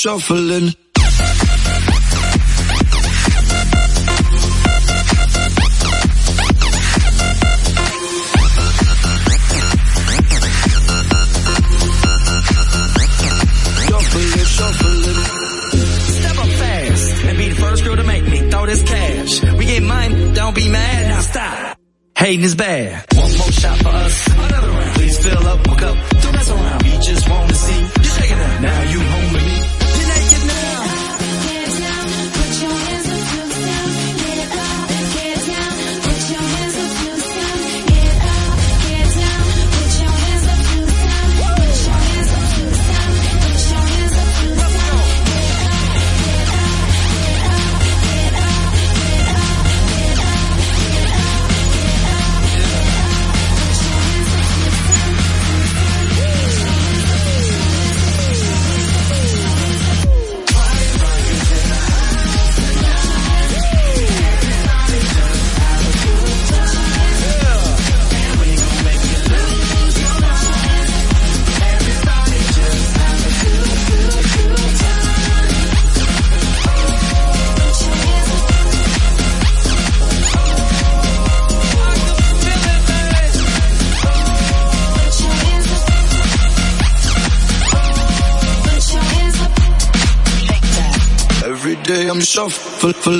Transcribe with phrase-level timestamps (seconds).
[0.00, 0.74] shuffling.
[20.50, 21.78] Don't be mad, now stop.
[22.16, 23.04] Hating is bad.
[23.14, 24.26] One more shot for us.
[24.26, 24.94] Another round.
[24.94, 26.09] Please fill up my cup.
[92.80, 93.19] Shuffling.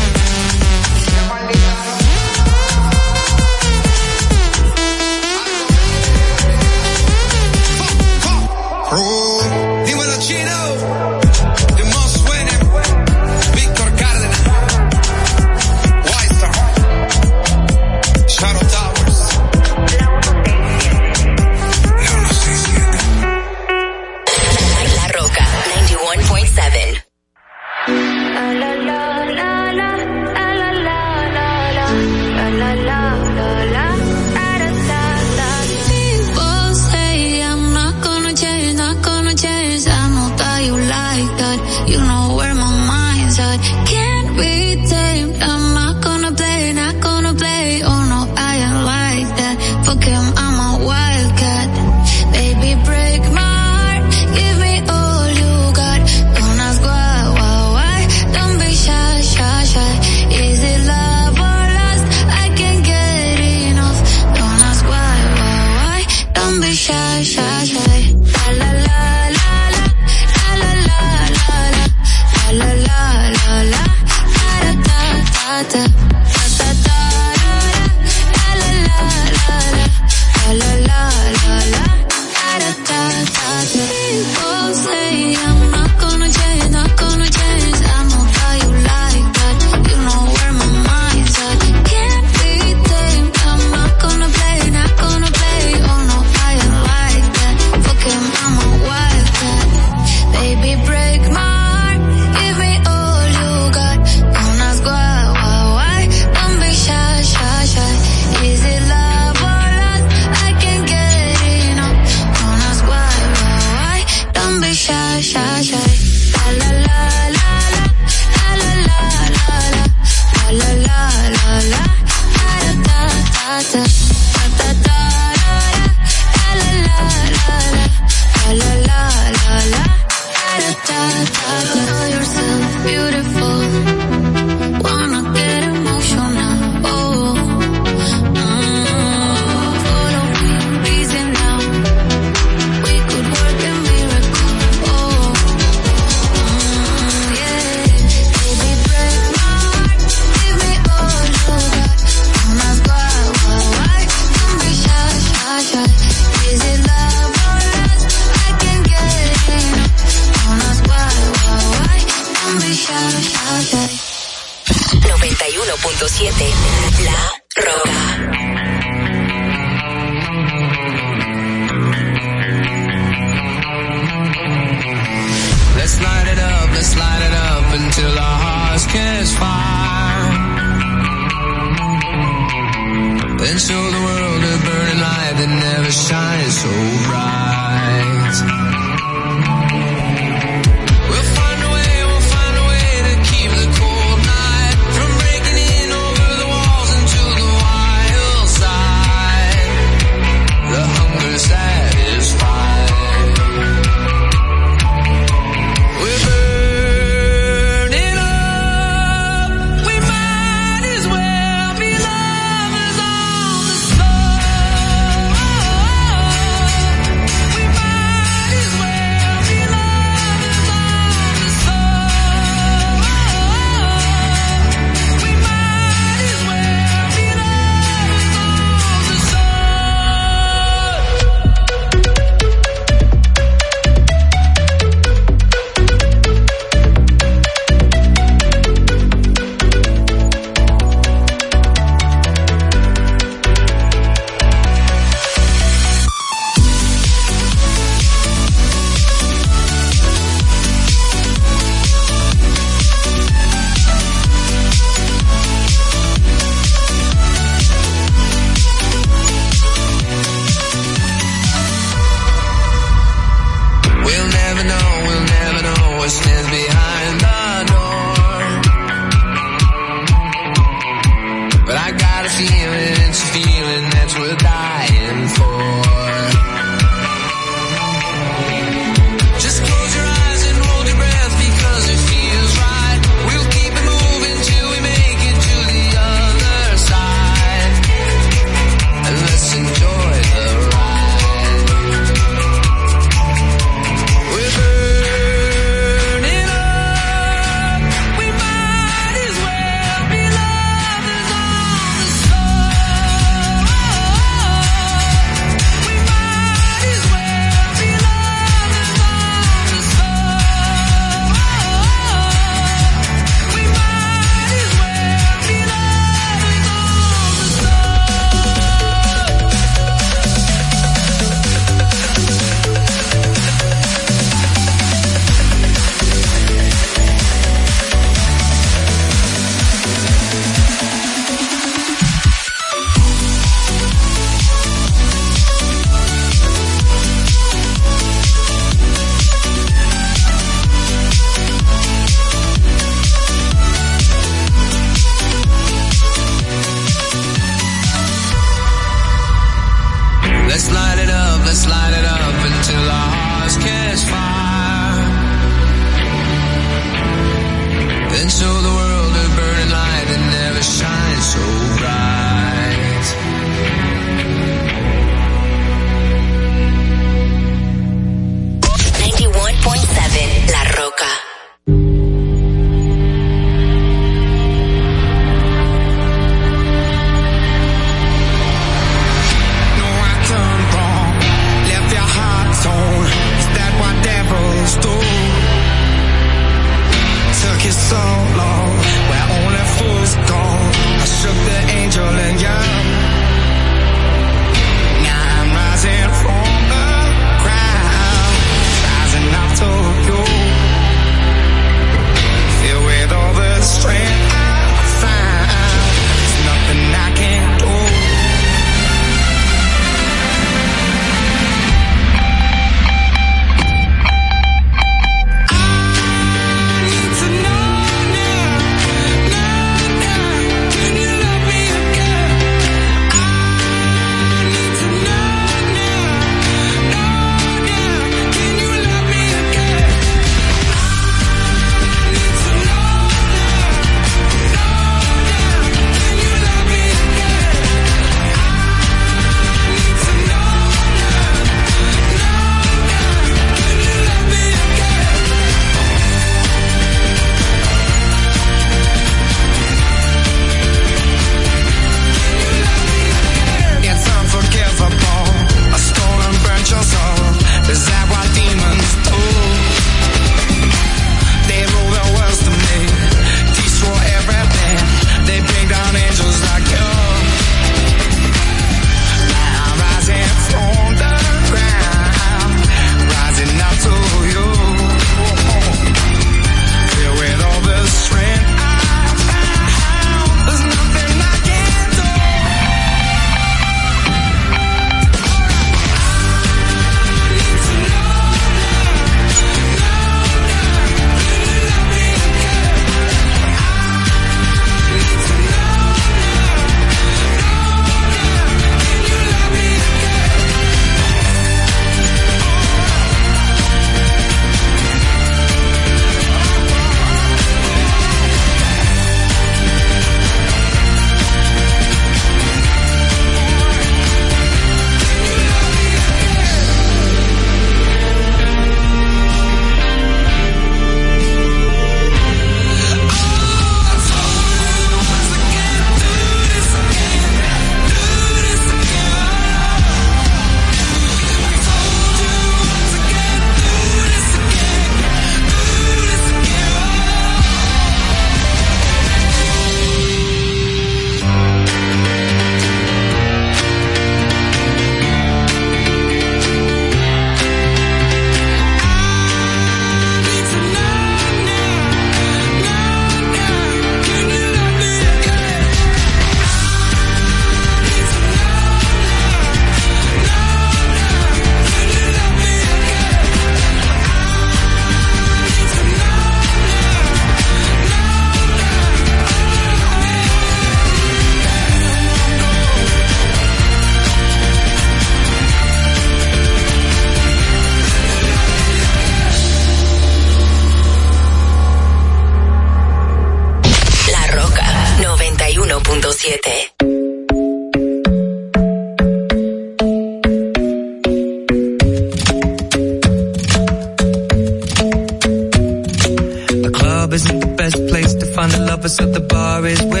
[598.81, 600.00] Lovers, so the bar is where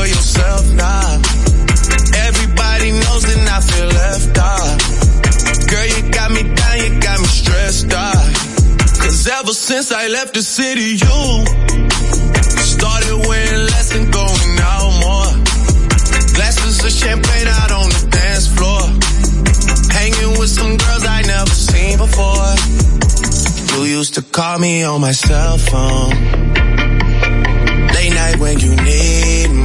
[0.00, 1.20] for yourself now.
[2.28, 4.76] Everybody knows that I feel left out.
[5.70, 8.32] Girl, you got me down, you got me stressed out.
[9.02, 11.20] Cause ever since I left the city, you
[12.74, 15.32] started wearing less and going out more.
[16.36, 18.82] Glasses of champagne out on the dance floor.
[19.98, 22.50] Hanging with some girls I never seen before.
[23.76, 26.10] You used to call me on my cell phone.
[27.94, 29.19] Late night when you need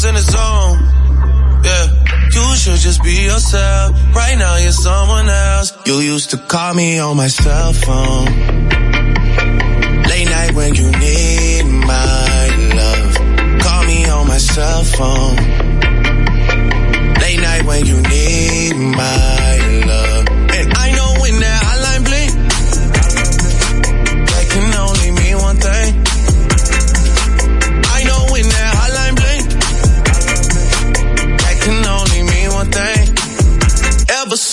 [0.00, 0.78] was in the zone.
[1.64, 1.86] Yeah.
[2.32, 3.96] You should just be yourself.
[4.14, 5.76] Right now you're someone else.
[5.86, 8.26] You used to call me on my cell phone.
[10.10, 12.48] Late night when you need my
[12.80, 13.14] love.
[13.60, 15.36] Call me on my cell phone.
[17.22, 18.19] Late night when you need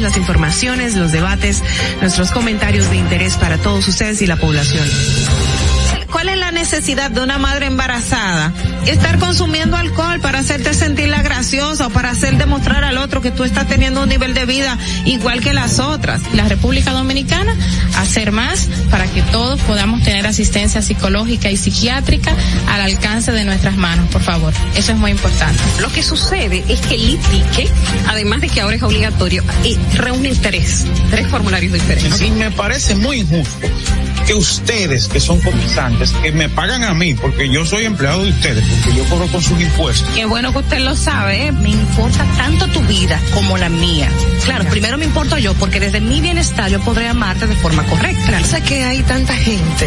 [0.00, 1.62] Las informaciones, los debates,
[2.00, 4.88] nuestros comentarios de interés para todos ustedes y la población.
[6.12, 8.52] ¿Cuál es la necesidad de una madre embarazada?
[8.86, 13.44] Estar consumiendo alcohol para hacerte sentirla graciosa o para hacer demostrar al otro que tú
[13.44, 14.76] estás teniendo un nivel de vida
[15.06, 16.20] igual que las otras.
[16.34, 17.56] La República Dominicana
[18.02, 22.34] hacer más para que todos podamos tener asistencia psicológica y psiquiátrica
[22.68, 24.52] al alcance de nuestras manos, por favor.
[24.76, 25.62] Eso es muy importante.
[25.80, 27.70] Lo que sucede es que el ITIQUE,
[28.08, 32.18] además de que ahora es obligatorio, eh, reúne tres, tres formularios diferentes.
[32.18, 33.68] Sí, me parece muy injusto
[34.26, 38.30] que ustedes, que son cotizantes, que me pagan a mí, porque yo soy empleado de
[38.30, 40.08] ustedes, porque yo cobro con sus impuestos.
[40.14, 41.52] Qué bueno que usted lo sabe, ¿eh?
[41.52, 44.08] me importa tanto tu vida como la mía.
[44.44, 48.44] Claro, primero me importo yo, porque desde mi bienestar yo podré amarte de forma correcta.
[48.44, 49.86] Sé que hay tanta gente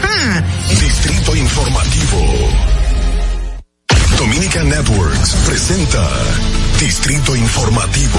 [0.00, 0.42] ¡Ja!
[0.80, 2.48] Distrito Informativo.
[4.16, 6.08] Dominica Networks presenta
[6.78, 8.18] Distrito Informativo.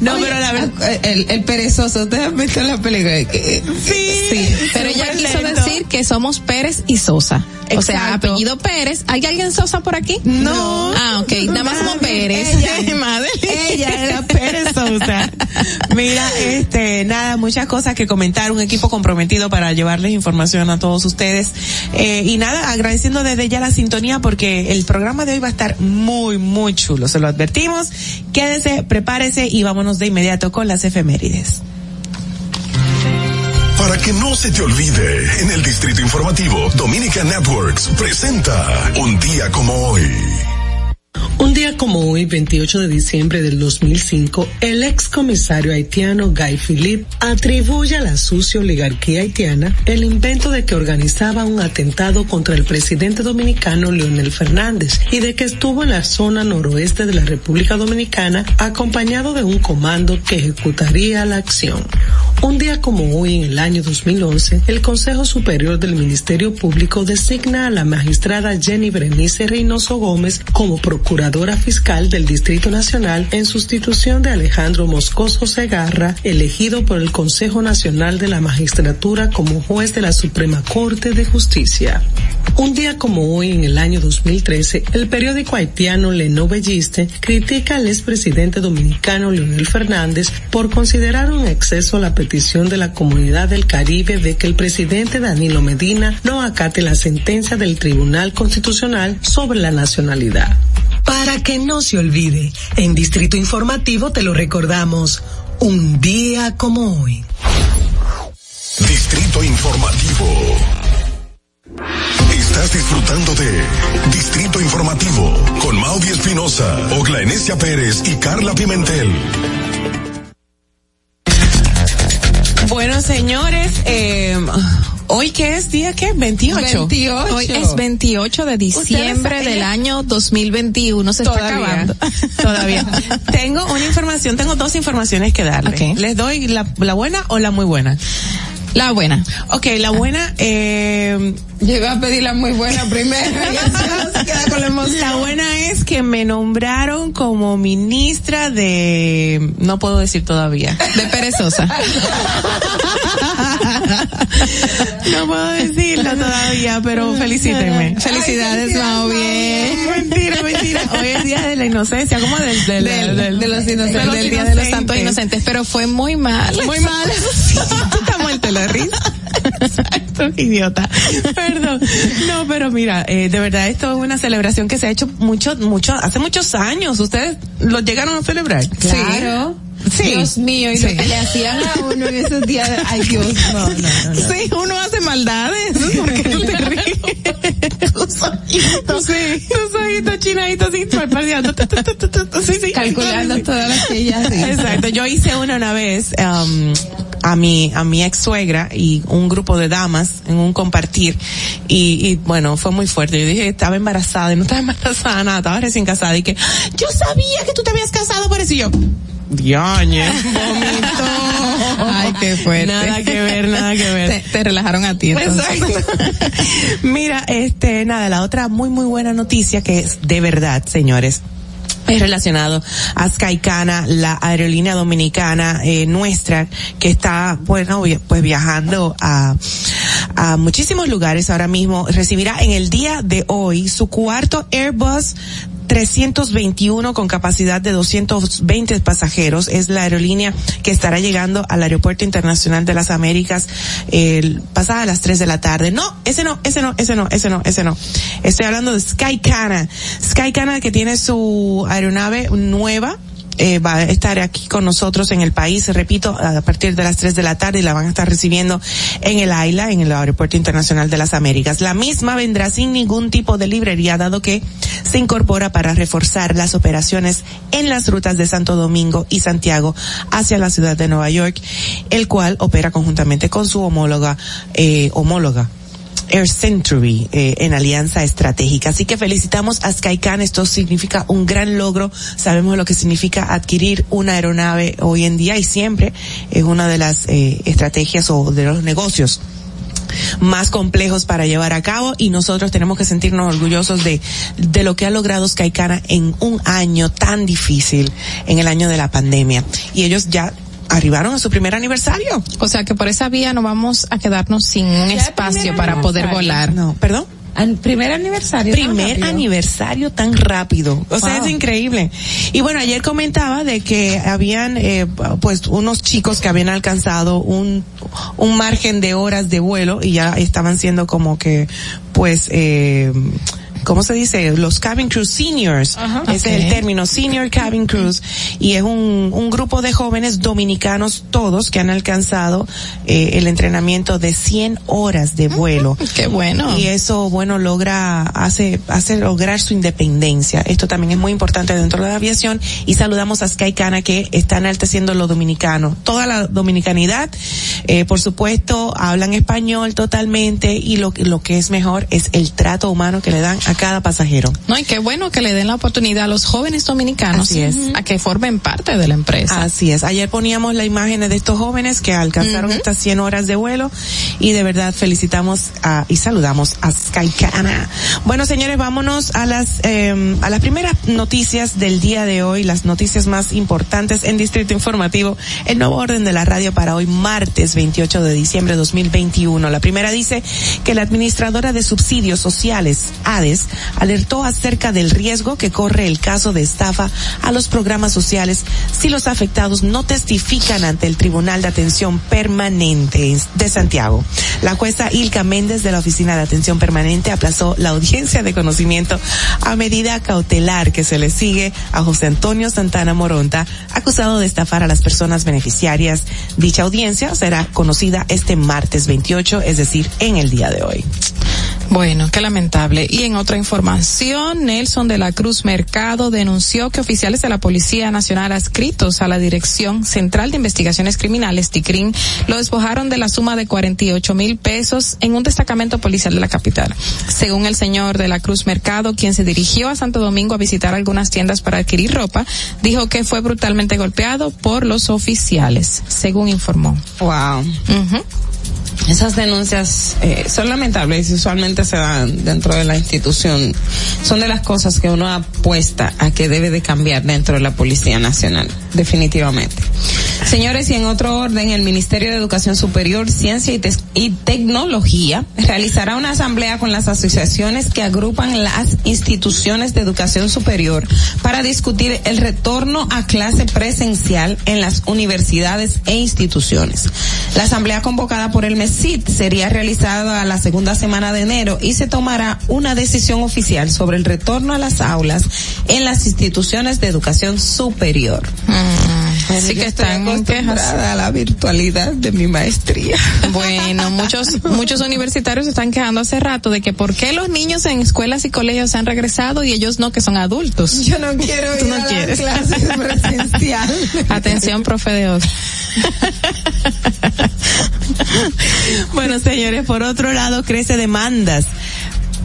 [0.00, 1.00] No, pero la verdad.
[1.04, 3.16] El, el perezoso, ¿ustedes han visto la película?
[3.32, 3.62] Sí,
[4.30, 4.48] sí.
[4.72, 5.64] Pero ella quiso lento.
[5.64, 7.44] decir que somos Pérez y Sosa.
[7.76, 9.04] O sea, apellido Pérez.
[9.06, 10.18] ¿Hay alguien Sosa por aquí?
[10.24, 10.92] No.
[10.92, 11.32] Ah, ok.
[11.46, 12.56] Nada más somos Pérez.
[12.56, 13.70] Ella, Madeline.
[13.70, 15.30] ella era Pérez Sousa.
[15.94, 21.04] Mira, este, nada, muchas cosas que comentar, un equipo comprometido para llevarles información a todos
[21.04, 21.52] ustedes.
[21.94, 25.50] Eh, y nada, agradeciendo desde ya la sintonía porque el programa de hoy va a
[25.50, 27.88] estar muy, muy chulo, se lo advertimos.
[28.32, 31.62] Quédese, prepárese y vámonos de inmediato con las efemérides.
[33.78, 39.50] Para que no se te olvide, en el Distrito Informativo, Dominica Networks presenta Un día
[39.50, 40.10] como hoy.
[41.38, 47.06] Un día como hoy, 28 de diciembre del 2005, el ex comisario haitiano Guy Philippe
[47.18, 52.64] atribuye a la sucia oligarquía haitiana el invento de que organizaba un atentado contra el
[52.64, 57.76] presidente dominicano Leonel Fernández y de que estuvo en la zona noroeste de la República
[57.76, 61.82] Dominicana acompañado de un comando que ejecutaría la acción.
[62.42, 67.66] Un día como hoy, en el año 2011, el Consejo Superior del Ministerio Público designa
[67.66, 71.09] a la magistrada Jenny Berenice Reynoso Gómez como procuradora
[71.56, 78.18] fiscal del Distrito Nacional en sustitución de Alejandro Moscoso Segarra, elegido por el Consejo Nacional
[78.18, 82.00] de la Magistratura como juez de la Suprema Corte de Justicia.
[82.60, 87.86] Un día como hoy, en el año 2013, el periódico haitiano Le Novelliste critica al
[87.86, 94.18] expresidente dominicano Leonel Fernández por considerar un exceso la petición de la comunidad del Caribe
[94.18, 99.70] de que el presidente Danilo Medina no acate la sentencia del Tribunal Constitucional sobre la
[99.70, 100.54] nacionalidad.
[101.06, 105.22] Para que no se olvide, en Distrito Informativo te lo recordamos,
[105.60, 107.24] un día como hoy.
[108.86, 110.99] Distrito Informativo.
[111.78, 113.62] Estás disfrutando de
[114.12, 116.64] Distrito Informativo con Maudi Espinosa,
[116.98, 119.08] Ogla Enesia Pérez y Carla Pimentel.
[122.68, 124.38] Bueno, señores, eh,
[125.06, 126.12] hoy qué es día qué?
[126.12, 126.88] 28.
[126.88, 127.34] 28.
[127.34, 131.12] Hoy es 28 de diciembre del año 2021.
[131.12, 131.94] Se está acabando.
[132.42, 132.84] Todavía.
[133.32, 135.70] tengo una información, tengo dos informaciones que darle.
[135.70, 135.98] Ok.
[135.98, 137.96] ¿Les doy la, la buena o la muy buena?
[138.74, 139.24] La buena.
[139.50, 143.30] Ok, la buena, eh, Yo iba a pedir la muy buena primero.
[145.00, 150.76] la buena es que me nombraron como ministra de, no puedo decir todavía.
[150.96, 151.68] De perezosa.
[155.10, 157.96] No puedo decirlo todavía, pero felicítenme.
[157.98, 159.90] Felicidades, Mau, bien.
[159.96, 160.80] Mentira, mentira.
[160.98, 164.30] Hoy es día de la inocencia, ¿cómo del, del, Del- del- de los inocentes, del
[164.30, 164.68] Día de los.
[164.68, 166.54] Santos Inocentes, pero fue muy mal.
[166.64, 167.10] Muy mal.
[168.00, 168.96] Está muerto la risa.
[169.60, 170.88] Exacto, idiota.
[171.34, 171.80] Perdón.
[172.26, 175.56] No, pero mira, eh, de verdad esto es una celebración que se ha hecho mucho,
[175.56, 176.98] mucho, hace muchos años.
[177.00, 178.66] ¿Ustedes lo llegaron a celebrar?
[178.68, 179.56] Claro.
[179.90, 180.02] Sí.
[180.02, 180.88] Dios mío, y Sí.
[180.94, 184.14] lo que le hacían a uno en esos días, ay Dios, no, no, no.
[184.14, 184.14] no.
[184.14, 185.78] Sí, uno hace maldades.
[185.96, 186.84] ¿Por qué tú te ríes?
[188.22, 189.04] ojitos.
[189.06, 189.48] Sí.
[189.48, 191.54] Tus ojitos chinaditos así, parpadeando.
[192.44, 192.72] Sí, sí.
[192.72, 193.42] Calculando Sí.
[193.42, 194.50] todas las que ella dice.
[194.52, 194.88] Exacto.
[194.88, 196.72] Yo hice una una vez, um,
[197.22, 201.16] a mi, a mi ex suegra y un grupo de damas en un compartir
[201.68, 203.20] y, y bueno, fue muy fuerte.
[203.20, 206.36] Yo dije, estaba embarazada y no estaba embarazada nada, estaba recién casada y que
[206.76, 208.70] yo sabía que tú te habías casado por eso y yo,
[209.30, 211.04] Diañe, vomito.
[211.78, 212.66] Ay, qué fuerte.
[212.66, 214.08] Nada que ver, nada que ver.
[214.24, 215.12] Te, te relajaron a ti.
[215.12, 215.62] entonces.
[215.62, 215.98] Exacto.
[216.82, 221.22] Mira, este, nada, la otra muy, muy buena noticia que es de verdad, señores.
[221.90, 222.62] Es relacionado
[222.94, 226.46] a Skycana, la aerolínea dominicana eh, nuestra
[226.78, 229.34] que está, bueno, pues viajando a,
[230.16, 231.86] a muchísimos lugares ahora mismo.
[231.88, 235.16] Recibirá en el día de hoy su cuarto Airbus
[235.70, 239.46] 321 con capacidad de 220 pasajeros.
[239.46, 243.46] Es la aerolínea que estará llegando al Aeropuerto Internacional de las Américas
[243.92, 245.70] el, pasada a las 3 de la tarde.
[245.70, 247.76] No, ese no, ese no, ese no, ese no, ese no.
[248.24, 249.68] Estoy hablando de Skycana.
[250.02, 252.98] Skycana que tiene su aeronave nueva
[253.42, 256.98] eh, va a estar aquí con nosotros en el país, repito, a partir de las
[256.98, 258.60] 3 de la tarde y la van a estar recibiendo
[259.00, 261.62] en el AILA, en el Aeropuerto Internacional de las Américas.
[261.62, 264.42] La misma vendrá sin ningún tipo de librería, dado que
[264.82, 269.74] se incorpora para reforzar las operaciones en las rutas de Santo Domingo y Santiago
[270.10, 271.40] hacia la ciudad de Nueva York,
[271.88, 274.18] el cual opera conjuntamente con su homóloga,
[274.52, 275.48] eh, homóloga
[276.10, 278.70] Air Century eh, en alianza estratégica.
[278.70, 280.20] Así que felicitamos a Skycan.
[280.20, 281.90] Esto significa un gran logro.
[282.16, 285.92] Sabemos lo que significa adquirir una aeronave hoy en día y siempre
[286.30, 289.20] es una de las eh, estrategias o de los negocios
[290.20, 294.00] más complejos para llevar a cabo y nosotros tenemos que sentirnos orgullosos de,
[294.36, 297.90] de lo que ha logrado Skycana en un año tan difícil,
[298.26, 299.44] en el año de la pandemia.
[299.74, 300.32] Y ellos ya
[300.70, 302.22] arribaron a su primer aniversario.
[302.38, 306.08] O sea que por esa vía no vamos a quedarnos sin un espacio para poder
[306.08, 306.52] volar.
[306.52, 307.04] No, perdón.
[307.32, 308.52] Al primer aniversario.
[308.52, 309.08] Primer tan rápido.
[309.08, 310.84] aniversario tan rápido.
[310.90, 311.24] O sea, Wow.
[311.26, 311.90] es increíble.
[312.32, 314.86] Y bueno, ayer comentaba de que habían, eh,
[315.20, 317.64] pues, unos chicos que habían alcanzado un,
[318.16, 321.46] un margen de horas de vuelo y ya estaban siendo como que,
[321.92, 322.92] pues, eh,
[323.64, 324.36] ¿Cómo se dice?
[324.36, 325.76] Los cabin crew seniors.
[326.08, 328.02] Ese es el término, senior cabin crews.
[328.38, 332.46] Y es un, un grupo de jóvenes dominicanos todos que han alcanzado
[332.86, 335.76] eh, el entrenamiento de 100 horas de vuelo.
[335.94, 336.58] Qué bueno.
[336.58, 340.40] Y eso, bueno, logra, hace, hace lograr su independencia.
[340.40, 342.40] Esto también es muy importante dentro de la aviación.
[342.66, 345.76] Y saludamos a Skycana que está enalteciendo lo dominicano.
[345.84, 347.10] Toda la dominicanidad,
[347.66, 352.70] eh, por supuesto, hablan español totalmente y lo, lo que es mejor es el trato
[352.70, 354.32] humano que le dan a cada pasajero.
[354.48, 357.56] No, y qué bueno que le den la oportunidad a los jóvenes dominicanos Así es.
[357.74, 359.42] a que formen parte de la empresa.
[359.42, 359.84] Así es.
[359.84, 363.70] Ayer poníamos las imágenes de estos jóvenes que alcanzaron estas 100 horas de vuelo
[364.18, 367.68] y de verdad felicitamos a, y saludamos a Skycana.
[368.04, 372.64] Bueno, señores, vámonos a las eh, a las primeras noticias del día de hoy, las
[372.64, 375.16] noticias más importantes en Distrito Informativo,
[375.46, 379.50] el nuevo orden de la radio para hoy martes 28 de diciembre de 2021.
[379.50, 380.22] La primera dice
[380.64, 383.39] que la administradora de subsidios sociales, ADES,
[383.76, 386.90] alertó acerca del riesgo que corre el caso de estafa
[387.22, 388.44] a los programas sociales
[388.78, 394.04] si los afectados no testifican ante el Tribunal de Atención Permanente de Santiago.
[394.42, 398.98] La jueza Ilka Méndez de la Oficina de Atención Permanente aplazó la audiencia de conocimiento
[399.42, 404.62] a medida cautelar que se le sigue a José Antonio Santana Moronta, acusado de estafar
[404.62, 406.04] a las personas beneficiarias.
[406.36, 410.84] Dicha audiencia será conocida este martes 28, es decir, en el día de hoy.
[411.70, 412.86] Bueno, qué lamentable.
[412.90, 417.92] Y en otra información, Nelson de la Cruz Mercado denunció que oficiales de la Policía
[417.92, 421.94] Nacional adscritos a la Dirección Central de Investigaciones Criminales, TICRIN,
[422.26, 426.26] lo despojaron de la suma de 48 mil pesos en un destacamento policial de la
[426.26, 426.74] capital.
[427.06, 430.74] Según el señor de la Cruz Mercado, quien se dirigió a Santo Domingo a visitar
[430.74, 432.26] algunas tiendas para adquirir ropa,
[432.62, 436.76] dijo que fue brutalmente golpeado por los oficiales, según informó.
[436.98, 437.44] Wow.
[438.88, 443.54] Esas denuncias eh, son lamentables y usualmente se dan dentro de la institución.
[444.02, 447.52] Son de las cosas que uno apuesta a que debe de cambiar dentro de la
[447.52, 449.62] Policía Nacional, definitivamente.
[450.26, 453.60] Señores, y en otro orden, el Ministerio de Educación Superior, Ciencia y,
[453.94, 460.86] y Tecnología realizará una asamblea con las asociaciones que agrupan las instituciones de educación superior
[461.22, 466.88] para discutir el retorno a clase presencial en las universidades e instituciones.
[467.34, 471.86] La asamblea convocada por el MESIT sería realizada la segunda semana de enero y se
[471.86, 475.24] tomará una decisión oficial sobre el retorno a las aulas
[475.68, 478.22] en las instituciones de educación superior.
[479.36, 480.60] Así que están quejas.
[480.74, 482.96] a la virtualidad de mi maestría.
[483.32, 487.64] Bueno, muchos muchos universitarios se están quejando hace rato de que por qué los niños
[487.66, 490.84] en escuelas y colegios han regresado y ellos no que son adultos.
[490.84, 492.20] Yo no quiero Tú ir no a quieres.
[492.20, 493.74] las clases presencial.
[494.08, 495.30] Atención, profe de otro.
[498.92, 501.44] Bueno, señores, por otro lado, crece demandas.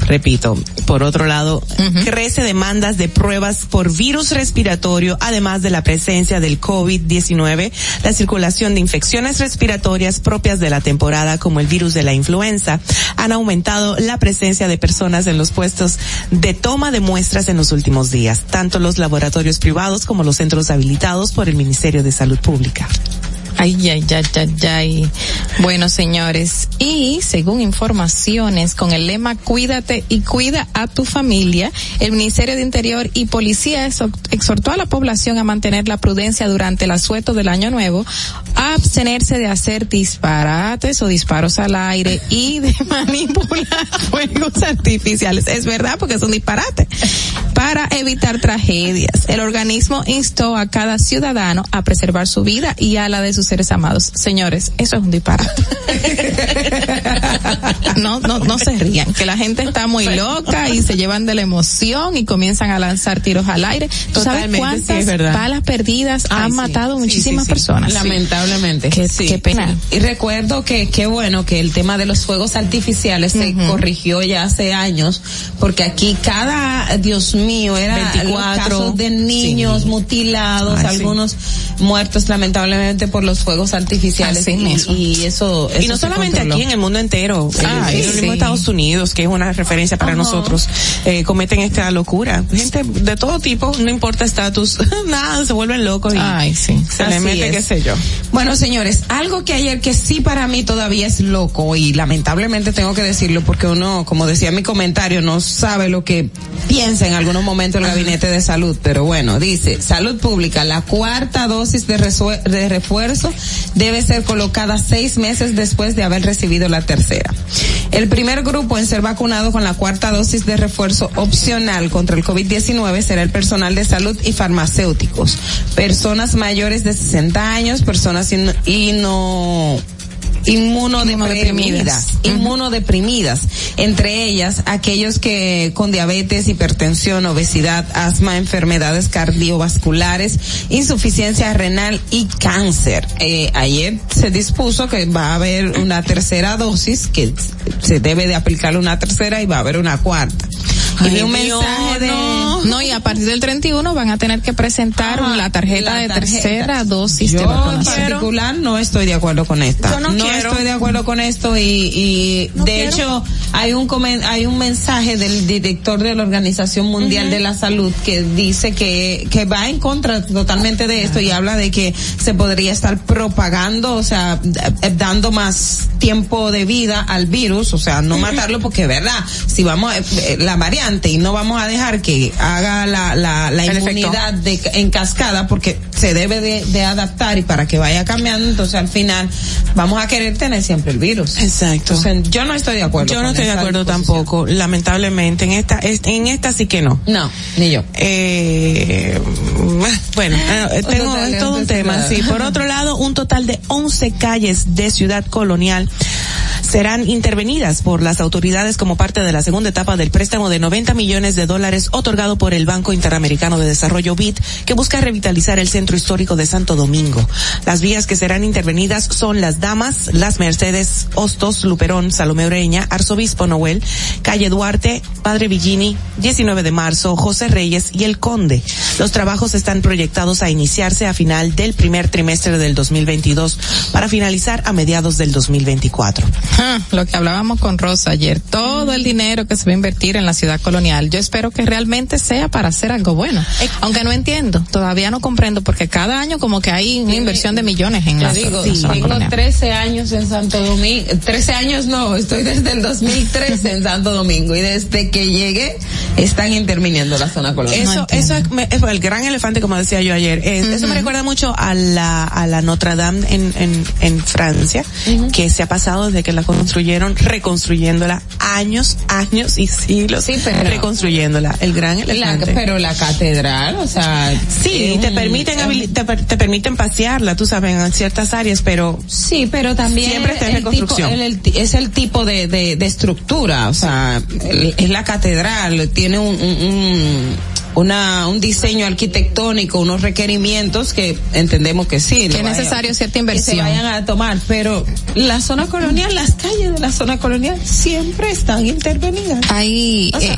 [0.02, 0.56] Repito,
[0.86, 1.64] por otro lado,
[2.04, 7.72] crece demandas de pruebas por virus respiratorio, además de la presencia del COVID-19,
[8.04, 12.80] la circulación de infecciones respiratorias propias de la temporada, como el virus de la influenza,
[13.16, 15.98] han aumentado la presencia de personas en los puestos
[16.30, 20.70] de toma de muestras en los últimos días, tanto los laboratorios privados como los centros
[20.70, 22.88] habilitados por el Ministerio de Salud Pública.
[23.58, 25.10] Ay, ay, ay, ay, ay.
[25.60, 32.12] Bueno, señores, y según informaciones con el lema Cuídate y cuida a tu familia, el
[32.12, 36.86] Ministerio de Interior y Policía exhor- exhortó a la población a mantener la prudencia durante
[36.86, 38.06] el asueto del Año Nuevo,
[38.56, 45.48] a abstenerse de hacer disparates o disparos al aire y de manipular fuegos artificiales.
[45.48, 46.88] Es verdad, porque es un disparate.
[47.54, 53.08] Para evitar tragedias, el organismo instó a cada ciudadano a preservar su vida y a
[53.08, 54.12] la de sus seres amados.
[54.16, 55.64] Señores, eso es un disparate.
[57.98, 61.36] no, no, no se rían, que la gente está muy loca y se llevan de
[61.36, 63.88] la emoción y comienzan a lanzar tiros al aire.
[64.14, 65.34] ¿Tú sabes Totalmente, sí, cuántas verdad.
[65.34, 66.58] balas perdidas Ay, han sí.
[66.58, 67.50] matado Sí, muchísimas sí, sí.
[67.54, 67.94] personas?
[67.94, 68.90] Lamentablemente.
[68.90, 69.76] Qué, Sí, qué pena.
[69.90, 69.98] sí.
[69.98, 74.44] Y recuerdo que qué bueno que el tema de los fuegos artificiales se corrigió ya
[74.44, 75.22] hace años,
[75.60, 79.88] porque aquí cada, Dios mío, era 24, casos de niños sí.
[79.88, 80.96] mutilados, Ay, sí.
[80.96, 81.36] algunos
[81.80, 84.42] muertos lamentablemente por los fuegos artificiales.
[84.42, 84.94] Así y, mismo.
[84.94, 86.56] y eso, Y no solamente controló.
[86.56, 87.50] aquí, en el mundo entero.
[87.60, 88.12] En el sí.
[88.22, 90.68] mismo Estados Unidos, que es una referencia para nosotros,
[91.06, 92.44] eh, cometen esta locura.
[92.54, 96.84] Gente de todo tipo, no importa estatus, nada, se vuelven locos y Ay, sí.
[96.90, 97.56] se le Así mete, es.
[97.56, 97.94] qué sé yo.
[98.32, 102.94] Bueno, señores, algo que ayer que sí para mí todavía es loco y lamentablemente tengo
[102.94, 106.30] que decirlo porque uno, como decía en mi comentario, no sabe lo que
[106.68, 111.48] piensa en algunos momentos el gabinete de salud, pero bueno, dice, salud pública, la cuarta
[111.48, 113.25] dosis de, de refuerzo
[113.76, 117.34] debe ser colocada seis meses después de haber recibido la tercera.
[117.92, 122.24] El primer grupo en ser vacunado con la cuarta dosis de refuerzo opcional contra el
[122.24, 125.38] COVID-19 será el personal de salud y farmacéuticos,
[125.76, 129.80] personas mayores de 60 años, personas in- ino-
[130.46, 133.42] inmunodeprimidas, inmunodeprimidas,
[133.78, 140.40] entre ellas aquellos que con diabetes, hipertensión, obesidad, asma, enfermedades cardiovasculares,
[140.70, 143.08] insuficiencia renal y cáncer.
[143.20, 147.34] Eh, ayer se dispuso que va a haber una tercera dosis, que
[147.82, 150.48] se debe de aplicar una tercera y va a haber una cuarta.
[151.02, 152.46] Y vi un Dios, mensaje de no.
[152.66, 156.00] No, y a partir del 31 van a tener que presentar Ajá, la tarjeta la
[156.00, 156.42] de tarjeta.
[156.42, 159.92] tercera dosis de Yo en particular no estoy de acuerdo con esta.
[159.92, 160.50] Yo no quiero.
[160.52, 163.24] estoy de acuerdo con esto y, y de hecho
[163.54, 167.92] hay un comen- hay un mensaje del director de la Organización Mundial de la Salud
[168.04, 172.34] que dice que que va en contra totalmente de esto y habla de que se
[172.34, 174.40] podría estar propagando, o sea,
[174.82, 179.24] eh, dando más tiempo de vida al virus, o sea, no matarlo porque es verdad,
[179.48, 183.66] si vamos eh, la variante y no vamos a dejar que haga la la, la
[183.66, 188.48] inmunidad de, en cascada porque se debe de, de adaptar y para que vaya cambiando,
[188.48, 189.28] entonces al final
[189.76, 191.38] vamos a querer tener siempre el virus.
[191.38, 191.94] Exacto.
[191.96, 193.14] Entonces, yo no estoy de acuerdo.
[193.14, 194.06] Yo no estoy de acuerdo disposición.
[194.26, 197.00] tampoco, lamentablemente, en esta, es- en esta sí que no.
[197.08, 197.84] No, ni yo.
[197.96, 199.20] Eh,
[200.16, 202.08] bueno, eh, tengo es todo un tema.
[202.08, 205.90] Sí, por otro lado, un total de 11 calles de Ciudad Colonial
[206.76, 210.94] serán intervenidas por las autoridades como parte de la segunda etapa del préstamo de 90
[210.94, 214.36] millones de dólares otorgado por el Banco Interamericano de Desarrollo BID,
[214.66, 217.26] que busca revitalizar el centro histórico de Santo Domingo.
[217.66, 223.48] Las vías que serán intervenidas son Las Damas, Las Mercedes, Hostos, Luperón, Salomé Ureña, Arzobispo
[223.48, 223.82] Noel,
[224.22, 228.62] Calle Duarte, Padre Villini, 19 de marzo, José Reyes y El Conde.
[229.00, 233.60] Los trabajos están proyectados a iniciarse a final del primer trimestre del 2022
[233.94, 236.28] para finalizar a mediados del 2024.
[236.92, 240.26] Lo que hablábamos con Rosa ayer, todo el dinero que se va a invertir en
[240.26, 243.44] la ciudad colonial, yo espero que realmente sea para hacer algo bueno.
[243.82, 247.64] Aunque no entiendo, todavía no comprendo, porque cada año como que hay una inversión de
[247.64, 249.30] millones en la digo, zona tengo colonial.
[249.30, 254.56] 13 años en Santo Domingo, 13 años no, estoy desde el 2013 en Santo Domingo
[254.56, 255.78] y desde que llegué
[256.18, 257.82] están interviniendo la zona colonial.
[257.82, 260.40] Eso, eso es, me- es el gran elefante, como decía yo ayer.
[260.44, 264.84] Es- Eso me recuerda mucho a la, a la Notre Dame en, en, en Francia,
[265.34, 270.26] que se ha pasado desde que la construyeron reconstruyéndola años, años y siglos.
[270.26, 271.56] Sí, pero- reconstruyéndola.
[271.60, 272.52] El gran La- elefante.
[272.54, 275.58] pero la catedral, o sea, Sí, te un- permiten
[275.94, 280.34] te, per- te permiten pasearla, tú sabes, en ciertas áreas, pero Sí, pero también Siempre
[280.34, 281.12] está en tipo- reconstrucción.
[281.12, 285.04] el- el ti- es el tipo de, de, de estructura, o sea, el- es la
[285.04, 292.30] catedral, tiene un, un, un- una, un diseño arquitectónico, unos requerimientos que entendemos que sí.
[292.30, 293.58] Que es necesario cierta Que inversión.
[293.58, 294.86] se vayan a tomar, pero
[295.16, 299.50] la zona colonial, las calles de la zona colonial siempre están intervenidas.
[300.14, 300.38] O sea, eh,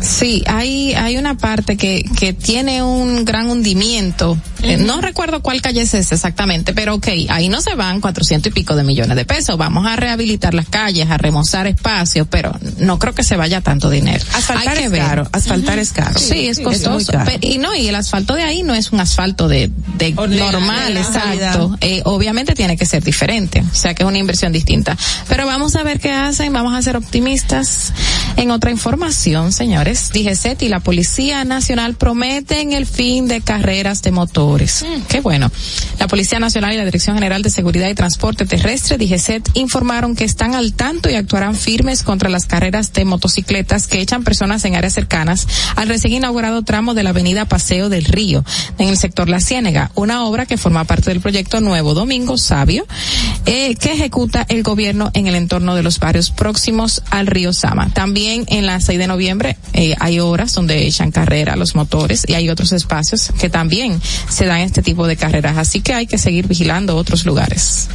[0.00, 4.36] sí, hay, hay una parte que, que tiene un gran hundimiento.
[4.64, 8.50] Eh, no recuerdo cuál calle es esa exactamente, pero ok, ahí no se van cuatrocientos
[8.50, 9.56] y pico de millones de pesos.
[9.58, 13.90] Vamos a rehabilitar las calles, a remozar espacios, pero no creo que se vaya tanto
[13.90, 14.24] dinero.
[14.32, 15.00] asfaltar Hay que es ver.
[15.02, 16.18] caro, asfaltar es caro.
[16.18, 17.12] Sí, es costoso.
[17.12, 17.30] caro.
[17.40, 21.00] Y no, y el asfalto de ahí no es un asfalto de, de normal, de
[21.00, 21.76] exacto.
[21.80, 24.96] Eh, obviamente tiene que ser diferente, o sea que es una inversión distinta.
[25.28, 27.92] Pero vamos a ver qué hacen, vamos a ser optimistas.
[28.36, 34.10] En otra información, señores, DGCET y la Policía Nacional prometen el fin de carreras de
[34.54, 34.84] motores.
[35.08, 35.50] Qué bueno.
[35.98, 40.24] La Policía Nacional y la Dirección General de Seguridad y Transporte Terrestre, DGCET, informaron que
[40.24, 44.76] están al tanto y actuarán firmes contra las carreras de motocicletas que echan personas en
[44.76, 48.44] áreas cercanas al recién inaugurado tramo de la avenida Paseo del Río,
[48.78, 52.86] en el sector La Ciénega, una obra que forma parte del proyecto Nuevo Domingo Sabio,
[53.46, 57.90] eh, que ejecuta el gobierno en el entorno de los barrios próximos al río Sama.
[57.92, 62.34] También en la 6 de noviembre eh, hay horas donde echan carrera los motores y
[62.34, 66.18] hay otros espacios que también se dan este tipo de carreras, así que hay que
[66.18, 67.88] seguir vigilando otros lugares.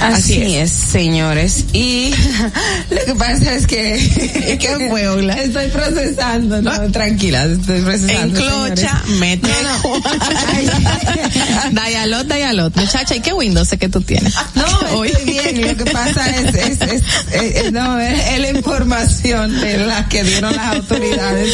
[0.00, 0.70] Así, Así es.
[0.70, 1.64] señores.
[1.72, 2.12] Y
[2.90, 3.94] lo que pasa es que...
[5.40, 8.38] Estoy procesando, no, tranquila, estoy procesando.
[8.38, 9.48] Enclocha, mete.
[11.72, 12.76] Dialot, Dialot.
[12.76, 14.34] Muchacha, ¿y qué Windows es que tú tienes?
[14.54, 14.64] No,
[14.98, 15.08] Hoy.
[15.08, 15.66] estoy bien.
[15.68, 17.02] Lo que pasa es, es, es,
[17.32, 21.50] es- no, es, la información de la que dieron las autoridades.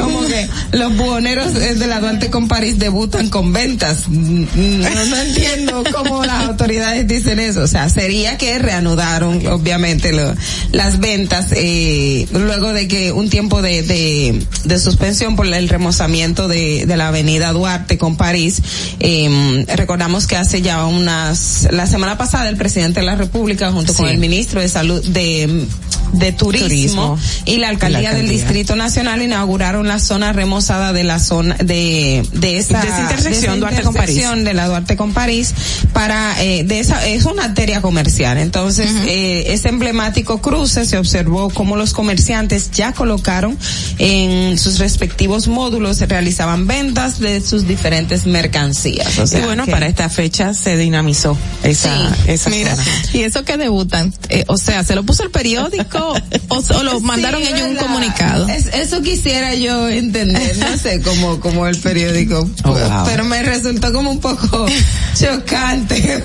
[0.00, 4.04] Como que los buhoneros eh, de la Duarte con París debutan con ventas.
[4.08, 4.44] Mm,
[4.80, 7.62] No, no entiendo cómo las autoridades dicen eso.
[7.62, 10.34] O sea, sería que reanudaron, obviamente, lo-
[10.72, 16.48] las ventas eh, luego de que un tiempo de, de, de suspensión por el remozamiento
[16.48, 18.62] de, de la avenida Duarte con París.
[19.00, 23.94] Eh, recordamos que hace ya unas, la semana pasada el presidente de la República junto
[23.94, 25.66] con el ministro de salud de,
[26.12, 27.18] de turismo, Turismo.
[27.44, 28.28] y la alcaldía, La del.
[28.30, 33.58] Distrito Nacional inauguraron la zona remozada de la zona de, de esa, De esa intersección
[33.60, 34.22] Duarte con París.
[34.44, 35.52] de la Duarte con París
[35.92, 41.50] para eh, de esa es una arteria comercial entonces eh, ese emblemático cruce se observó
[41.50, 43.56] cómo los comerciantes ya colocaron
[43.98, 49.64] en sus respectivos módulos se realizaban ventas de sus diferentes mercancías o sea y bueno,
[49.64, 52.88] que- para esta fecha se dinamizó esa, Sí, esa Mira, zona.
[53.12, 56.14] y eso que debutan, eh, o sea, ¿se lo puso el periódico
[56.48, 58.48] o, o lo mandaron Sí, ellos un comunicado?
[58.48, 63.04] Es- eso quisiera yo entender, no sé, como, como el periódico, Oh, wow.
[63.06, 64.66] pero me resultó como un poco
[65.20, 66.22] chocante.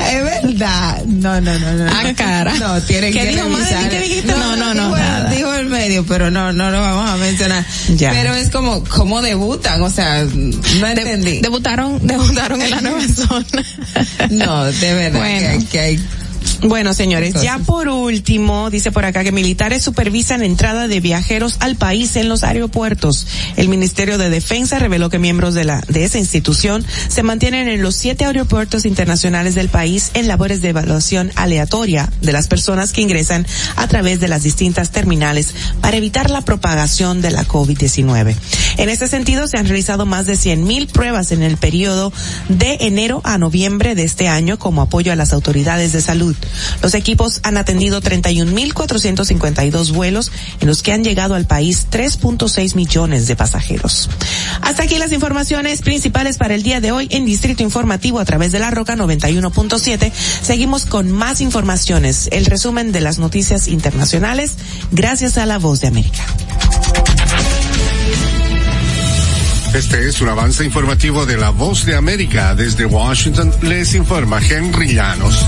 [0.00, 0.95] es verdad.
[1.06, 1.90] No, no, no, no.
[1.90, 2.54] Ah, cara.
[2.54, 3.88] No, tienen ¿Qué que dijo, revisar.
[3.90, 4.32] ¿Qué dijiste?
[4.32, 5.30] No, no, no, dijo, nada.
[5.30, 7.64] dijo el medio, pero no, no lo vamos a mencionar.
[7.96, 8.10] Ya.
[8.12, 9.80] Pero es como, ¿cómo debutan?
[9.82, 11.40] O sea, no entendí.
[11.40, 13.46] Debutaron, debutaron en la nueva zona.
[14.30, 15.38] no, de verdad Bueno.
[15.40, 16.06] que hay, que hay
[16.62, 17.50] Bueno, señores, Entonces.
[17.50, 22.28] ya por último, dice por acá que militares supervisan entrada de viajeros al país en
[22.28, 23.26] los aeropuertos.
[23.56, 27.82] El Ministerio de Defensa reveló que miembros de la de esa institución se mantienen en
[27.82, 33.02] los siete aeropuertos internacionales del país en labores de evaluación aleatoria de las personas que
[33.02, 33.46] ingresan
[33.76, 38.34] a través de las distintas terminales para evitar la propagación de la COVID-19.
[38.78, 42.12] En este sentido, se han realizado más de 100.000 pruebas en el periodo
[42.48, 46.36] de enero a noviembre de este año como apoyo a las autoridades de salud.
[46.82, 53.26] Los equipos han atendido 31.452 vuelos en los que han llegado al país 3.6 millones
[53.26, 54.08] de pasajeros.
[54.62, 58.52] Hasta aquí las informaciones principales para el día de hoy en Distrito Informativo a través
[58.52, 60.12] de la Roca 91.7.
[60.42, 64.54] Seguimos con más informaciones, el resumen de las noticias internacionales
[64.90, 66.24] gracias a la Voz de América.
[69.74, 72.54] Este es un avance informativo de la Voz de América.
[72.54, 75.44] Desde Washington les informa Henry Llanos.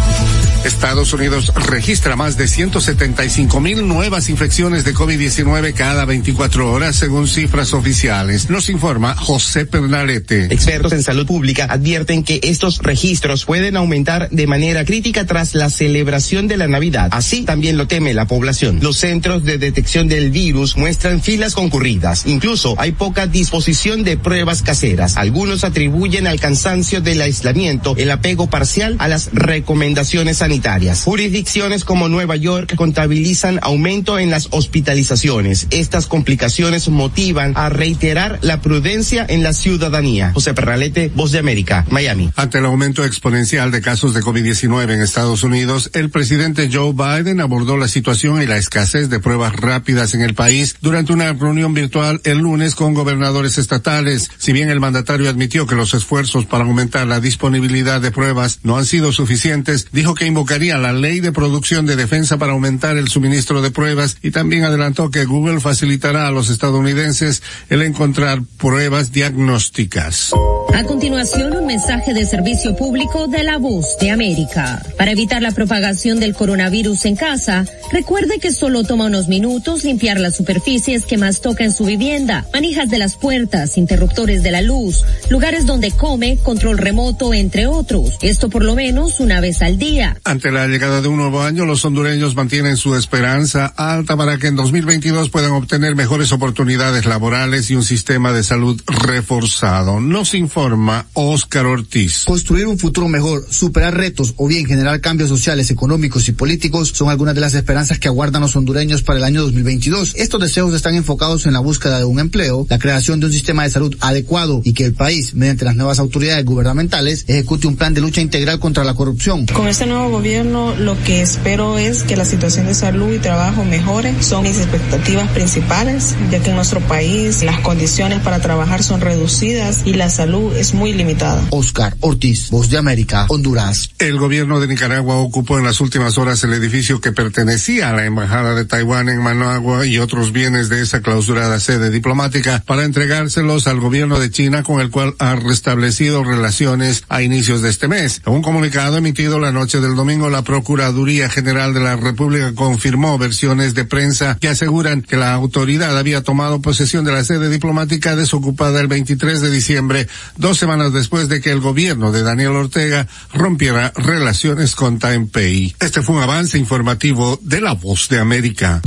[0.64, 7.28] Estados Unidos registra más de 175 mil nuevas infecciones de COVID-19 cada 24 horas según
[7.28, 8.50] cifras oficiales.
[8.50, 10.46] Nos informa José Pernalete.
[10.46, 15.70] Expertos en salud pública advierten que estos registros pueden aumentar de manera crítica tras la
[15.70, 17.08] celebración de la Navidad.
[17.12, 18.80] Así también lo teme la población.
[18.82, 22.26] Los centros de detección del virus muestran filas concurridas.
[22.26, 25.16] Incluso hay poca disposición de pruebas caseras.
[25.16, 31.02] Algunos atribuyen al cansancio del aislamiento el apego parcial a las recomendaciones sanitarias sanitarias.
[31.02, 35.66] Jurisdicciones como Nueva York contabilizan aumento en las hospitalizaciones.
[35.68, 40.32] Estas complicaciones motivan a reiterar la prudencia en la ciudadanía.
[40.32, 42.30] José Perralete, Voz de América, Miami.
[42.34, 47.42] Ante el aumento exponencial de casos de COVID-19 en Estados Unidos, el presidente Joe Biden
[47.42, 51.74] abordó la situación y la escasez de pruebas rápidas en el país durante una reunión
[51.74, 54.30] virtual el lunes con gobernadores estatales.
[54.38, 58.78] Si bien el mandatario admitió que los esfuerzos para aumentar la disponibilidad de pruebas no
[58.78, 63.08] han sido suficientes, dijo que invocaría la ley de producción de defensa para aumentar el
[63.08, 69.10] suministro de pruebas y también adelantó que Google facilitará a los estadounidenses el encontrar pruebas
[69.10, 70.32] diagnósticas.
[70.74, 74.80] A continuación, un mensaje de servicio público de la voz de América.
[74.96, 80.20] Para evitar la propagación del coronavirus en casa, recuerde que solo toma unos minutos limpiar
[80.20, 84.62] las superficies que más toca en su vivienda, manijas de las puertas, interruptores de la
[84.62, 88.18] luz, lugares donde come, control remoto, entre otros.
[88.22, 90.16] Esto por lo menos una vez al día.
[90.28, 94.48] Ante la llegada de un nuevo año, los hondureños mantienen su esperanza alta para que
[94.48, 100.00] en 2022 puedan obtener mejores oportunidades laborales y un sistema de salud reforzado.
[100.00, 102.24] Nos informa Oscar Ortiz.
[102.26, 107.08] Construir un futuro mejor, superar retos o bien generar cambios sociales, económicos y políticos son
[107.08, 110.12] algunas de las esperanzas que aguardan los hondureños para el año 2022.
[110.14, 113.62] Estos deseos están enfocados en la búsqueda de un empleo, la creación de un sistema
[113.62, 117.94] de salud adecuado y que el país, mediante las nuevas autoridades gubernamentales, ejecute un plan
[117.94, 119.46] de lucha integral contra la corrupción.
[119.46, 123.64] Con este nuevo gobierno lo que espero es que la situación de salud y trabajo
[123.64, 124.20] mejore.
[124.20, 129.82] Son mis expectativas principales, ya que en nuestro país las condiciones para trabajar son reducidas
[129.84, 131.40] y la salud es muy limitada.
[131.50, 133.90] Oscar Ortiz, Voz de América, Honduras.
[134.00, 138.04] El gobierno de Nicaragua ocupó en las últimas horas el edificio que pertenecía a la
[138.04, 143.68] Embajada de Taiwán en Managua y otros bienes de esa clausurada sede diplomática para entregárselos
[143.68, 148.20] al gobierno de China con el cual ha restablecido relaciones a inicios de este mes.
[148.26, 153.18] En un comunicado emitido la noche del domingo, la Procuraduría General de la República confirmó
[153.18, 158.16] versiones de prensa que aseguran que la autoridad había tomado posesión de la sede diplomática
[158.16, 163.06] desocupada el 23 de diciembre, dos semanas después de que el gobierno de Daniel Ortega
[163.34, 165.76] rompiera relaciones con Taipei.
[165.78, 168.80] Este fue un avance informativo de La Voz de América.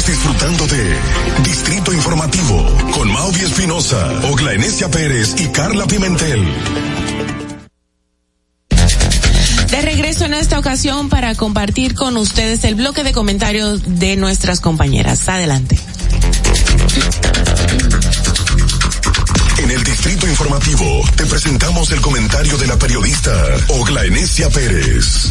[0.00, 0.96] Estás disfrutando de
[1.42, 6.42] Distrito Informativo con Mauvi Espinosa, Ogla Enesia Pérez y Carla Pimentel.
[9.70, 14.60] De regreso en esta ocasión para compartir con ustedes el bloque de comentarios de nuestras
[14.60, 15.28] compañeras.
[15.28, 15.78] Adelante.
[19.58, 23.32] En el Distrito Informativo te presentamos el comentario de la periodista
[23.68, 25.30] Ogla Enesia Pérez.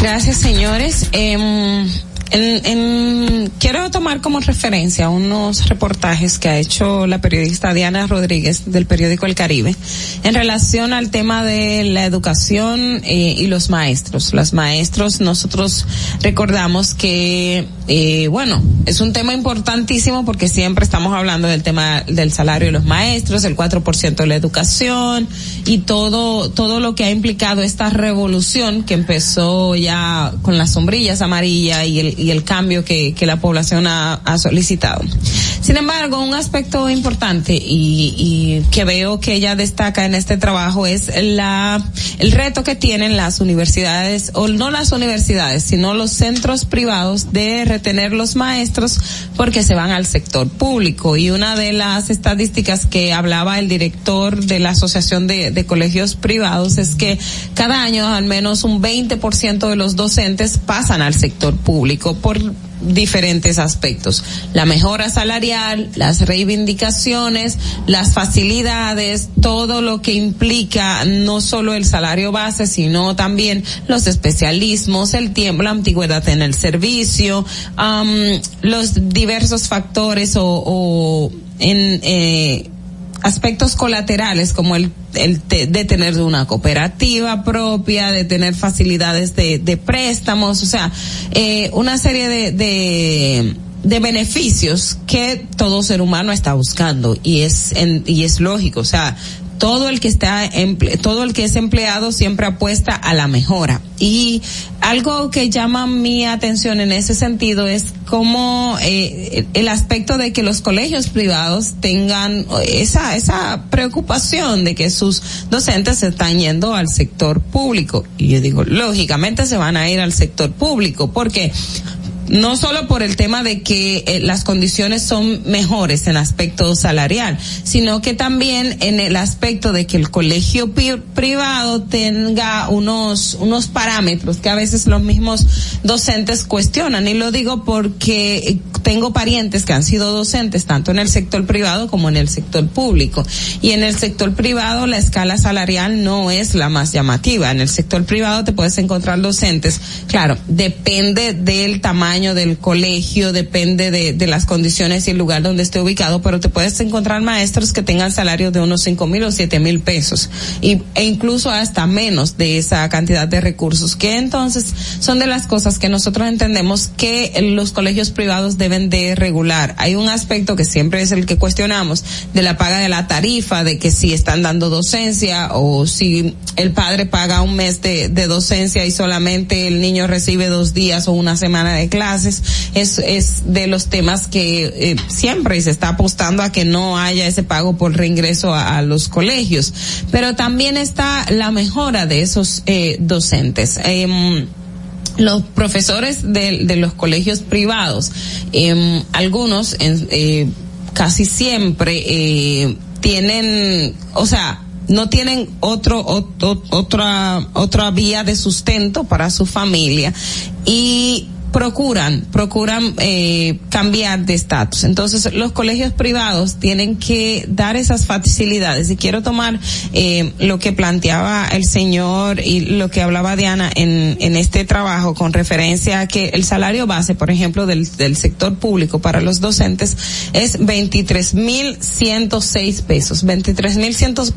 [0.00, 1.08] Gracias, señores.
[1.12, 1.86] Em,
[2.30, 8.62] en- en- quiero tomar como referencia unos reportajes que ha hecho la periodista Diana Rodríguez
[8.70, 9.74] del periódico El Caribe
[10.22, 14.32] en relación al tema de la educación eh, y los maestros.
[14.32, 15.86] Los maestros, nosotros
[16.22, 22.32] recordamos que, eh, bueno, es un tema importantísimo porque siempre estamos hablando del tema del
[22.32, 25.28] salario de los maestros, el 4% de la educación
[25.66, 31.22] y todo, todo lo que ha implicado esta revolución que empezó ya con las sombrillas
[31.22, 35.02] amarillas y el, y el cambio que, que la población ha, ha solicitado.
[35.64, 40.86] Sin embargo, un aspecto importante y, y que veo que ella destaca en este trabajo
[40.86, 41.82] es la,
[42.18, 47.64] el reto que tienen las universidades, o no las universidades, sino los centros privados de
[47.64, 48.98] retener los maestros
[49.36, 51.16] porque se van al sector público.
[51.16, 56.14] Y una de las estadísticas que hablaba el director de la Asociación de, de Colegios
[56.14, 57.18] Privados es que
[57.54, 62.38] cada año al menos un 20% de los docentes pasan al sector público por
[62.82, 64.22] diferentes aspectos.
[64.52, 67.56] La mejora salarial, las reivindicaciones,
[67.86, 75.14] las facilidades, todo lo que implica no solo el salario base, sino también los especialismos,
[75.14, 82.70] el tiempo, la antigüedad en el servicio, am, los diversos factores o, o en, eh,
[83.24, 89.58] aspectos colaterales como el, el te- de tener una cooperativa propia, de tener facilidades de,
[89.58, 90.92] de préstamos, o sea,
[91.32, 97.72] eh, una serie de, de, de beneficios que todo ser humano está buscando y es,
[97.72, 99.16] en, y es lógico, o sea,
[99.64, 100.50] todo el que está
[101.00, 103.80] todo el que es empleado siempre apuesta a la mejora.
[103.98, 104.42] Y
[104.82, 110.42] algo que llama mi atención en ese sentido es cómo eh, el aspecto de que
[110.42, 116.88] los colegios privados tengan esa esa preocupación de que sus docentes se están yendo al
[116.88, 118.04] sector público.
[118.18, 121.50] Y yo digo lógicamente se van a ir al sector público porque
[122.28, 127.38] no solo por el tema de que eh, las condiciones son mejores en aspecto salarial,
[127.64, 134.38] sino que también en el aspecto de que el colegio privado tenga unos unos parámetros
[134.38, 135.46] que a veces los mismos
[135.82, 137.06] docentes cuestionan.
[137.08, 141.46] Y lo digo porque eh, tengo parientes que han sido docentes tanto en el sector
[141.46, 143.24] privado como en el sector público.
[143.60, 147.50] Y en el sector privado la escala salarial no es la más llamativa.
[147.50, 153.90] En el sector privado te puedes encontrar docentes claro depende del tamaño del colegio depende
[153.90, 157.72] de, de las condiciones y el lugar donde esté ubicado pero te puedes encontrar maestros
[157.72, 160.30] que tengan salarios de unos cinco mil o siete mil pesos
[160.60, 164.66] y, e incluso hasta menos de esa cantidad de recursos que entonces
[165.00, 169.74] son de las cosas que nosotros entendemos que los colegios privados deben de regular.
[169.78, 173.64] Hay un aspecto que siempre es el que cuestionamos de la paga de la tarifa,
[173.64, 178.26] de que si están dando docencia o si el padre paga un mes de, de
[178.28, 182.42] docencia y solamente el niño recibe dos días o una semana de clases,
[182.74, 187.42] es, de los temas que eh, siempre se está apostando a que no haya ese
[187.42, 189.72] pago por reingreso a, a los colegios.
[190.10, 193.80] Pero también está la mejora de esos eh, docentes.
[193.84, 194.46] Em,
[195.16, 198.12] los profesores de, los colegios privados,
[198.52, 200.46] eh, algunos, eh,
[200.92, 209.04] casi siempre, eh, tienen, o sea, no tienen otro, otro, otra, otra vía de sustento
[209.04, 210.12] para su familia
[210.64, 214.82] y procuran, procuran eh, cambiar de estatus.
[214.82, 218.90] Entonces, los colegios privados tienen que dar esas facilidades.
[218.90, 219.60] Y quiero tomar
[219.92, 225.14] eh, lo que planteaba el señor y lo que hablaba Diana en, en este trabajo
[225.14, 229.40] con referencia a que el salario base, por ejemplo, del, del sector público para los
[229.40, 229.96] docentes
[230.32, 233.24] es 23.106 pesos.
[233.24, 234.32] 23.106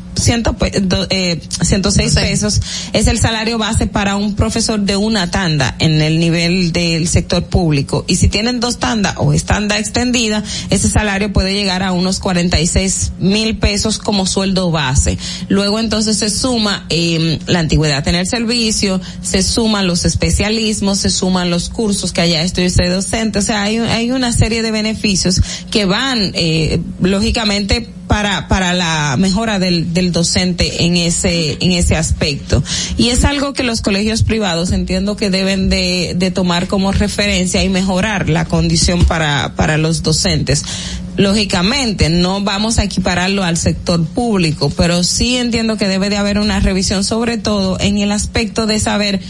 [1.10, 2.60] eh, 106 pesos
[2.92, 7.44] es el salario base para un profesor de una tanda en el nivel del sector
[7.44, 8.04] público.
[8.06, 12.20] Y si tienen dos tandas o es tanda extendida, ese salario puede llegar a unos
[12.20, 15.18] 46 mil pesos como sueldo base.
[15.48, 21.10] Luego entonces se suma eh, la antigüedad en el servicio, se suman los especialismos, se
[21.10, 23.38] suman los cursos que estudiado ese docente.
[23.38, 25.40] O sea, hay, hay una serie de beneficios
[25.70, 31.96] que van, eh, lógicamente, para para la mejora del, del docente en ese en ese
[31.96, 32.64] aspecto.
[32.96, 37.62] Y es algo que los colegios privados entiendo que deben de, de tomar como referencia
[37.62, 40.64] y mejorar la condición para para los docentes.
[41.16, 46.38] Lógicamente no vamos a equipararlo al sector público pero sí entiendo que debe de haber
[46.38, 49.20] una revisión sobre todo en el aspecto de saber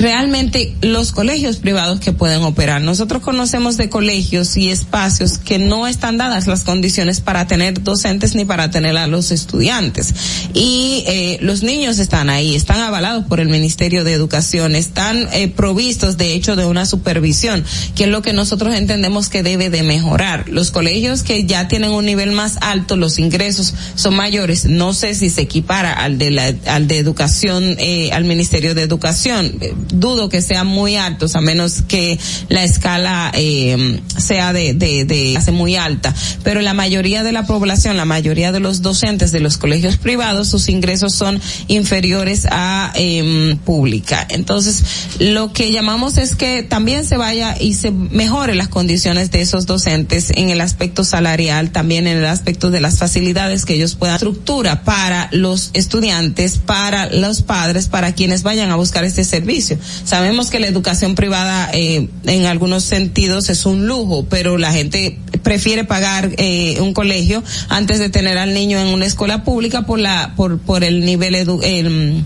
[0.00, 2.80] realmente los colegios privados que pueden operar.
[2.80, 8.34] Nosotros conocemos de colegios y espacios que no están dadas las condiciones para tener docentes
[8.34, 10.14] ni para tener a los estudiantes.
[10.54, 15.48] Y eh, los niños están ahí, están avalados por el Ministerio de Educación, están eh,
[15.48, 17.64] provistos de hecho de una supervisión,
[17.94, 20.48] que es lo que nosotros entendemos que debe de mejorar.
[20.48, 25.14] Los colegios que ya tienen un nivel más alto, los ingresos son mayores, no sé
[25.14, 29.52] si se equipara al de la, al de educación, eh, al Ministerio de Educación.
[29.92, 32.18] Dudo que sean muy altos a menos que
[32.48, 36.14] la escala eh, sea de, de, de hace muy alta.
[36.42, 40.48] Pero la mayoría de la población la mayoría de los docentes de los colegios privados
[40.48, 44.26] sus ingresos son inferiores a eh, pública.
[44.30, 44.82] Entonces
[45.18, 49.66] lo que llamamos es que también se vaya y se mejore las condiciones de esos
[49.66, 54.16] docentes en el aspecto salarial también en el aspecto de las facilidades que ellos puedan
[54.16, 60.50] estructura para los estudiantes para los padres para quienes vayan a buscar este servicio Sabemos
[60.50, 65.84] que la educación privada eh, en algunos sentidos es un lujo, pero la gente prefiere
[65.84, 70.34] pagar eh, un colegio antes de tener al niño en una escuela pública por la
[70.36, 72.24] por por el nivel edu el,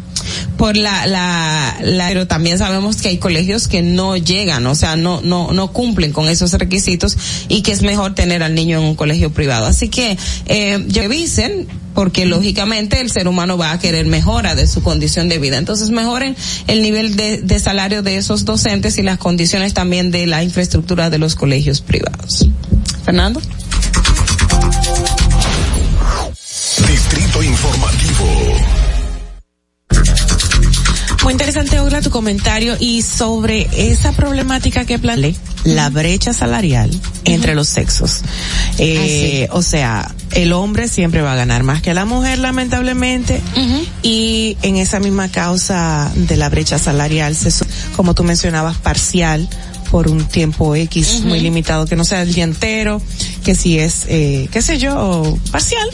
[0.57, 4.95] por la, la, la pero también sabemos que hay colegios que no llegan, o sea,
[4.95, 7.19] no no no cumplen con esos requisitos
[7.49, 9.67] y que es mejor tener al niño en un colegio privado.
[9.67, 10.17] Así que
[10.47, 15.39] eh, revisen porque lógicamente el ser humano va a querer mejora de su condición de
[15.39, 15.59] vida.
[15.59, 20.27] Entonces mejoren el nivel de, de salario de esos docentes y las condiciones también de
[20.27, 22.49] la infraestructura de los colegios privados.
[23.05, 23.41] Fernando.
[26.87, 28.84] Distrito Informativo.
[31.25, 35.35] Muy interesante, Ogla, tu comentario y sobre esa problemática que planteé,
[35.65, 36.91] la brecha salarial
[37.25, 38.21] entre los sexos.
[38.77, 43.41] Eh, O sea, el hombre siempre va a ganar más que la mujer, lamentablemente,
[44.03, 47.51] y en esa misma causa de la brecha salarial, se,
[47.97, 49.49] como tú mencionabas, parcial,
[49.95, 53.01] por un tiempo X muy limitado, que no sea el día entero,
[53.45, 55.89] que si es, eh, qué sé yo, parcial,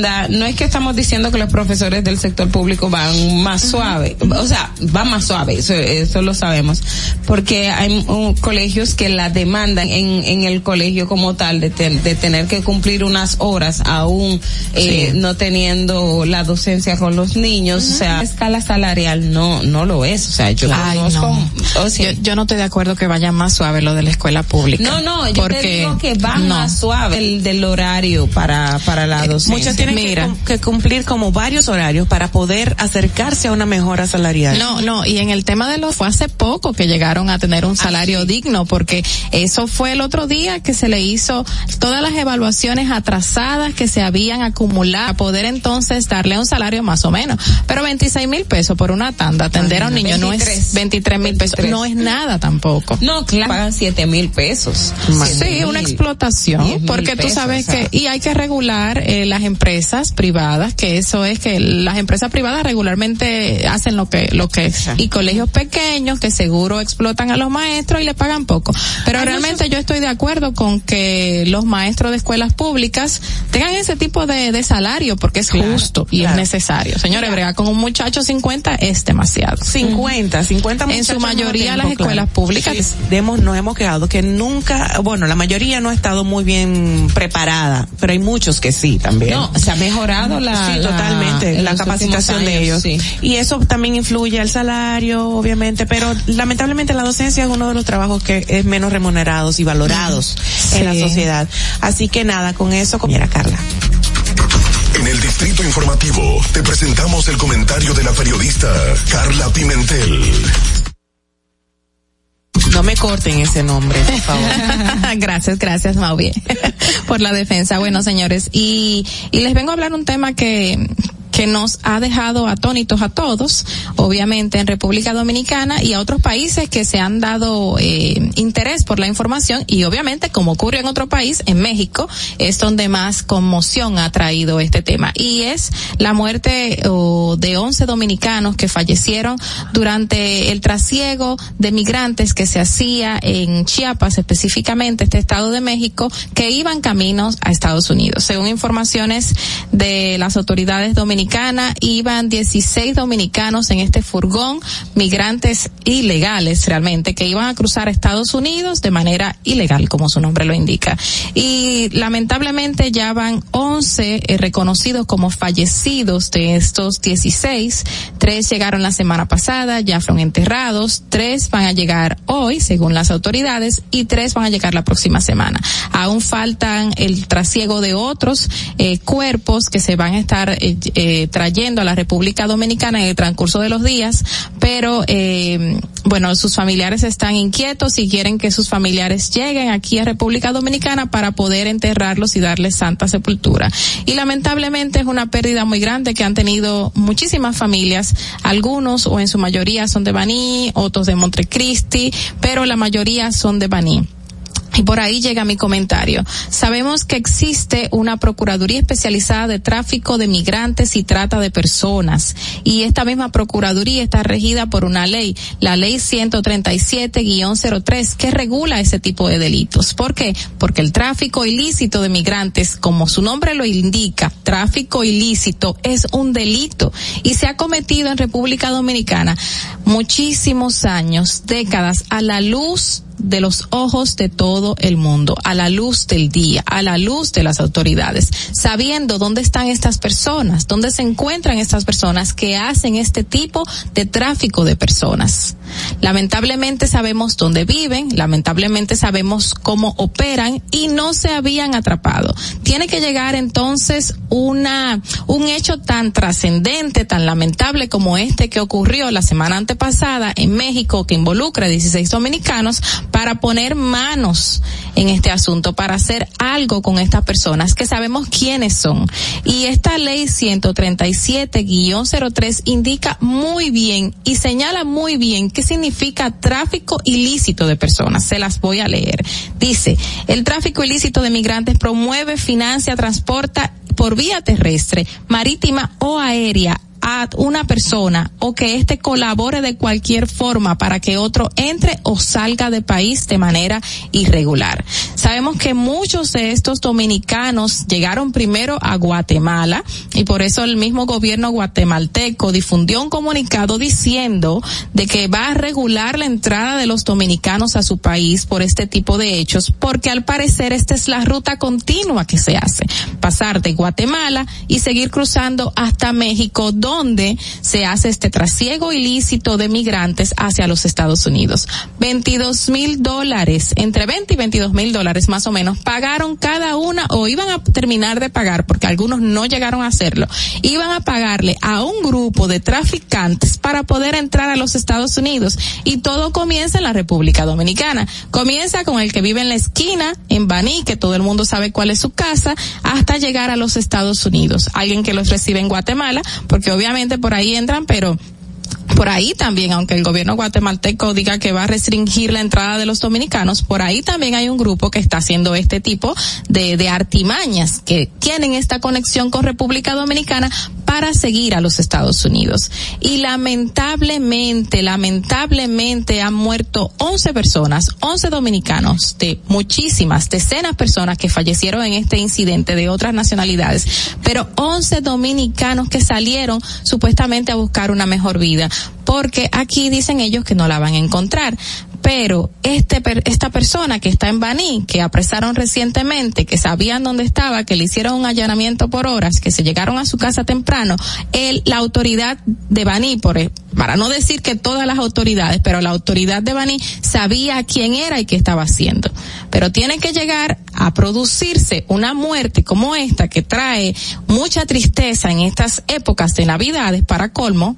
[0.00, 4.16] Da- No es que estamos diciendo que los profesores del sector público van más suave,
[4.20, 6.82] o sea, van más suave, eso, eso lo sabemos,
[7.26, 12.02] porque hay uh, colegios que la demandan en, en el colegio como tal de, ten-
[12.02, 14.40] de tener que cumplir unas horas aún
[14.74, 15.18] eh, Sí.
[15.18, 20.26] no teniendo la docencia con los niños, o sea, escala salarial no no lo es,
[20.28, 21.82] o sea, yo Ay, conozco, no.
[21.84, 24.10] o sea, yo, yo no estoy de acuerdo que vaya más suave lo de la
[24.10, 24.82] escuela pública.
[24.84, 26.46] no, no, yo porque te digo que va no.
[26.54, 29.54] más suave el del horario para para la docencia.
[29.56, 34.06] Muchos tienen que, cum- que cumplir como varios horarios para poder acercarse a una mejora
[34.06, 34.58] salarial.
[34.58, 37.64] No, no, y en el tema de los, fue hace poco que llegaron a tener
[37.64, 41.44] un salario digno, porque eso fue el otro día que se le hizo
[41.78, 47.04] todas las evaluaciones atrasadas que se habían acumulado, a poder entonces darle un salario más
[47.04, 47.38] o menos.
[47.66, 50.74] Pero 26 mil pesos por una tanda, atender a un niño no es 23.
[50.74, 51.70] 23 mil pesos, 23.
[51.70, 52.98] no es nada tampoco.
[53.00, 54.92] No, claro, pagan siete mil pesos.
[55.26, 60.74] Sí, una explotación, porque tú sabes que, y hay que regular eh, las empresas privadas,
[60.74, 65.50] que eso es que las empresas privadas regularmente hacen lo que, lo que, y colegios
[65.50, 68.72] pequeños que seguro explotan a los maestros y le pagan poco.
[69.04, 73.96] Pero realmente yo estoy de acuerdo con que los maestros de escuelas públicas tengan ese
[73.96, 76.98] tipo de, de salario, porque es justo y es necesario.
[76.98, 79.56] Señores, brega con un muchacho 50 es demasiado.
[79.64, 82.74] 50, 50 En su muchachos al mismo mayoría las escuelas públicas.
[82.74, 87.08] Sí, demos- nos hemos quedado que nunca, bueno, la mayoría no ha estado muy bien
[87.14, 89.32] preparada, pero hay muchos que sí también.
[89.32, 92.82] No, se ha mejorado la- Sí, la- totalmente, en la capacitación de ellos.
[92.82, 92.98] sí.
[93.22, 97.84] Y eso también influye al salario, obviamente, pero lamentablemente la docencia es uno de los
[97.84, 100.36] trabajos que es menos remunerados y valorados
[100.74, 101.48] en la sociedad.
[101.80, 103.58] Así que nada, con eso, comiera Carla.
[104.94, 108.68] En el Distrito Informativo te presentamos el comentario de la periodista
[109.10, 110.32] Carla Pimentel.
[112.82, 114.50] Me corten ese nombre, por favor.
[115.16, 116.32] gracias, gracias, Mauvie,
[117.06, 117.78] por la defensa.
[117.78, 120.88] Bueno, señores, y, y les vengo a hablar un tema que,
[121.32, 123.64] que nos ha dejado atónitos a todos,
[123.96, 128.98] obviamente en República Dominicana y a otros países que se han dado eh, interés por
[128.98, 133.98] la información y obviamente como ocurre en otro país, en México, es donde más conmoción
[133.98, 139.36] ha traído este tema y es la muerte oh, de 11 dominicanos que fallecieron
[139.72, 146.10] durante el trasiego de migrantes que se hacía en Chiapas, específicamente este estado de México,
[146.34, 148.24] que iban caminos a Estados Unidos.
[148.24, 149.34] Según informaciones
[149.72, 151.21] de las autoridades dominicanas,
[151.80, 154.60] iban 16 dominicanos en este furgón,
[154.94, 160.44] migrantes ilegales realmente, que iban a cruzar Estados Unidos de manera ilegal, como su nombre
[160.44, 160.96] lo indica.
[161.34, 167.84] Y lamentablemente ya van 11 eh, reconocidos como fallecidos de estos 16.
[168.18, 171.04] Tres llegaron la semana pasada, ya fueron enterrados.
[171.08, 175.20] Tres van a llegar hoy, según las autoridades, y tres van a llegar la próxima
[175.20, 175.60] semana.
[175.92, 180.76] Aún faltan el trasiego de otros eh, cuerpos que se van a estar eh,
[181.12, 184.24] eh, trayendo a la República Dominicana en el transcurso de los días,
[184.58, 190.04] pero eh, bueno, sus familiares están inquietos y quieren que sus familiares lleguen aquí a
[190.04, 193.70] República Dominicana para poder enterrarlos y darles santa sepultura.
[194.06, 199.28] Y lamentablemente es una pérdida muy grande que han tenido muchísimas familias, algunos o en
[199.28, 204.08] su mayoría son de Baní, otros de Montecristi, pero la mayoría son de Baní.
[204.76, 206.24] Y por ahí llega mi comentario.
[206.48, 212.36] Sabemos que existe una Procuraduría especializada de tráfico de migrantes y trata de personas.
[212.64, 219.00] Y esta misma Procuraduría está regida por una ley, la ley 137-03, que regula ese
[219.00, 219.94] tipo de delitos.
[219.94, 220.34] ¿Por qué?
[220.58, 226.32] Porque el tráfico ilícito de migrantes, como su nombre lo indica, tráfico ilícito es un
[226.32, 226.92] delito
[227.22, 229.36] y se ha cometido en República Dominicana
[229.84, 235.68] muchísimos años, décadas, a la luz de los ojos de todo el mundo, a la
[235.68, 240.90] luz del día, a la luz de las autoridades, sabiendo dónde están estas personas, dónde
[240.90, 245.56] se encuentran estas personas que hacen este tipo de tráfico de personas.
[246.00, 252.34] Lamentablemente sabemos dónde viven, lamentablemente sabemos cómo operan y no se habían atrapado.
[252.62, 259.10] Tiene que llegar entonces una, un hecho tan trascendente, tan lamentable como este que ocurrió
[259.10, 262.82] la semana antepasada en México que involucra a 16 dominicanos
[263.12, 264.60] para poner manos
[264.96, 269.06] en este asunto, para hacer algo con estas personas que sabemos quiénes son.
[269.44, 277.66] Y esta ley 137-03 indica muy bien y señala muy bien qué significa tráfico ilícito
[277.66, 278.24] de personas.
[278.24, 279.24] Se las voy a leer.
[279.60, 286.80] Dice, el tráfico ilícito de migrantes promueve, financia, transporta por vía terrestre, marítima o aérea
[287.02, 292.18] a una persona o que éste colabore de cualquier forma para que otro entre o
[292.18, 293.80] salga de país de manera
[294.12, 294.84] irregular.
[295.16, 299.84] Sabemos que muchos de estos dominicanos llegaron primero a Guatemala
[300.14, 304.62] y por eso el mismo gobierno guatemalteco difundió un comunicado diciendo
[304.94, 308.86] de que va a regular la entrada de los dominicanos a su país por este
[308.86, 312.86] tipo de hechos, porque al parecer esta es la ruta continua que se hace,
[313.20, 316.91] pasar de Guatemala y seguir cruzando hasta México, donde
[317.60, 321.66] se hace este trasiego ilícito de migrantes hacia los Estados Unidos.
[322.00, 327.06] 22 mil dólares, entre 20 y 22 mil dólares más o menos, pagaron cada una
[327.08, 330.26] o iban a terminar de pagar, porque algunos no llegaron a hacerlo,
[330.60, 335.58] iban a pagarle a un grupo de traficantes para poder entrar a los Estados Unidos.
[335.84, 338.06] Y todo comienza en la República Dominicana.
[338.30, 341.72] Comienza con el que vive en la esquina, en Baní, que todo el mundo sabe
[341.72, 344.68] cuál es su casa, hasta llegar a los Estados Unidos.
[344.74, 346.81] Alguien que los recibe en Guatemala, porque obviamente
[347.18, 348.18] por ahí entran, pero
[348.96, 352.86] por ahí también, aunque el gobierno guatemalteco diga que va a restringir la entrada de
[352.86, 356.14] los dominicanos, por ahí también hay un grupo que está haciendo este tipo
[356.48, 360.50] de, de artimañas, que tienen esta conexión con República Dominicana
[360.84, 362.70] para seguir a los Estados Unidos.
[363.00, 371.30] Y lamentablemente, lamentablemente han muerto 11 personas, 11 dominicanos, de muchísimas, decenas de personas que
[371.30, 373.86] fallecieron en este incidente de otras nacionalidades,
[374.22, 378.68] pero 11 dominicanos que salieron supuestamente a buscar una mejor vida
[379.12, 381.54] porque aquí dicen ellos que no la van a encontrar.
[382.00, 387.64] Pero este, esta persona que está en Baní, que apresaron recientemente, que sabían dónde estaba,
[387.64, 390.96] que le hicieron un allanamiento por horas, que se llegaron a su casa temprano,
[391.32, 395.82] él, la autoridad de Baní, por, e, para no decir que todas las autoridades, pero
[395.82, 399.10] la autoridad de Baní sabía quién era y qué estaba haciendo.
[399.50, 403.94] Pero tiene que llegar a producirse una muerte como esta que trae
[404.26, 407.76] mucha tristeza en estas épocas de Navidades para colmo,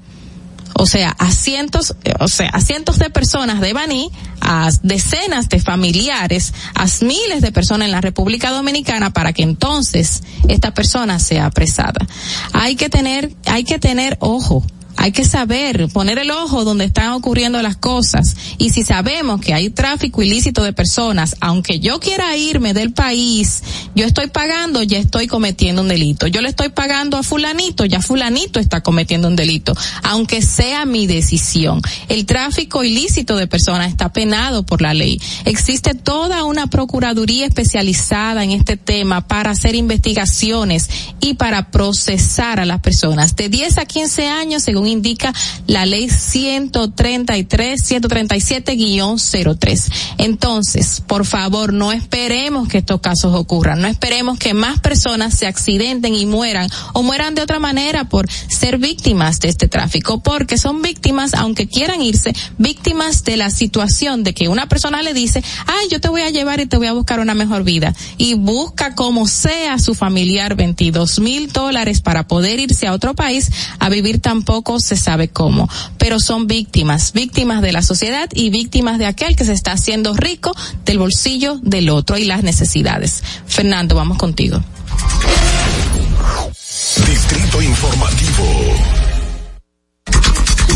[0.75, 4.11] o sea, a cientos, o sea, a cientos de personas de Baní,
[4.41, 10.23] a decenas de familiares, a miles de personas en la República Dominicana para que entonces
[10.49, 12.07] esta persona sea apresada.
[12.53, 14.65] Hay que tener, hay que tener ojo
[14.97, 19.55] hay que saber poner el ojo donde están ocurriendo las cosas y si sabemos que
[19.55, 23.63] hay tráfico ilícito de personas, aunque yo quiera irme del país,
[23.95, 26.27] yo estoy pagando, ya estoy cometiendo un delito.
[26.27, 31.07] Yo le estoy pagando a fulanito, ya fulanito está cometiendo un delito, aunque sea mi
[31.07, 31.81] decisión.
[32.09, 35.21] El tráfico ilícito de personas está penado por la ley.
[35.45, 40.89] Existe toda una procuraduría especializada en este tema para hacer investigaciones
[41.21, 45.33] y para procesar a las personas de 10 a 15 años según indica
[45.67, 49.93] la ley 133, 137-03.
[50.19, 55.47] Entonces, por favor, no esperemos que estos casos ocurran, no esperemos que más personas se
[55.47, 60.59] accidenten y mueran o mueran de otra manera por ser víctimas de este tráfico, porque
[60.59, 65.43] son víctimas, aunque quieran irse, víctimas de la situación de que una persona le dice,
[65.67, 68.35] ay, yo te voy a llevar y te voy a buscar una mejor vida y
[68.35, 73.89] busca como sea su familiar 22 mil dólares para poder irse a otro país a
[73.89, 75.69] vivir tampoco se sabe cómo,
[75.99, 80.15] pero son víctimas, víctimas de la sociedad y víctimas de aquel que se está haciendo
[80.15, 83.23] rico del bolsillo del otro y las necesidades.
[83.47, 84.63] Fernando, vamos contigo.
[87.07, 88.45] Distrito Informativo.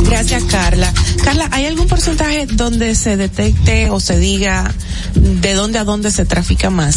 [0.04, 0.92] Gracias, Carla.
[1.22, 4.72] Carla, ¿hay algún porcentaje donde se detecte o se diga
[5.14, 6.96] de dónde a dónde se trafica más?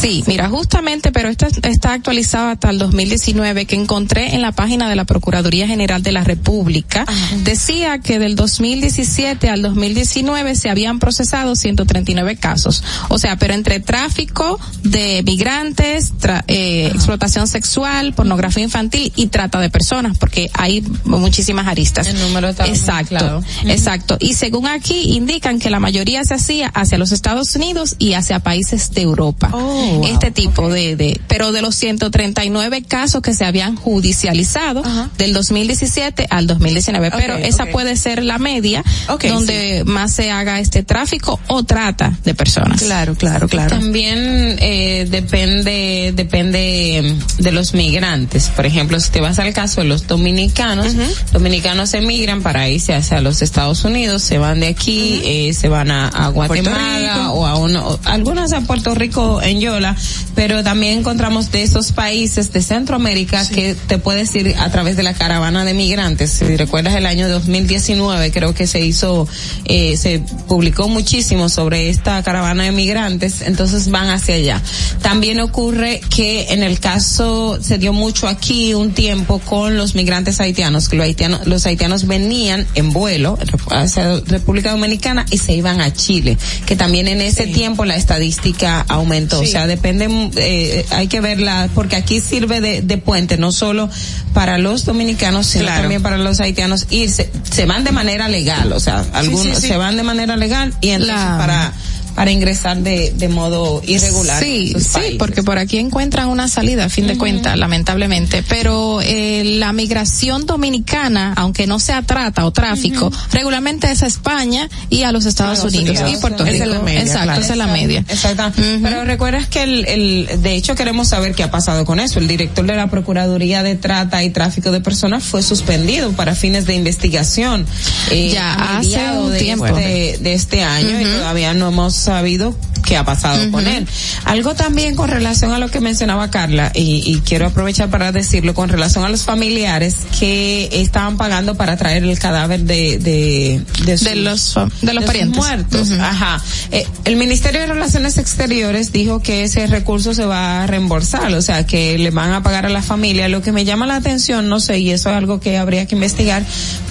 [0.00, 4.88] Sí, mira, justamente, pero esto está actualizado hasta el 2019 que encontré en la página
[4.88, 7.04] de la Procuraduría General de la República.
[7.42, 12.84] Decía que del 2017 al 2019 se habían procesado 139 casos.
[13.08, 16.12] O sea, pero entre tráfico de migrantes,
[16.46, 22.06] eh, explotación sexual, pornografía infantil y trata de personas, porque hay muchísimas aristas.
[22.06, 23.42] El número está exacto, claro.
[23.66, 24.16] exacto.
[24.20, 28.38] Y según aquí indican que la mayoría se hacía hacia los Estados Unidos y hacia
[28.40, 29.50] países de Europa.
[29.52, 34.82] Oh, este tipo de, de, pero de los 139 casos que se habían judicializado
[35.16, 38.84] del 2017 al 2019, pero Ok, esa puede ser la media
[39.28, 42.82] donde más se haga este tráfico o trata de personas.
[42.82, 43.70] Claro, claro, claro.
[43.70, 48.48] También eh, depende depende mm, de los migrantes.
[48.48, 50.94] Por ejemplo, si te vas al caso de los dominicanos,
[51.32, 55.90] dominicanos emigran para irse hacia los Estados Unidos, se van de aquí, eh, se van
[55.90, 59.96] a, a Guatemala o a uno, algunos a Puerto Rico en York Venezuela,
[60.34, 65.02] pero también encontramos de esos países de Centroamérica que te puedes ir a través de
[65.02, 66.30] la caravana de migrantes.
[66.30, 69.26] Si recuerdas el año 2019, creo que se hizo,
[69.64, 74.62] eh, se publicó muchísimo sobre esta caravana de migrantes, entonces van hacia allá.
[75.02, 80.40] También ocurre que en el caso, se dio mucho aquí un tiempo con los migrantes
[80.40, 83.38] haitianos, que los haitianos, los haitianos venían en vuelo
[83.70, 86.36] hacia República Dominicana y se iban a Chile,
[86.66, 89.40] que también en ese tiempo la estadística aumentó.
[89.40, 93.88] O sea, depende, eh, hay que verla, porque aquí sirve de, de puente, no solo
[94.34, 95.82] para los dominicanos, sino Claro.
[95.82, 99.68] también para los haitianos irse, se van de manera legal, o sea, algunos sí, sí.
[99.68, 101.72] se van de manera legal y entonces La- para
[102.18, 104.42] para ingresar de, de modo irregular.
[104.42, 105.14] Sí, sí, países.
[105.20, 108.42] porque por aquí encuentran una salida, a fin de cuentas, lamentablemente.
[108.48, 114.68] Pero eh, la migración dominicana, aunque no sea trata o tráfico, regularmente es a España
[114.90, 116.18] y a los Estados Unidos, Unidos.
[116.18, 116.64] y Puerto Rico.
[116.64, 117.40] es la media, Exacto, claro.
[117.40, 118.00] esa es la media.
[118.08, 118.62] Exacto.
[118.82, 122.18] Pero recuerdas que el, el, de hecho queremos saber qué ha pasado con eso.
[122.18, 126.66] El director de la Procuraduría de Trata y Tráfico de Personas fue suspendido para fines
[126.66, 127.64] de investigación.
[128.10, 129.66] eh, Ya hace un de tiempo.
[129.68, 132.54] Este, de este año y todavía no hemos sabido
[132.84, 133.86] qué ha pasado con él.
[134.24, 138.54] Algo también con relación a lo que mencionaba Carla y, y quiero aprovechar para decirlo
[138.54, 143.98] con relación a los familiares que estaban pagando para traer el cadáver de de de,
[143.98, 145.36] sus- los de los parientes.
[145.36, 145.90] muertos.
[145.92, 146.42] Ajá.
[146.70, 151.42] Eh, el Ministerio de Relaciones Exteriores dijo que ese recurso se va a reembolsar, o
[151.42, 153.28] sea, que le van a pagar a la familia.
[153.28, 155.94] Lo que me llama la atención, no sé, y eso es algo que habría que
[155.94, 156.42] investigar,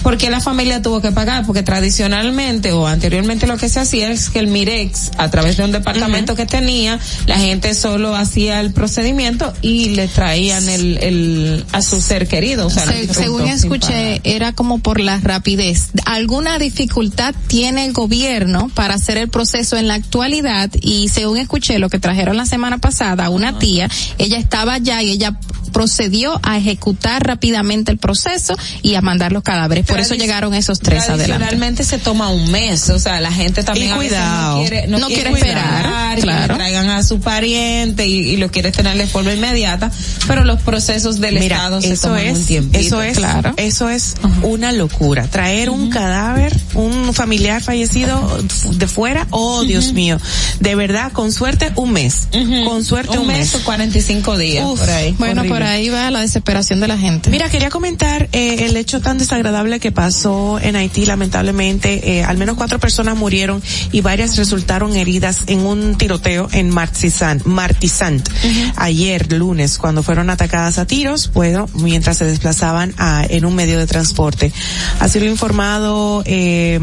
[0.02, 4.30] porque la familia tuvo que pagar, porque tradicionalmente o anteriormente lo que se hacía es
[4.30, 8.72] que el Mirex, a través de un departamento que tenía, la gente solo hacía el
[8.72, 14.20] procedimiento y le traían el, el a su ser querido, o sea, Se- según escuché,
[14.24, 15.88] era como por la rapidez.
[16.04, 20.70] ¿Alguna dificultad tiene el gobierno para hacer el proceso en la actualidad?
[20.80, 25.10] Y según escuché lo que trajeron la semana pasada, una tía, ella estaba allá y
[25.10, 25.38] ella
[25.68, 29.86] procedió a ejecutar rápidamente el proceso y a mandar los cadáveres.
[29.86, 31.26] Por eso llegaron esos tres adelante.
[31.26, 34.56] Tradicionalmente se toma un mes, o sea, la gente también Y a veces cuidado.
[34.58, 36.54] no quiere, No quiere esperar, que claro.
[36.56, 39.90] traigan a su pariente y, y lo quiere tener de forma inmediata,
[40.26, 42.78] pero los procesos del Mira, Estado se eso toman es, un tiempito.
[42.78, 43.18] eso es,
[43.56, 45.26] eso es una locura.
[45.28, 48.38] Traer un cadáver, un familiar fallecido
[48.72, 50.18] de fuera, oh Dios mío,
[50.60, 52.28] de verdad, con suerte un mes,
[52.64, 55.14] con suerte un, Un mes o 45 días, por ahí.
[55.18, 55.48] Bueno, Horrible.
[55.58, 57.30] Por ahí va la desesperación de la gente.
[57.30, 62.18] Mira, quería comentar eh, el hecho tan desagradable que pasó en Haití, lamentablemente.
[62.18, 63.62] Eh, al menos cuatro personas murieron
[63.92, 68.28] y varias resultaron heridas en un tiroteo en Martizan, Martizant.
[68.76, 73.78] Ayer, lunes, cuando fueron atacadas a tiros, bueno, mientras se desplazaban a- en un medio
[73.78, 74.52] de transporte.
[75.00, 76.78] Así lo informado, eh,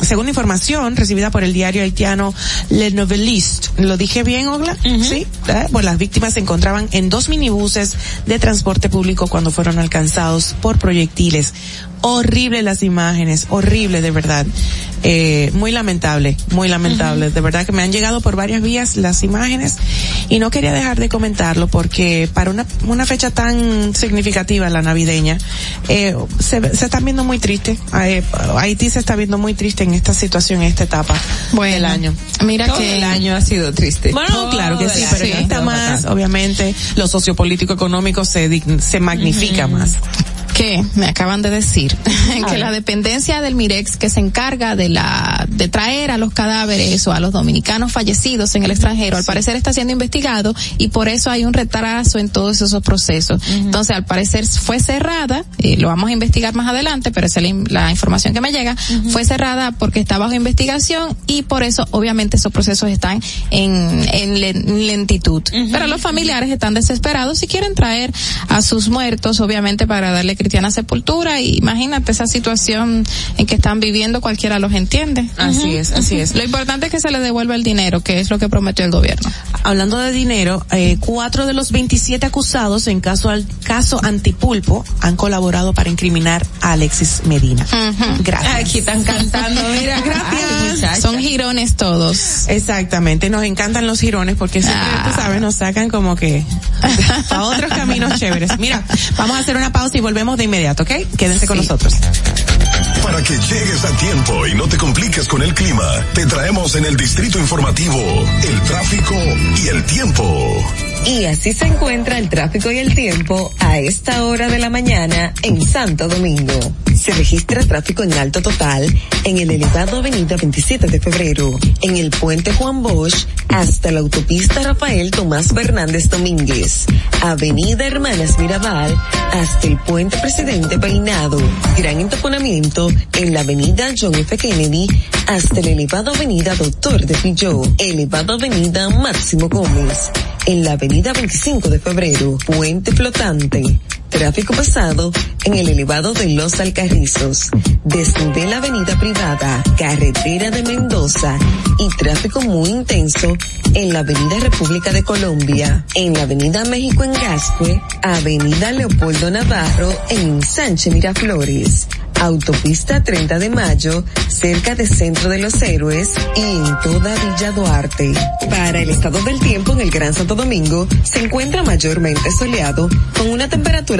[0.00, 2.34] según información recibida por el diario haitiano
[2.68, 3.68] Le Noveliste.
[3.82, 4.76] ¿Lo dije bien, Ogla?
[4.82, 5.26] Sí.
[5.48, 7.94] Eh, Pues las víctimas se encontraban en dos minibuses
[8.26, 11.54] de transporte público cuando fueron alcanzados por proyectiles.
[12.02, 14.46] Horrible las imágenes, horrible de verdad.
[15.02, 17.30] Eh, muy lamentable, muy lamentable.
[17.30, 19.76] De verdad que me han llegado por varias vías las imágenes
[20.28, 25.38] y no quería dejar de comentarlo porque para una, una fecha tan significativa, la navideña,
[25.88, 27.78] eh, se, se están viendo muy tristes.
[28.02, 28.22] Eh,
[28.56, 31.14] Haití se está viendo muy triste en esta situación, en esta etapa
[31.58, 32.14] del año.
[32.44, 34.12] Mira Todo que el año ha sido triste.
[34.12, 39.00] Bueno, Todo claro que sí, pero esta sido más, obviamente, lo sociopolítico económico se, se
[39.00, 39.96] magnifica más.
[40.60, 41.96] Que me acaban de decir
[42.50, 47.06] que la dependencia del Mirex que se encarga de la de traer a los cadáveres
[47.06, 51.08] o a los dominicanos fallecidos en el extranjero al parecer está siendo investigado y por
[51.08, 53.40] eso hay un retraso en todos esos procesos.
[53.50, 57.44] Entonces al parecer fue cerrada eh, lo vamos a investigar más adelante pero esa es
[57.44, 58.76] la, in- la información que me llega
[59.10, 64.40] fue cerrada porque está bajo investigación y por eso obviamente esos procesos están en, en
[64.40, 65.42] len- lentitud.
[65.72, 68.12] Pero los familiares están desesperados y quieren traer
[68.48, 73.04] a sus muertos obviamente para darle cristiana sepultura y imagínate esa situación
[73.38, 76.34] en que están viviendo cualquiera los entiende Así es, así es.
[76.34, 78.90] lo importante es que se les devuelva el dinero que es lo que prometió el
[78.90, 79.30] gobierno
[79.62, 85.14] Hablando de dinero, eh, cuatro de los 27 acusados en caso al caso Antipulpo han
[85.16, 87.66] colaborado para incriminar a Alexis Medina.
[88.20, 88.54] Gracias.
[88.54, 91.00] Aquí están cantando, mira, gracias.
[91.00, 95.10] son girones todos Exactamente, nos encantan los girones porque siempre, Ah.
[95.14, 96.42] tú sabes, nos sacan como que
[97.28, 98.58] a otros caminos chéveres.
[98.58, 98.82] Mira,
[99.18, 100.90] vamos a hacer una pausa y volvemos de inmediato, ¿ok?
[101.16, 101.94] Quédense con nosotros.
[103.02, 106.84] Para que llegues a tiempo y no te compliques con el clima, te traemos en
[106.86, 107.98] el distrito informativo
[108.42, 109.14] el tráfico
[109.62, 110.89] y el tiempo.
[111.06, 115.32] Y así se encuentra el tráfico y el tiempo a esta hora de la mañana
[115.42, 116.52] en Santo Domingo.
[116.94, 118.86] Se registra tráfico en alto total
[119.24, 124.62] en el elevado Avenida 27 de Febrero, en el puente Juan Bosch hasta la autopista
[124.62, 126.84] Rafael Tomás Fernández Domínguez,
[127.22, 128.94] Avenida Hermanas Mirabal
[129.32, 131.40] hasta el puente Presidente Peinado,
[131.78, 134.36] gran entaponamiento en la Avenida John F.
[134.36, 134.86] Kennedy
[135.26, 140.10] hasta el elevado Avenida Doctor de Filló, elevado Avenida Máximo Gómez,
[140.46, 143.62] en la Avenida 25 de Febrero, puente flotante.
[144.10, 145.12] Tráfico pasado
[145.44, 147.48] en el elevado de Los Alcarrizos,
[147.84, 151.38] desde la avenida privada, carretera de Mendoza
[151.78, 153.36] y tráfico muy intenso
[153.72, 159.94] en la avenida República de Colombia, en la avenida México en Gascue, avenida Leopoldo Navarro
[160.10, 161.86] en Sánchez Miraflores,
[162.20, 168.12] autopista 30 de Mayo, cerca de Centro de los Héroes y en toda Villa Duarte.
[168.50, 173.30] Para el estado del tiempo en el Gran Santo Domingo, se encuentra mayormente soleado con
[173.30, 173.99] una temperatura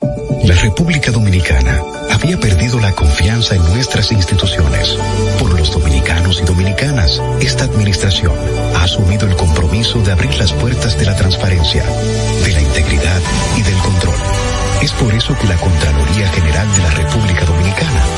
[0.00, 4.96] La República Dominicana había perdido la confianza en nuestras instituciones.
[5.40, 8.32] Por los dominicanos y dominicanas, esta administración
[8.76, 11.84] ha asumido el compromiso de abrir las puertas de la transparencia,
[12.44, 13.20] de la integridad
[13.56, 14.16] y del control.
[14.82, 18.17] Es por eso que la Contraloría General de la República Dominicana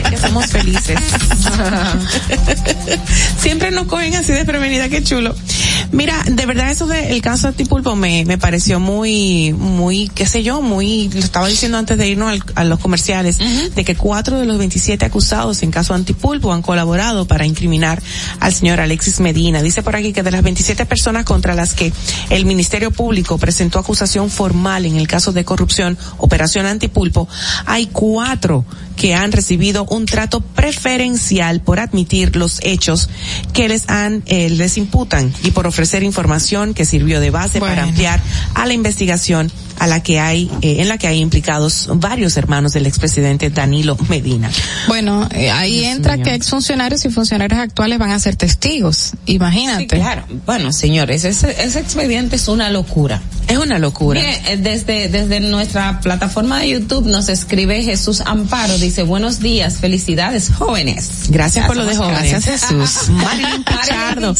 [0.21, 0.97] somos felices.
[3.37, 5.35] Siempre nos cogen así de prevenida, qué chulo.
[5.91, 10.43] Mira, de verdad eso del caso de Antipulpo me, me pareció muy, muy, qué sé
[10.43, 13.37] yo, muy, lo estaba diciendo antes de irnos al, a los comerciales,
[13.75, 18.01] de que cuatro de los 27 acusados en caso Antipulpo han colaborado para incriminar
[18.39, 19.61] al señor Alexis Medina.
[19.61, 21.91] Dice por aquí que de las 27 personas contra las que
[22.29, 27.27] el Ministerio Público presentó acusación formal en el caso de corrupción Operación Antipulpo,
[27.65, 28.65] hay cuatro
[28.95, 33.09] que han recibido un trato preferencial por admitir los hechos
[33.53, 37.83] que les han eh, les imputan y por ofrecer información que sirvió de base para
[37.83, 38.21] ampliar
[38.53, 39.51] a la investigación
[39.81, 43.97] a la que hay eh, en la que hay implicados varios hermanos del expresidente Danilo
[44.09, 44.51] Medina.
[44.87, 46.25] Bueno, eh, ahí Dios entra mío.
[46.25, 49.13] que exfuncionarios y funcionarios actuales van a ser testigos.
[49.25, 49.81] Imagínate.
[49.81, 50.23] Sí, claro.
[50.45, 53.23] Bueno, señores, ese, ese expediente es una locura.
[53.47, 54.21] Es una locura.
[54.21, 59.77] Mire, eh, desde, desde nuestra plataforma de YouTube nos escribe Jesús Amparo, dice, buenos días,
[59.77, 61.25] felicidades, jóvenes.
[61.29, 62.45] Gracias por lo de jóvenes.
[62.45, 62.45] jóvenes.
[62.45, 63.09] Jesús.
[63.09, 63.63] Marilyn.
[63.63, 64.35] Pichardo.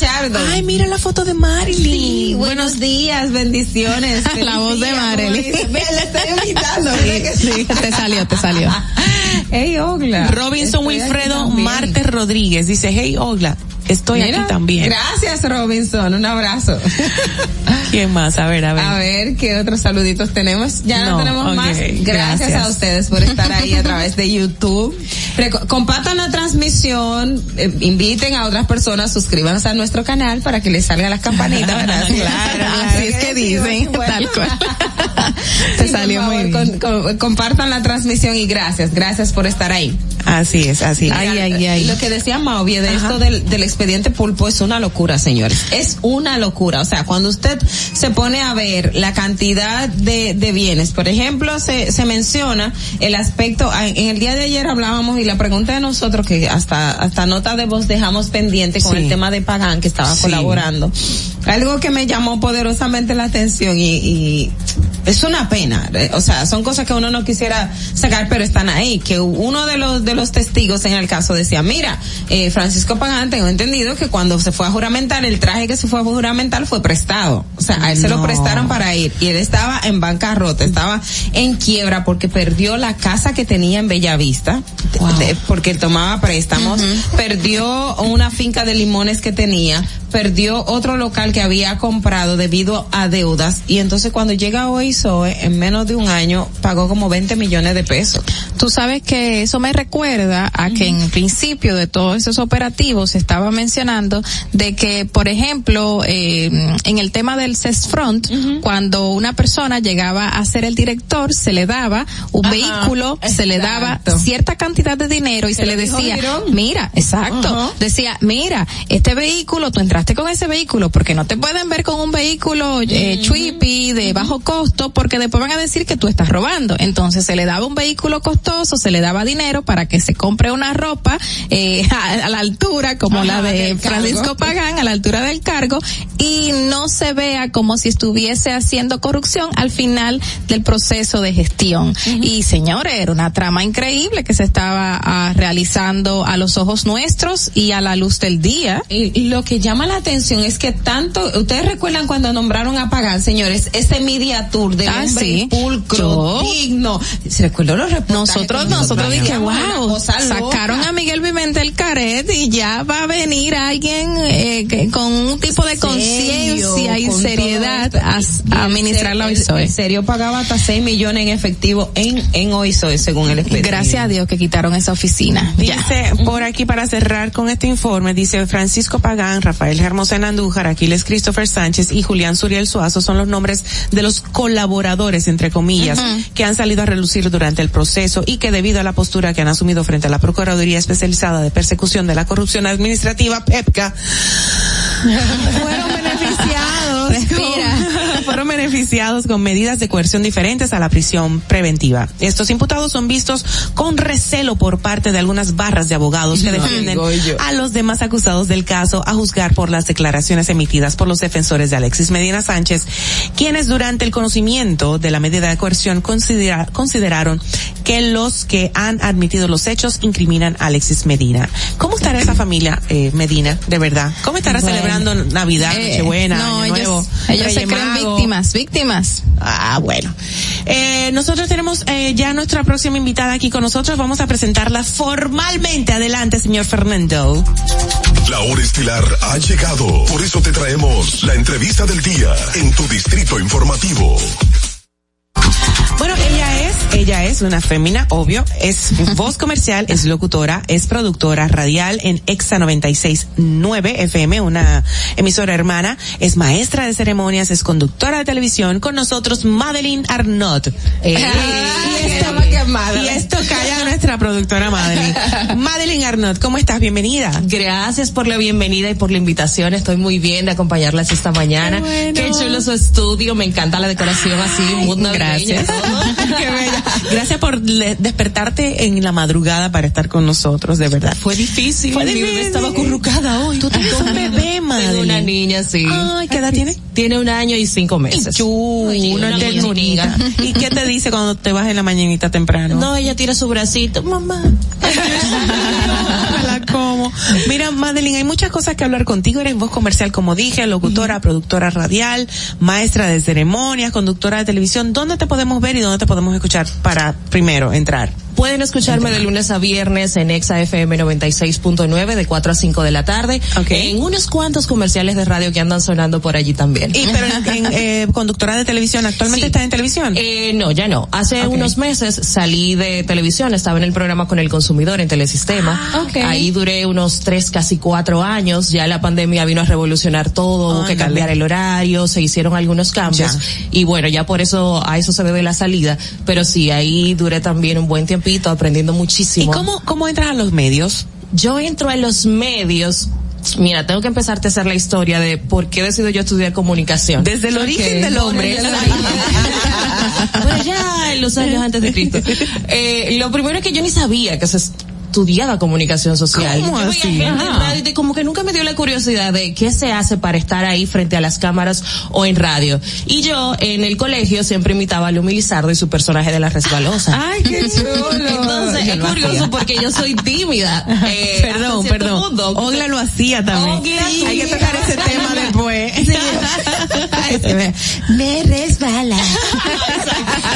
[0.52, 1.84] Ay, mira la foto de Marilyn.
[1.84, 4.24] Sí, buenos días, bendiciones.
[4.42, 5.31] La voz de Marilyn.
[5.32, 5.42] Ve,
[5.72, 7.66] le estoy imitando, ¿verdad que sí?
[7.66, 8.70] Te salió, te salió.
[9.50, 10.28] Hey, Ogla.
[10.28, 11.64] Robinson Estoy Wilfredo también.
[11.64, 13.58] Marte Rodríguez dice, hey Ogla,
[13.94, 14.86] estoy Mira, aquí también.
[14.90, 16.14] Gracias, Robinson.
[16.14, 16.78] Un abrazo.
[17.92, 18.38] ¿Quién más?
[18.38, 18.84] A ver, a ver.
[18.84, 20.84] A ver, ¿qué otros saluditos tenemos?
[20.84, 21.78] Ya no, No, tenemos más.
[21.78, 22.64] Gracias, gracias.
[22.64, 24.98] a ustedes por estar ahí a través de YouTube.
[25.68, 30.86] Compartan la transmisión, eh, inviten a otras personas, suscríbanse a nuestro canal para que les
[30.86, 32.08] salgan las campanitas, ¿verdad?
[32.12, 34.50] Claro, Así es que dicen, tal cual.
[35.78, 36.80] Te Sí, salió favor, muy bien.
[36.80, 39.98] con- con- compartan la transmisión y gracias, gracias por estar ahí.
[40.26, 41.12] Así es, así es.
[41.14, 41.84] Ay, ay, ay.
[41.86, 45.58] Lo que decía Mauvie de esto del, del expediente pulpo es una locura, señores.
[45.72, 46.82] Es una locura.
[46.82, 47.60] O sea, cuando usted
[47.94, 53.16] se pone a ver la cantidad de, de bienes, por ejemplo, se, se menciona el
[53.16, 56.92] aspecto, ah, en el día de ayer hablábamos y la pregunta de nosotros que hasta,
[56.92, 59.04] hasta nota de voz dejamos pendiente con Sí.
[59.04, 60.22] el tema de Pagán que estaba Sí.
[60.22, 60.92] colaborando.
[61.46, 64.52] Algo que me llamó poderosamente la atención y, y
[65.06, 65.90] es una pena.
[66.14, 69.00] O sea, son cosas que uno no quisiera sacar, pero están ahí.
[69.00, 73.30] Que uno de los de los testigos en el caso decía, mira, eh, Francisco Pagán,
[73.30, 76.66] tengo entendido que cuando se fue a juramentar, el traje que se fue a juramentar
[76.66, 77.46] fue prestado.
[77.58, 81.02] O sea, a él se lo prestaron para ir y él estaba en bancarrota, estaba
[81.34, 84.62] en quiebra porque perdió la casa que tenía en Bellavista,
[85.20, 86.82] de- porque él tomaba préstamos,
[87.16, 93.08] perdió una finca de limones que tenía, perdió otro local que había comprado debido a
[93.08, 97.36] deudas y entonces cuando llega hoy Zoe, en menos de un año pagó como 20
[97.36, 98.24] millones de pesos.
[98.58, 103.18] Tú sabes que eso me recuerda a que en principio de todos esos operativos se
[103.18, 106.50] estaba mencionando de que, por ejemplo, eh,
[106.84, 111.66] en el tema del CESFRONT, cuando una persona llegaba a ser el director, se le
[111.66, 116.16] daba un Ajá, vehículo, se le daba cierta cantidad de dinero y se le decía,
[116.16, 116.44] Girón.
[116.54, 121.70] mira, exacto, decía, mira, este vehículo, tú entraste con ese vehículo porque no te pueden
[121.70, 125.96] ver con un vehículo eh, chuipi de bajo costo porque después van a decir que
[125.98, 126.76] tú estás robando.
[126.80, 130.52] Entonces se le daba un vehículo costoso, se le daba dinero para que se compre
[130.52, 131.18] una ropa
[131.50, 133.82] eh, a, a la altura como Ajá, la de cargo.
[134.02, 135.80] Francisco Pagán, a la altura del cargo
[136.18, 141.96] y no se vea como si estuviese haciendo corrupción al final del proceso de gestión.
[142.22, 147.52] Y señores, era una trama increíble que se estaba ah, realizando a los ojos nuestros
[147.56, 148.84] y a la luz del día.
[148.90, 152.90] Y, y lo que llama la atención es que tanto, ustedes recuerdan cuando nombraron a
[152.90, 155.48] Pagán, señores, ese media tour del Ah, sí.
[155.50, 157.00] pulcro, Yo- digno.
[157.30, 162.30] ¿Se recuerdan los reportajes Nosotros, que nosotros dije, wow, cosa sacaron a Miguel Pimentel Caret
[162.34, 167.22] y ya va a venir alguien eh, que- con un tipo de conciencia y con
[167.22, 169.64] seriedad a, Y a administrar la OISOE.
[169.64, 173.70] El serio pagaba hasta 6 millones en efectivo en, en OISOE, según el expediente.
[173.70, 175.54] Gracias a Dios que quitaron esa oficina.
[175.58, 175.76] Ya.
[175.78, 181.04] Dice por aquí para cerrar con este informe, dice Francisco Pagán, Rafael Hermosena Andújar, Aquiles
[181.04, 186.00] Christopher Sánchez y Julián Suriel Suazo son los nombres de los colaboradores, entre comillas,
[186.34, 189.42] que han salido a relucir durante el proceso y que debido a la postura que
[189.42, 193.94] han asumido frente a la Procuraduría Especializada de Persecución de la Corrupción Administrativa, PEPCA,
[195.62, 197.10] fueron beneficiados.
[197.10, 197.38] Respira.
[197.40, 197.91] con- fueron
[198.62, 202.08] beneficiados con medidas de coerción diferentes a la prisión preventiva.
[202.20, 203.44] Estos imputados son vistos
[203.74, 207.00] con recelo por parte de algunas barras de abogados que defienden
[207.40, 211.70] a los demás acusados del caso a juzgar por las declaraciones emitidas por los defensores
[211.70, 212.86] de Alexis Medina Sánchez,
[213.36, 217.42] quienes durante el conocimiento de la medida de coerción considera- consideraron
[217.84, 221.50] que los que han admitido los hechos incriminan a Alexis Medina.
[221.78, 224.14] ¿Cómo estará esa familia, eh, Medina, de verdad?
[224.24, 224.76] ¿Cómo estará Bueno.
[224.76, 228.22] celebrando Navidad, Eh, Nochebuena, no, Año ellos, Nuevo, ellos se creen Magos?
[228.54, 229.24] Víctimas.
[229.40, 230.14] Ah, bueno.
[230.66, 233.98] Eh, nosotros tenemos eh, ya nuestra próxima invitada aquí con nosotros.
[233.98, 235.94] Vamos a presentarla formalmente.
[235.94, 237.44] Adelante, señor Fernando.
[238.30, 240.06] La hora estilar ha llegado.
[240.06, 244.18] Por eso te traemos la entrevista del día en tu distrito informativo.
[246.02, 251.48] Bueno, ella es, ella es una fémina, obvio, es voz comercial, es locutora, es productora
[251.48, 254.84] radial en Exa 96.9 FM, una
[255.16, 260.70] emisora hermana, es maestra de ceremonias, es conductora de televisión, con nosotros Madeline Arnott.
[261.04, 262.34] Eh, y, esto,
[263.00, 265.16] y esto calla a nuestra productora Madeline.
[265.58, 266.80] Madeline Arnott, ¿cómo estás?
[266.80, 267.32] Bienvenida.
[267.44, 269.76] Gracias por la bienvenida y por la invitación.
[269.76, 271.80] Estoy muy bien de acompañarlas esta mañana.
[271.80, 273.36] Qué, chulo su estudio.
[273.36, 274.64] Me encanta la decoración así.
[274.98, 275.91] navideña, Gracias.
[276.38, 276.84] Qué bella.
[277.12, 281.16] Gracias por despertarte en la madrugada para estar con nosotros, de verdad.
[281.20, 281.94] Fue difícil.
[281.94, 282.48] Fue Mi bebé difícil.
[282.48, 283.60] estaba acurrucada hoy.
[283.60, 284.88] Tú tienes un bebé, madre.
[284.88, 285.86] Tengo una niña, sí.
[285.90, 286.76] Ay, ¿qué edad tiene?
[286.94, 288.36] Tiene un año y cinco meses.
[288.40, 290.16] Uy, una ternurita.
[290.42, 292.76] ¿Y qué te dice cuando te vas en la mañanita temprano?
[292.76, 294.04] No, ella tira su bracito.
[294.04, 294.42] Mamá.
[296.46, 297.12] la como.
[297.48, 299.40] Mira, Madeline, hay muchas cosas que hablar contigo.
[299.42, 302.28] Eres voz comercial, como dije, locutora, productora radial,
[302.60, 304.94] maestra de ceremonias, conductora de televisión.
[304.94, 308.10] ¿Dónde te podemos ver y dónde te podemos escuchar para primero entrar?
[308.36, 312.92] Pueden escucharme de lunes a viernes en Exa FM 96.9 de 4 a 5 de
[312.92, 313.42] la tarde.
[313.70, 316.92] En unos cuantos comerciales de radio que andan sonando por allí también.
[316.96, 319.48] Y pero en, en, eh, conductora de televisión, ¿actualmente Sí.
[319.48, 320.14] estás en televisión?
[320.18, 321.08] Eh, no, ya no.
[321.12, 325.80] Hace unos meses salí de televisión, estaba en el programa con el consumidor en Telesistema.
[325.94, 326.18] Ah, ok.
[326.18, 328.70] Ahí duré unos tres, casi cuatro años.
[328.72, 332.92] Ya la pandemia vino a revolucionar todo, hubo que cambiar el horario, se hicieron algunos
[332.92, 333.34] cambios.
[333.34, 333.40] Ya.
[333.72, 335.98] Y bueno, ya por eso, a eso se debe la salida.
[336.26, 338.06] Pero sí, ahí duré también un buen
[338.46, 339.52] aprendiendo ¿Y muchísimo.
[339.52, 341.08] cómo, cómo entras a los medios?
[341.34, 343.10] Yo entro a los medios.
[343.58, 347.24] Mira, tengo que empezarte a hacer la historia de por qué decido yo estudiar comunicación.
[347.24, 348.58] Desde el origen del hombre.
[350.44, 352.20] Bueno, ya en los años antes de Cristo.
[352.68, 354.60] Eh, lo primero es que yo ni sabía que se
[355.16, 356.62] estudiaba comunicación social.
[356.62, 357.00] ¿Cómo Yo veía así?
[357.02, 357.60] gente en Ajá.
[357.60, 360.64] radio y como que nunca me dio la curiosidad de qué se hace para estar
[360.64, 362.80] ahí frente a las cámaras o en radio.
[363.06, 366.48] Y yo en el colegio siempre imitaba a Lumi Lizardo y su personaje de la
[366.50, 367.20] resbalosa.
[367.32, 368.12] Ay, qué chulo.
[368.14, 369.50] Entonces Yo es curioso hacía.
[369.50, 370.86] porque yo soy tímida.
[371.08, 372.40] Eh, perdón, perdón.
[372.56, 373.80] Ogla lo hacía también.
[373.80, 374.26] Ogla, sí.
[374.26, 375.92] Hay que tocar ese tema después.
[377.54, 377.74] Me,
[378.16, 379.18] me resbala.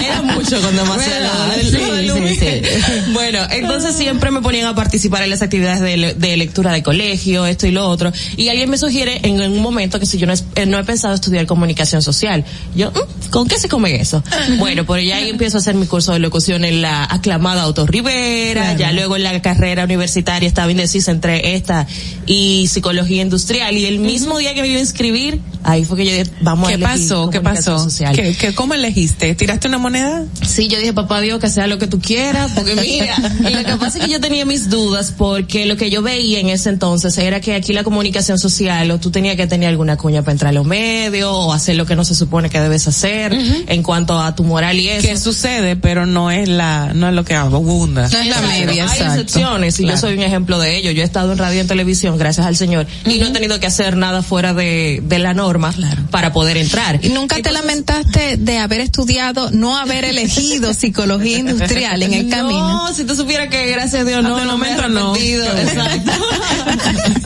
[0.03, 1.47] Era mucho demasiado.
[1.47, 1.55] ¿Verdad?
[1.61, 3.11] Sí, sí, sí.
[3.13, 7.45] Bueno, entonces siempre me ponían a participar en las actividades de, de lectura de colegio,
[7.47, 8.11] esto y lo otro.
[8.37, 10.83] Y alguien me sugiere en un momento que si yo no, es- eh, no he
[10.83, 12.45] pensado estudiar comunicación social.
[12.75, 14.23] Yo, "Mm, ¿con qué se come eso?
[14.59, 17.87] Bueno, por ya ahí empiezo a hacer mi curso de locución en la aclamada Auto
[17.87, 18.79] Rivera, Claro.
[18.79, 21.87] ya luego en la carrera universitaria estaba indecisa entre esta
[22.27, 23.75] y psicología industrial.
[23.77, 26.67] Y el mismo día que me iba a inscribir, ahí fue que yo dije, vamos
[26.67, 27.29] a ¿Qué elegir pasó?
[27.31, 27.79] ¿Qué pasó?
[27.79, 28.15] social.
[28.15, 29.33] ¿Qué, qué, ¿Cómo elegiste?
[29.33, 30.23] ¿Tiraste una moneda?
[30.47, 33.15] Sí, yo dije, papá Dios, que sea lo que tú quieras, porque mira,
[33.49, 36.39] y lo que pasa es que yo tenía mis dudas, porque lo que yo veía
[36.39, 39.95] en ese entonces era que aquí la comunicación social, o tú tenías que tener alguna
[39.97, 42.87] cuña para entrar a los medios, o hacer lo que no se supone que debes
[42.87, 45.07] hacer, en cuanto a tu moral y eso.
[45.07, 48.09] Que sucede, pero no es la, no es lo que abunda.
[48.09, 49.95] No es la media, Hay excepciones y Claro.
[49.97, 50.91] yo soy un ejemplo de ello.
[50.91, 53.59] Yo he estado en radio y en televisión, gracias al Señor, y no he tenido
[53.59, 55.73] que hacer nada fuera de, de la norma
[56.09, 56.99] para poder entrar.
[57.03, 62.87] ¿Y nunca te lamentaste de haber estudiado, no haber elegido psicología industrial en el camino?
[62.87, 65.15] No, si tú supieras que gracias a Dios no, el momento no.
[65.15, 66.11] Exacto.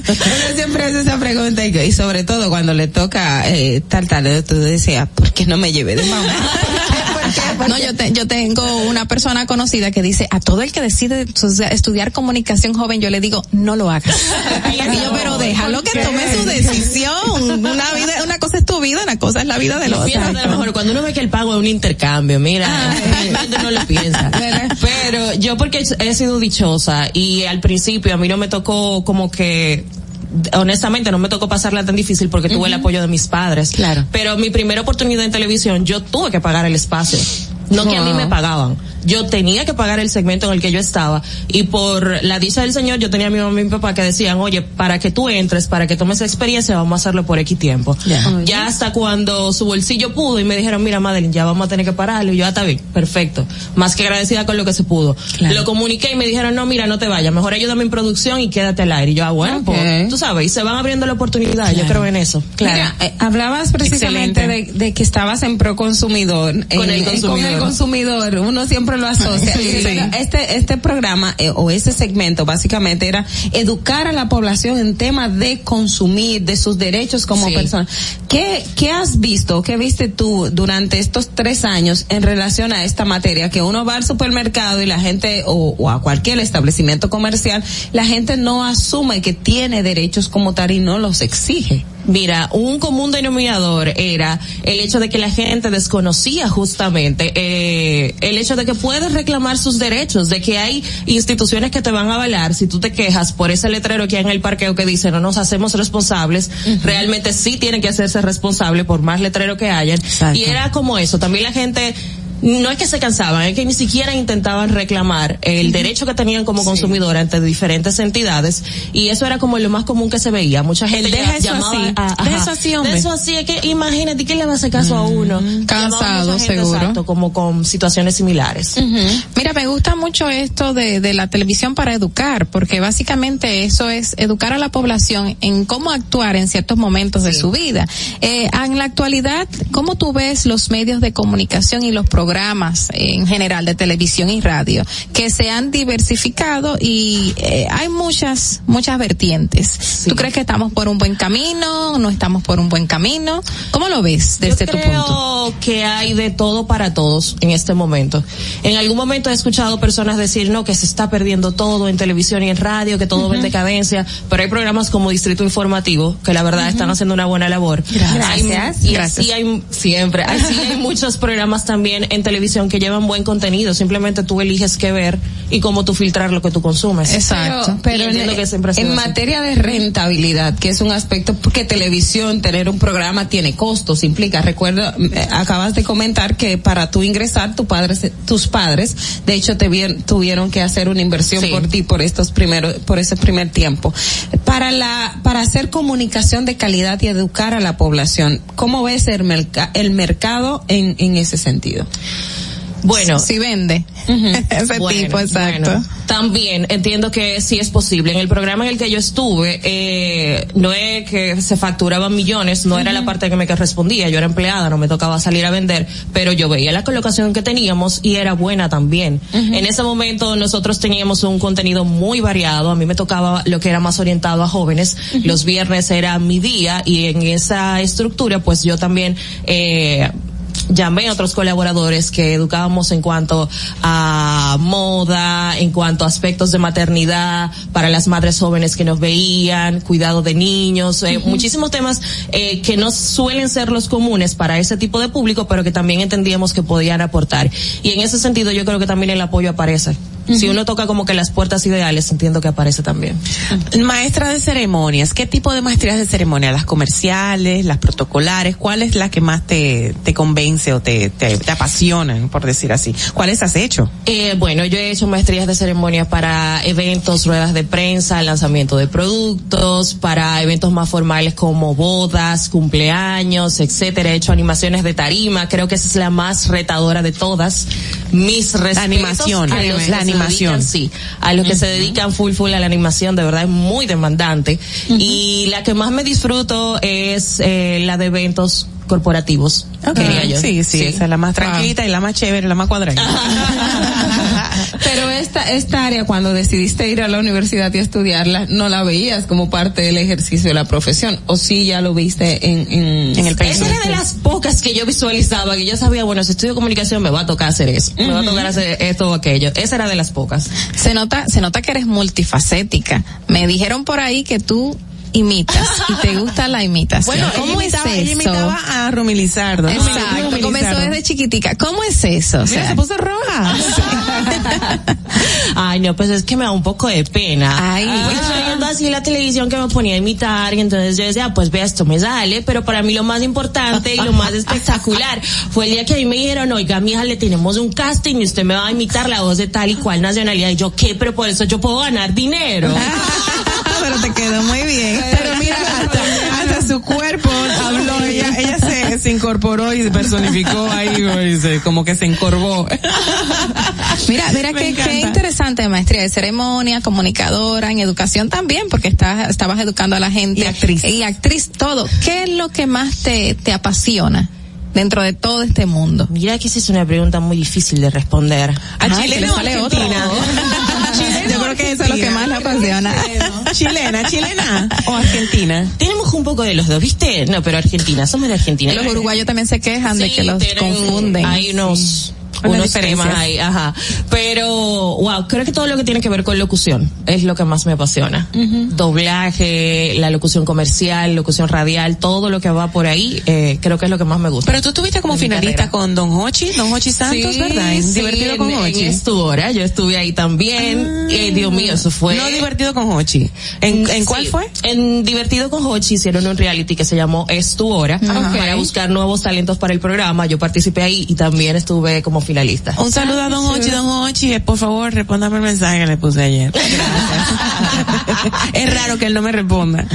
[0.07, 4.43] Uno siempre hace esa pregunta y, y sobre todo cuando le toca eh, tal tal,
[4.43, 6.33] tú decías, ¿por qué no me llevé de mamá?
[7.67, 11.27] No, yo, te- yo tengo una persona conocida que dice, a todo el que decide
[11.27, 14.15] estu- estudiar comunicación joven, yo le digo, no lo hagas.
[14.73, 17.13] Y yo, pero déjalo que tome su decisión.
[17.59, 20.07] Una vida, una cosa es tu vida, una cosa es la vida del otro.
[20.21, 22.67] a lo mejor cuando uno ve que el pago es un intercambio, mira,
[23.31, 24.31] la gente no lo piensa.
[24.81, 29.29] Pero yo porque he sido dichosa y al principio a mí no me tocó como
[29.31, 29.85] que
[30.53, 33.71] honestamente no me tocó pasarla tan difícil porque tuve el apoyo de mis padres.
[33.71, 34.05] Claro.
[34.11, 37.19] Pero mi primera oportunidad en televisión yo tuve que pagar el espacio.
[37.69, 38.77] No que a mí me pagaban.
[39.05, 42.61] Yo tenía que pagar el segmento en el que yo estaba y por la dicha
[42.61, 45.11] del señor yo tenía a mi mamá y mi papá que decían, oye, para que
[45.11, 47.97] tú entres, para que tomes experiencia, vamos a hacerlo por X tiempo.
[48.45, 51.85] Ya hasta cuando su bolsillo pudo y me dijeron, mira Madeline, ya vamos a tener
[51.85, 53.45] que pararlo y yo, ah, está bien, perfecto.
[53.75, 55.15] Más que agradecida con lo que se pudo.
[55.39, 58.49] Lo comuniqué y me dijeron, no, mira, no te vayas, mejor ayúdame en producción y
[58.49, 59.11] quédate al aire.
[59.11, 62.05] Y yo, ah, bueno, pues, tú sabes, y se van abriendo la oportunidad, yo creo
[62.05, 62.43] en eso.
[62.59, 66.53] Mira, eh, hablabas precisamente de, de que estabas en pro consumidor.
[66.67, 67.39] Con el eh, consumidor.
[67.39, 69.55] Con el consumidor, uno siempre lo asocia.
[69.57, 69.83] Sí,
[70.17, 75.35] Este, este programa eh, o ese segmento básicamente era educar a la población en temas
[75.37, 77.53] de consumir, de sus derechos como Sí.
[77.53, 77.87] persona.
[78.27, 83.05] ¿Qué, ¿Qué has visto, qué viste tú durante estos tres años en relación a esta
[83.05, 83.49] materia?
[83.49, 87.63] Que uno va al supermercado y la gente, o, o a cualquier establecimiento comercial,
[87.93, 91.85] la gente no asume que tiene derechos como tal y no los exige.
[92.05, 98.37] Mira, un común denominador era el hecho de que la gente desconocía justamente eh, el
[98.37, 102.15] hecho de que puedes reclamar sus derechos, de que hay instituciones que te van a
[102.15, 102.55] avalar.
[102.55, 105.19] Si tú te quejas por ese letrero que hay en el parqueo que dice no
[105.19, 106.49] nos hacemos responsables,
[106.83, 109.99] realmente sí tienen que hacerse responsables por más letrero que hayan.
[110.33, 111.93] Y era como eso, también la gente
[112.41, 116.45] no es que se cansaban, es que ni siquiera intentaban reclamar el derecho que tenían
[116.45, 118.63] como consumidor ante diferentes entidades
[118.93, 120.63] y eso era como lo más común que se veía.
[120.63, 122.93] Mucha gente deja eso llamaba así, a- deja eso así, hombre.
[122.93, 125.41] De eso así, es que imagínate quién le va a hacer caso a uno.
[125.41, 126.77] Llamaba cansado, gente, seguro.
[126.77, 128.75] Exacto, como con situaciones similares.
[129.35, 134.13] Mira, me gusta mucho esto de, de la televisión para educar, porque básicamente eso es
[134.17, 137.85] educar a la población en cómo actuar en ciertos momentos de su vida.
[138.21, 143.13] Eh, en la actualidad, ¿cómo tú ves los medios de comunicación y los programas eh,
[143.15, 144.83] en general de televisión y radio
[145.13, 150.05] que se han diversificado y eh, hay muchas, muchas vertientes?
[150.07, 151.97] ¿Tú crees que estamos por un buen camino?
[151.97, 153.41] ¿No estamos por un buen camino?
[153.71, 155.53] ¿Cómo lo ves desde Yo tu creo punto?
[155.61, 158.23] que hay de todo para todos en este momento.
[158.63, 162.43] En algún momento he escuchado personas decir, no, que se está perdiendo todo en televisión
[162.43, 166.33] y en radio, que todo va en decadencia, pero hay programas como Distrito Informativo, que
[166.33, 167.83] la verdad están haciendo una buena labor.
[167.91, 168.27] Gracias.
[168.29, 169.19] Hay- y Gracias.
[169.19, 174.23] así hay, siempre, así hay muchos programas también en televisión que llevan buen contenido, simplemente
[174.23, 175.17] tú eliges qué ver
[175.49, 177.13] y cómo tú filtrar lo que tú consumes.
[177.63, 182.41] Pero, pero entiendo en, que en materia de rentabilidad, que es un aspecto porque televisión,
[182.41, 184.41] tener un programa tiene costos, implica.
[184.41, 189.33] Recuerda, eh, acabas de comentar que para tú ingresar, tu padre, se- tus padres, de
[189.33, 191.49] hecho, te vien- tuvieron que hacer una inversión Sí.
[191.49, 193.93] por ti por estos primeros, por ese primer tiempo.
[194.45, 199.23] Para la, para hacer comunicación de calidad y educar a la población, ¿cómo ves el,
[199.23, 201.85] merca- el mercado en, en ese sentido?
[202.83, 203.19] Bueno.
[203.19, 203.83] Si vende.
[204.49, 205.69] Ese Bueno, tipo, exacto.
[205.69, 205.85] bueno.
[206.05, 208.13] También entiendo que sí es posible.
[208.13, 212.65] En el programa en el que yo estuve, eh, no es que se facturaban millones,
[212.65, 214.09] no era la parte que me correspondía.
[214.09, 217.43] Yo era empleada, no me tocaba salir a vender, pero yo veía la colocación que
[217.43, 219.21] teníamos y era buena también.
[219.33, 222.71] En ese momento nosotros teníamos un contenido muy variado.
[222.71, 224.97] A mí me tocaba lo que era más orientado a jóvenes.
[225.23, 229.15] Los viernes era mi día y en esa estructura, pues yo también,
[229.45, 230.09] eh,
[230.69, 233.49] llamé a otros colaboradores que educábamos en cuanto
[233.81, 239.81] a moda, en cuanto a aspectos de maternidad para las madres jóvenes que nos veían,
[239.81, 242.01] cuidado de niños, eh, muchísimos temas
[242.31, 246.01] eh, que no suelen ser los comunes para ese tipo de público, pero que también
[246.01, 247.49] entendíamos que podían aportar.
[247.83, 249.95] Y en ese sentido yo creo que también el apoyo aparece.
[250.37, 253.17] Si uno toca como que las puertas ideales, entiendo que aparece también.
[253.81, 256.51] Maestra de ceremonias, ¿qué tipo de maestrías de ceremonia?
[256.51, 258.55] ¿Las comerciales, las protocolares?
[258.55, 262.71] ¿Cuál es la que más te, te convence o te, te, te apasionan, por decir
[262.71, 262.93] así?
[263.13, 263.89] ¿Cuáles has hecho?
[264.05, 268.87] Eh, bueno, yo he hecho maestrías de ceremonia para eventos, ruedas de prensa, lanzamiento de
[268.87, 274.11] productos, para eventos más formales como bodas, cumpleaños, etcétera.
[274.11, 277.67] He hecho animaciones de tarima, creo que esa es la más retadora de todas.
[278.11, 280.53] Mis respetos animación, a los que la se animación.
[280.53, 280.91] dedican, sí,
[281.21, 284.59] a los que se dedican full full a la animación, de verdad es muy demandante.
[284.89, 289.67] Y la que más me disfruto es eh, la de eventos corporativos.
[290.41, 293.01] Sí, sí, esa es la más tranquilita y la más chévere, la más cuadrada.
[294.83, 299.25] Pero esta, esta área, cuando decidiste ir a la universidad y estudiarla, no la veías
[299.25, 303.41] como parte del ejercicio de la profesión, o sí ya lo viste en, en, el
[303.41, 307.01] Esa era de las pocas que yo visualizaba, que yo sabía, bueno, si estudio comunicación
[307.01, 309.51] me va a tocar hacer eso, me va a tocar hacer esto o aquello.
[309.55, 310.49] Esa era de las pocas.
[310.75, 313.03] Se nota, se nota que eres multifacética.
[313.27, 314.75] Me dijeron por ahí que tú
[315.13, 317.17] imitas y te gusta la imitación.
[317.17, 318.11] Bueno, ¿cómo ella es imitaba, ella eso?
[318.11, 319.69] imitaba a Rumi Lizardo.
[319.69, 320.89] Exacto, comenzó Lizardo.
[320.89, 321.55] desde chiquitica.
[321.55, 322.39] ¿Cómo es eso?
[322.41, 323.55] O Mira, sea, se puso roja.
[325.55, 327.73] Ay, no, pues es que me da un poco de pena.
[327.75, 327.85] Ay.
[328.05, 331.33] Pues estoy viendo así la televisión que me ponía a imitar y entonces yo decía,
[331.33, 335.21] pues vea, esto me sale, pero para mí lo más importante y lo más espectacular
[335.51, 338.23] fue el día que a mí me dijeron, oiga, mija, le tenemos un casting y
[338.25, 340.49] usted me va a imitar la voz de tal y cual nacionalidad.
[340.49, 340.95] Y yo, ¿qué?
[340.95, 342.73] Pero por eso yo puedo ganar dinero.
[343.81, 345.01] pero te quedó muy bien.
[345.11, 345.99] Pero mira, hasta,
[346.53, 347.29] hasta su cuerpo
[347.65, 350.89] habló, ella, ella se, se incorporó y se personificó ahí,
[351.35, 352.67] y se- como que se encorvó.
[354.07, 359.95] Mira, mira qué, interesante maestría de ceremonia, comunicadora, en educación también, porque estás, estabas educando
[359.95, 360.41] a la gente.
[360.41, 360.83] Y actriz.
[360.83, 361.87] Y actriz, todo.
[362.03, 364.29] ¿Qué es lo que más te, te apasiona
[364.73, 366.07] dentro de todo este mundo?
[366.09, 368.51] Mira que esa es una pregunta muy difícil de responder.
[368.51, 370.05] ¿A Ay, Chile que le o sale Argentina?
[371.55, 372.95] Creo que eso es lo que más le apasiona.
[373.51, 375.65] Chilena, chilena o argentina.
[375.77, 377.25] Tenemos un poco de los dos, ¿viste?
[377.25, 378.73] No, pero Argentina, somos de Argentina.
[378.73, 381.25] Los uruguayos también se quejan de que los confunden.
[381.25, 383.73] Hay unos, unos temas ahí, ajá.
[384.09, 387.43] Pero, wow, creo que todo lo que tiene que ver con locución es lo que
[387.43, 388.27] más me apasiona.
[388.75, 393.85] Doblaje, la locución comercial, locución radial, todo lo que va por ahí, eh, creo que
[393.85, 394.51] es lo que más me gusta.
[394.51, 395.71] Pero tú estuviste como finalista carrera.
[395.71, 397.73] con Don Hochi, Don Hochi Santos, Sí, ¿verdad?
[397.81, 398.79] Sí, divertido con Hochi.
[398.81, 401.07] En Es tu hora, yo estuve ahí también.
[401.09, 402.15] Eh, Dios mío, eso fue.
[402.15, 403.29] No divertido con Hochi.
[403.61, 404.49] ¿En, en cuál fue?
[404.63, 408.33] En Divertido con Hochi hicieron un reality que se llamó Es tu hora Ajá.
[408.37, 410.25] para buscar nuevos talentos para el programa.
[410.25, 412.75] Yo participé ahí y también estuve como finalista.
[412.77, 415.97] Un saludo a Don Hochi, Don Hochi, eh, por favor, respóndame el mensaje que le
[415.97, 416.53] puse ayer.
[418.53, 419.85] Es raro que él no me responda.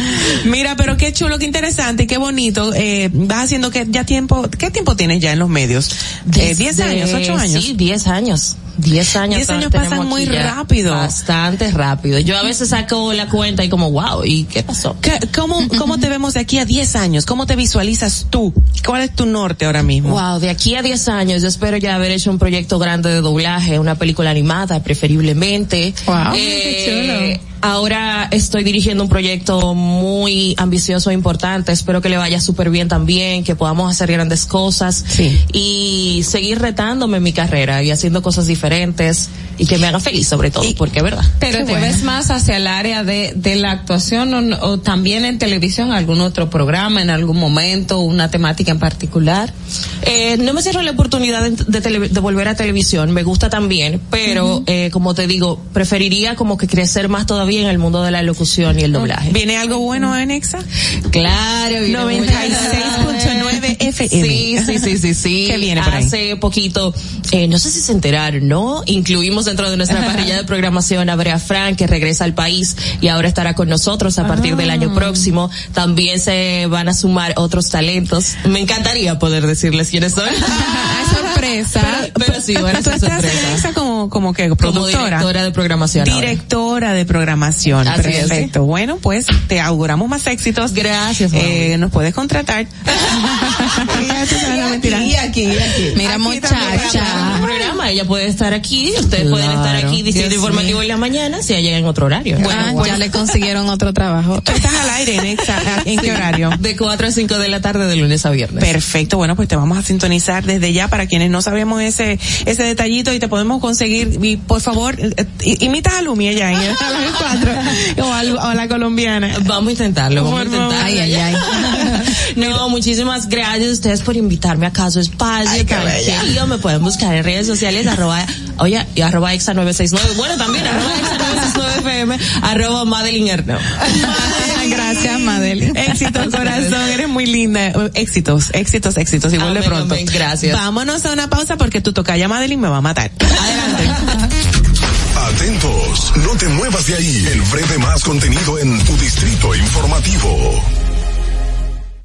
[0.45, 2.73] Mira, pero qué chulo, qué interesante, qué bonito.
[2.75, 5.93] Eh, vas haciendo que ya tiempo, ¿qué tiempo tienes ya en los medios?
[6.37, 7.63] Eh, ¿Diez Desde- años, ocho años?
[7.65, 8.57] Sí, diez años.
[8.77, 9.37] Diez años.
[9.37, 10.93] Diez años pasan muy rápido.
[10.93, 12.19] Bastante rápido.
[12.19, 14.97] Yo a veces saco la cuenta y como, wow, ¿y qué pasó?
[15.01, 17.27] ¿Qué- ¿Cómo, ¿Cómo te vemos de aquí a 10 años?
[17.27, 18.53] ¿Cómo te visualizas tú?
[18.85, 20.11] ¿Cuál es tu norte ahora mismo?
[20.11, 23.21] Wow, de aquí a 10 años yo espero ya haber hecho un proyecto grande de
[23.21, 25.95] doblaje, una película animada preferiblemente.
[26.07, 31.73] Wow, Eh, Ahora estoy dirigiendo un proyecto muy ambicioso e importante.
[31.73, 35.03] Espero que le vaya súper bien también, que podamos hacer grandes cosas
[35.51, 40.29] y seguir retándome en mi carrera y haciendo cosas diferentes y que me haga feliz
[40.29, 41.25] sobre todo, porque es verdad.
[41.39, 41.87] Pero Qué te bueno.
[41.87, 46.21] ves más hacia el área de, de la actuación o, o también en televisión, algún
[46.21, 49.53] otro programa, en algún momento, una temática en particular.
[50.03, 53.49] Eh, no me cierro la oportunidad de, de tele- de volver a televisión, me gusta
[53.51, 58.03] también, pero eh, como te digo, preferiría como que crecer más todavía en el mundo
[58.03, 59.31] de la locución y el doblaje.
[59.31, 60.59] ¿Viene algo bueno en Exa?
[61.11, 64.29] Claro, viene muy 96.9 FM.
[64.29, 65.47] Sí, sí, sí, sí, sí.
[65.49, 66.05] ¿Qué viene por ahí?
[66.05, 66.95] Hace poquito,
[67.33, 68.83] eh, no sé si se enteraron, ¿no?
[68.87, 73.09] Incluimos dentro de nuestra parrilla de programación a Brea Frank, que regresa al país y
[73.09, 74.75] ahora estará con nosotros a partir del Ah.
[74.75, 75.51] año próximo.
[75.73, 78.35] También se van a sumar otros talentos.
[78.45, 80.29] Me encantaría poder decirles quiénes son.
[81.15, 81.81] sorpresa.
[81.81, 82.95] Pero, pero sí, van a ser.
[83.55, 85.05] Exa como, como que Como productora.
[85.19, 86.09] directora de programación.
[86.09, 86.21] ahora.
[86.29, 87.87] Directora de programación.
[87.89, 88.29] Así es.
[88.29, 88.65] Perfecto.
[88.65, 90.73] Bueno, pues te auguramos más éxitos.
[90.73, 92.67] Gracias, Eh, nos puedes contratar.
[94.05, 95.93] Y aquí, aquí.
[95.97, 97.41] Mira, Aquí está el muchacha.
[97.43, 101.43] programa, ella puede estar aquí, ustedes pueden estar aquí, distrito Dios informativo en la mañana,
[101.43, 102.39] si llega en otro horario.
[102.51, 104.41] Ah, ya le consiguieron otro trabajo.
[104.43, 105.37] Tú estás al aire en.
[105.85, 106.51] ¿En qué horario?
[106.59, 108.65] De 4 a 5 de la tarde de lunes a viernes.
[108.65, 112.63] Perfecto, bueno, pues te vamos a sintonizar desde ya para quienes no sabemos ese ese
[112.63, 116.61] detallito y te podemos conseguir, y por favor, eh, eh, imita a Lumi ella en
[116.61, 117.53] el- a las cuatro,
[118.05, 119.31] o, al- o a la colombiana.
[119.45, 120.77] Vamos a intentarlo, vamos a intentarlo.
[120.85, 121.35] Ay, ay, ay.
[122.37, 125.65] No, muchísimas gracias a ustedes por invitarme a Caso Espacio.
[125.67, 126.47] querido.
[126.47, 128.25] Me pueden buscar en redes sociales, arroba,
[128.59, 130.15] oye, y arroba exa 969.
[130.17, 133.59] Bueno, también arroba exa 969 FM, arroba Madeline Erno.
[134.69, 135.77] Gracias, Madeline.
[135.77, 137.73] Éxitos, corazón, eres muy linda.
[137.95, 139.33] Éxitos, éxitos, éxitos.
[139.33, 139.95] Y vuelve pronto.
[139.95, 140.57] amén, gracias.
[140.57, 143.11] Vámonos a una pausa porque tu tocaya Madeline me va a matar.
[143.21, 144.31] Adelante.
[145.17, 147.27] Atentos, no te muevas de ahí.
[147.33, 150.84] El breve más contenido en tu distrito informativo.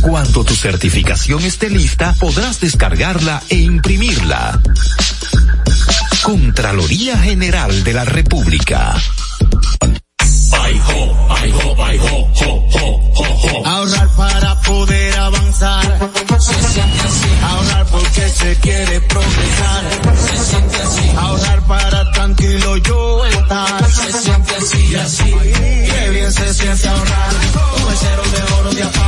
[0.00, 4.60] Cuando tu certificación esté lista, podrás descargarla e imprimirla.
[6.22, 8.94] Contraloría General de la República.
[13.64, 16.10] Ahorrar para poder avanzar.
[16.38, 17.28] Se siente así.
[17.42, 19.84] Ahorrar porque se quiere progresar.
[20.16, 21.10] Se siente así.
[21.16, 23.90] Ahorrar para tranquilo yo estar.
[23.90, 25.34] Se siente así y así.
[25.44, 27.30] Qué bien se siente ahorrar.
[27.90, 29.07] El cero de oro de.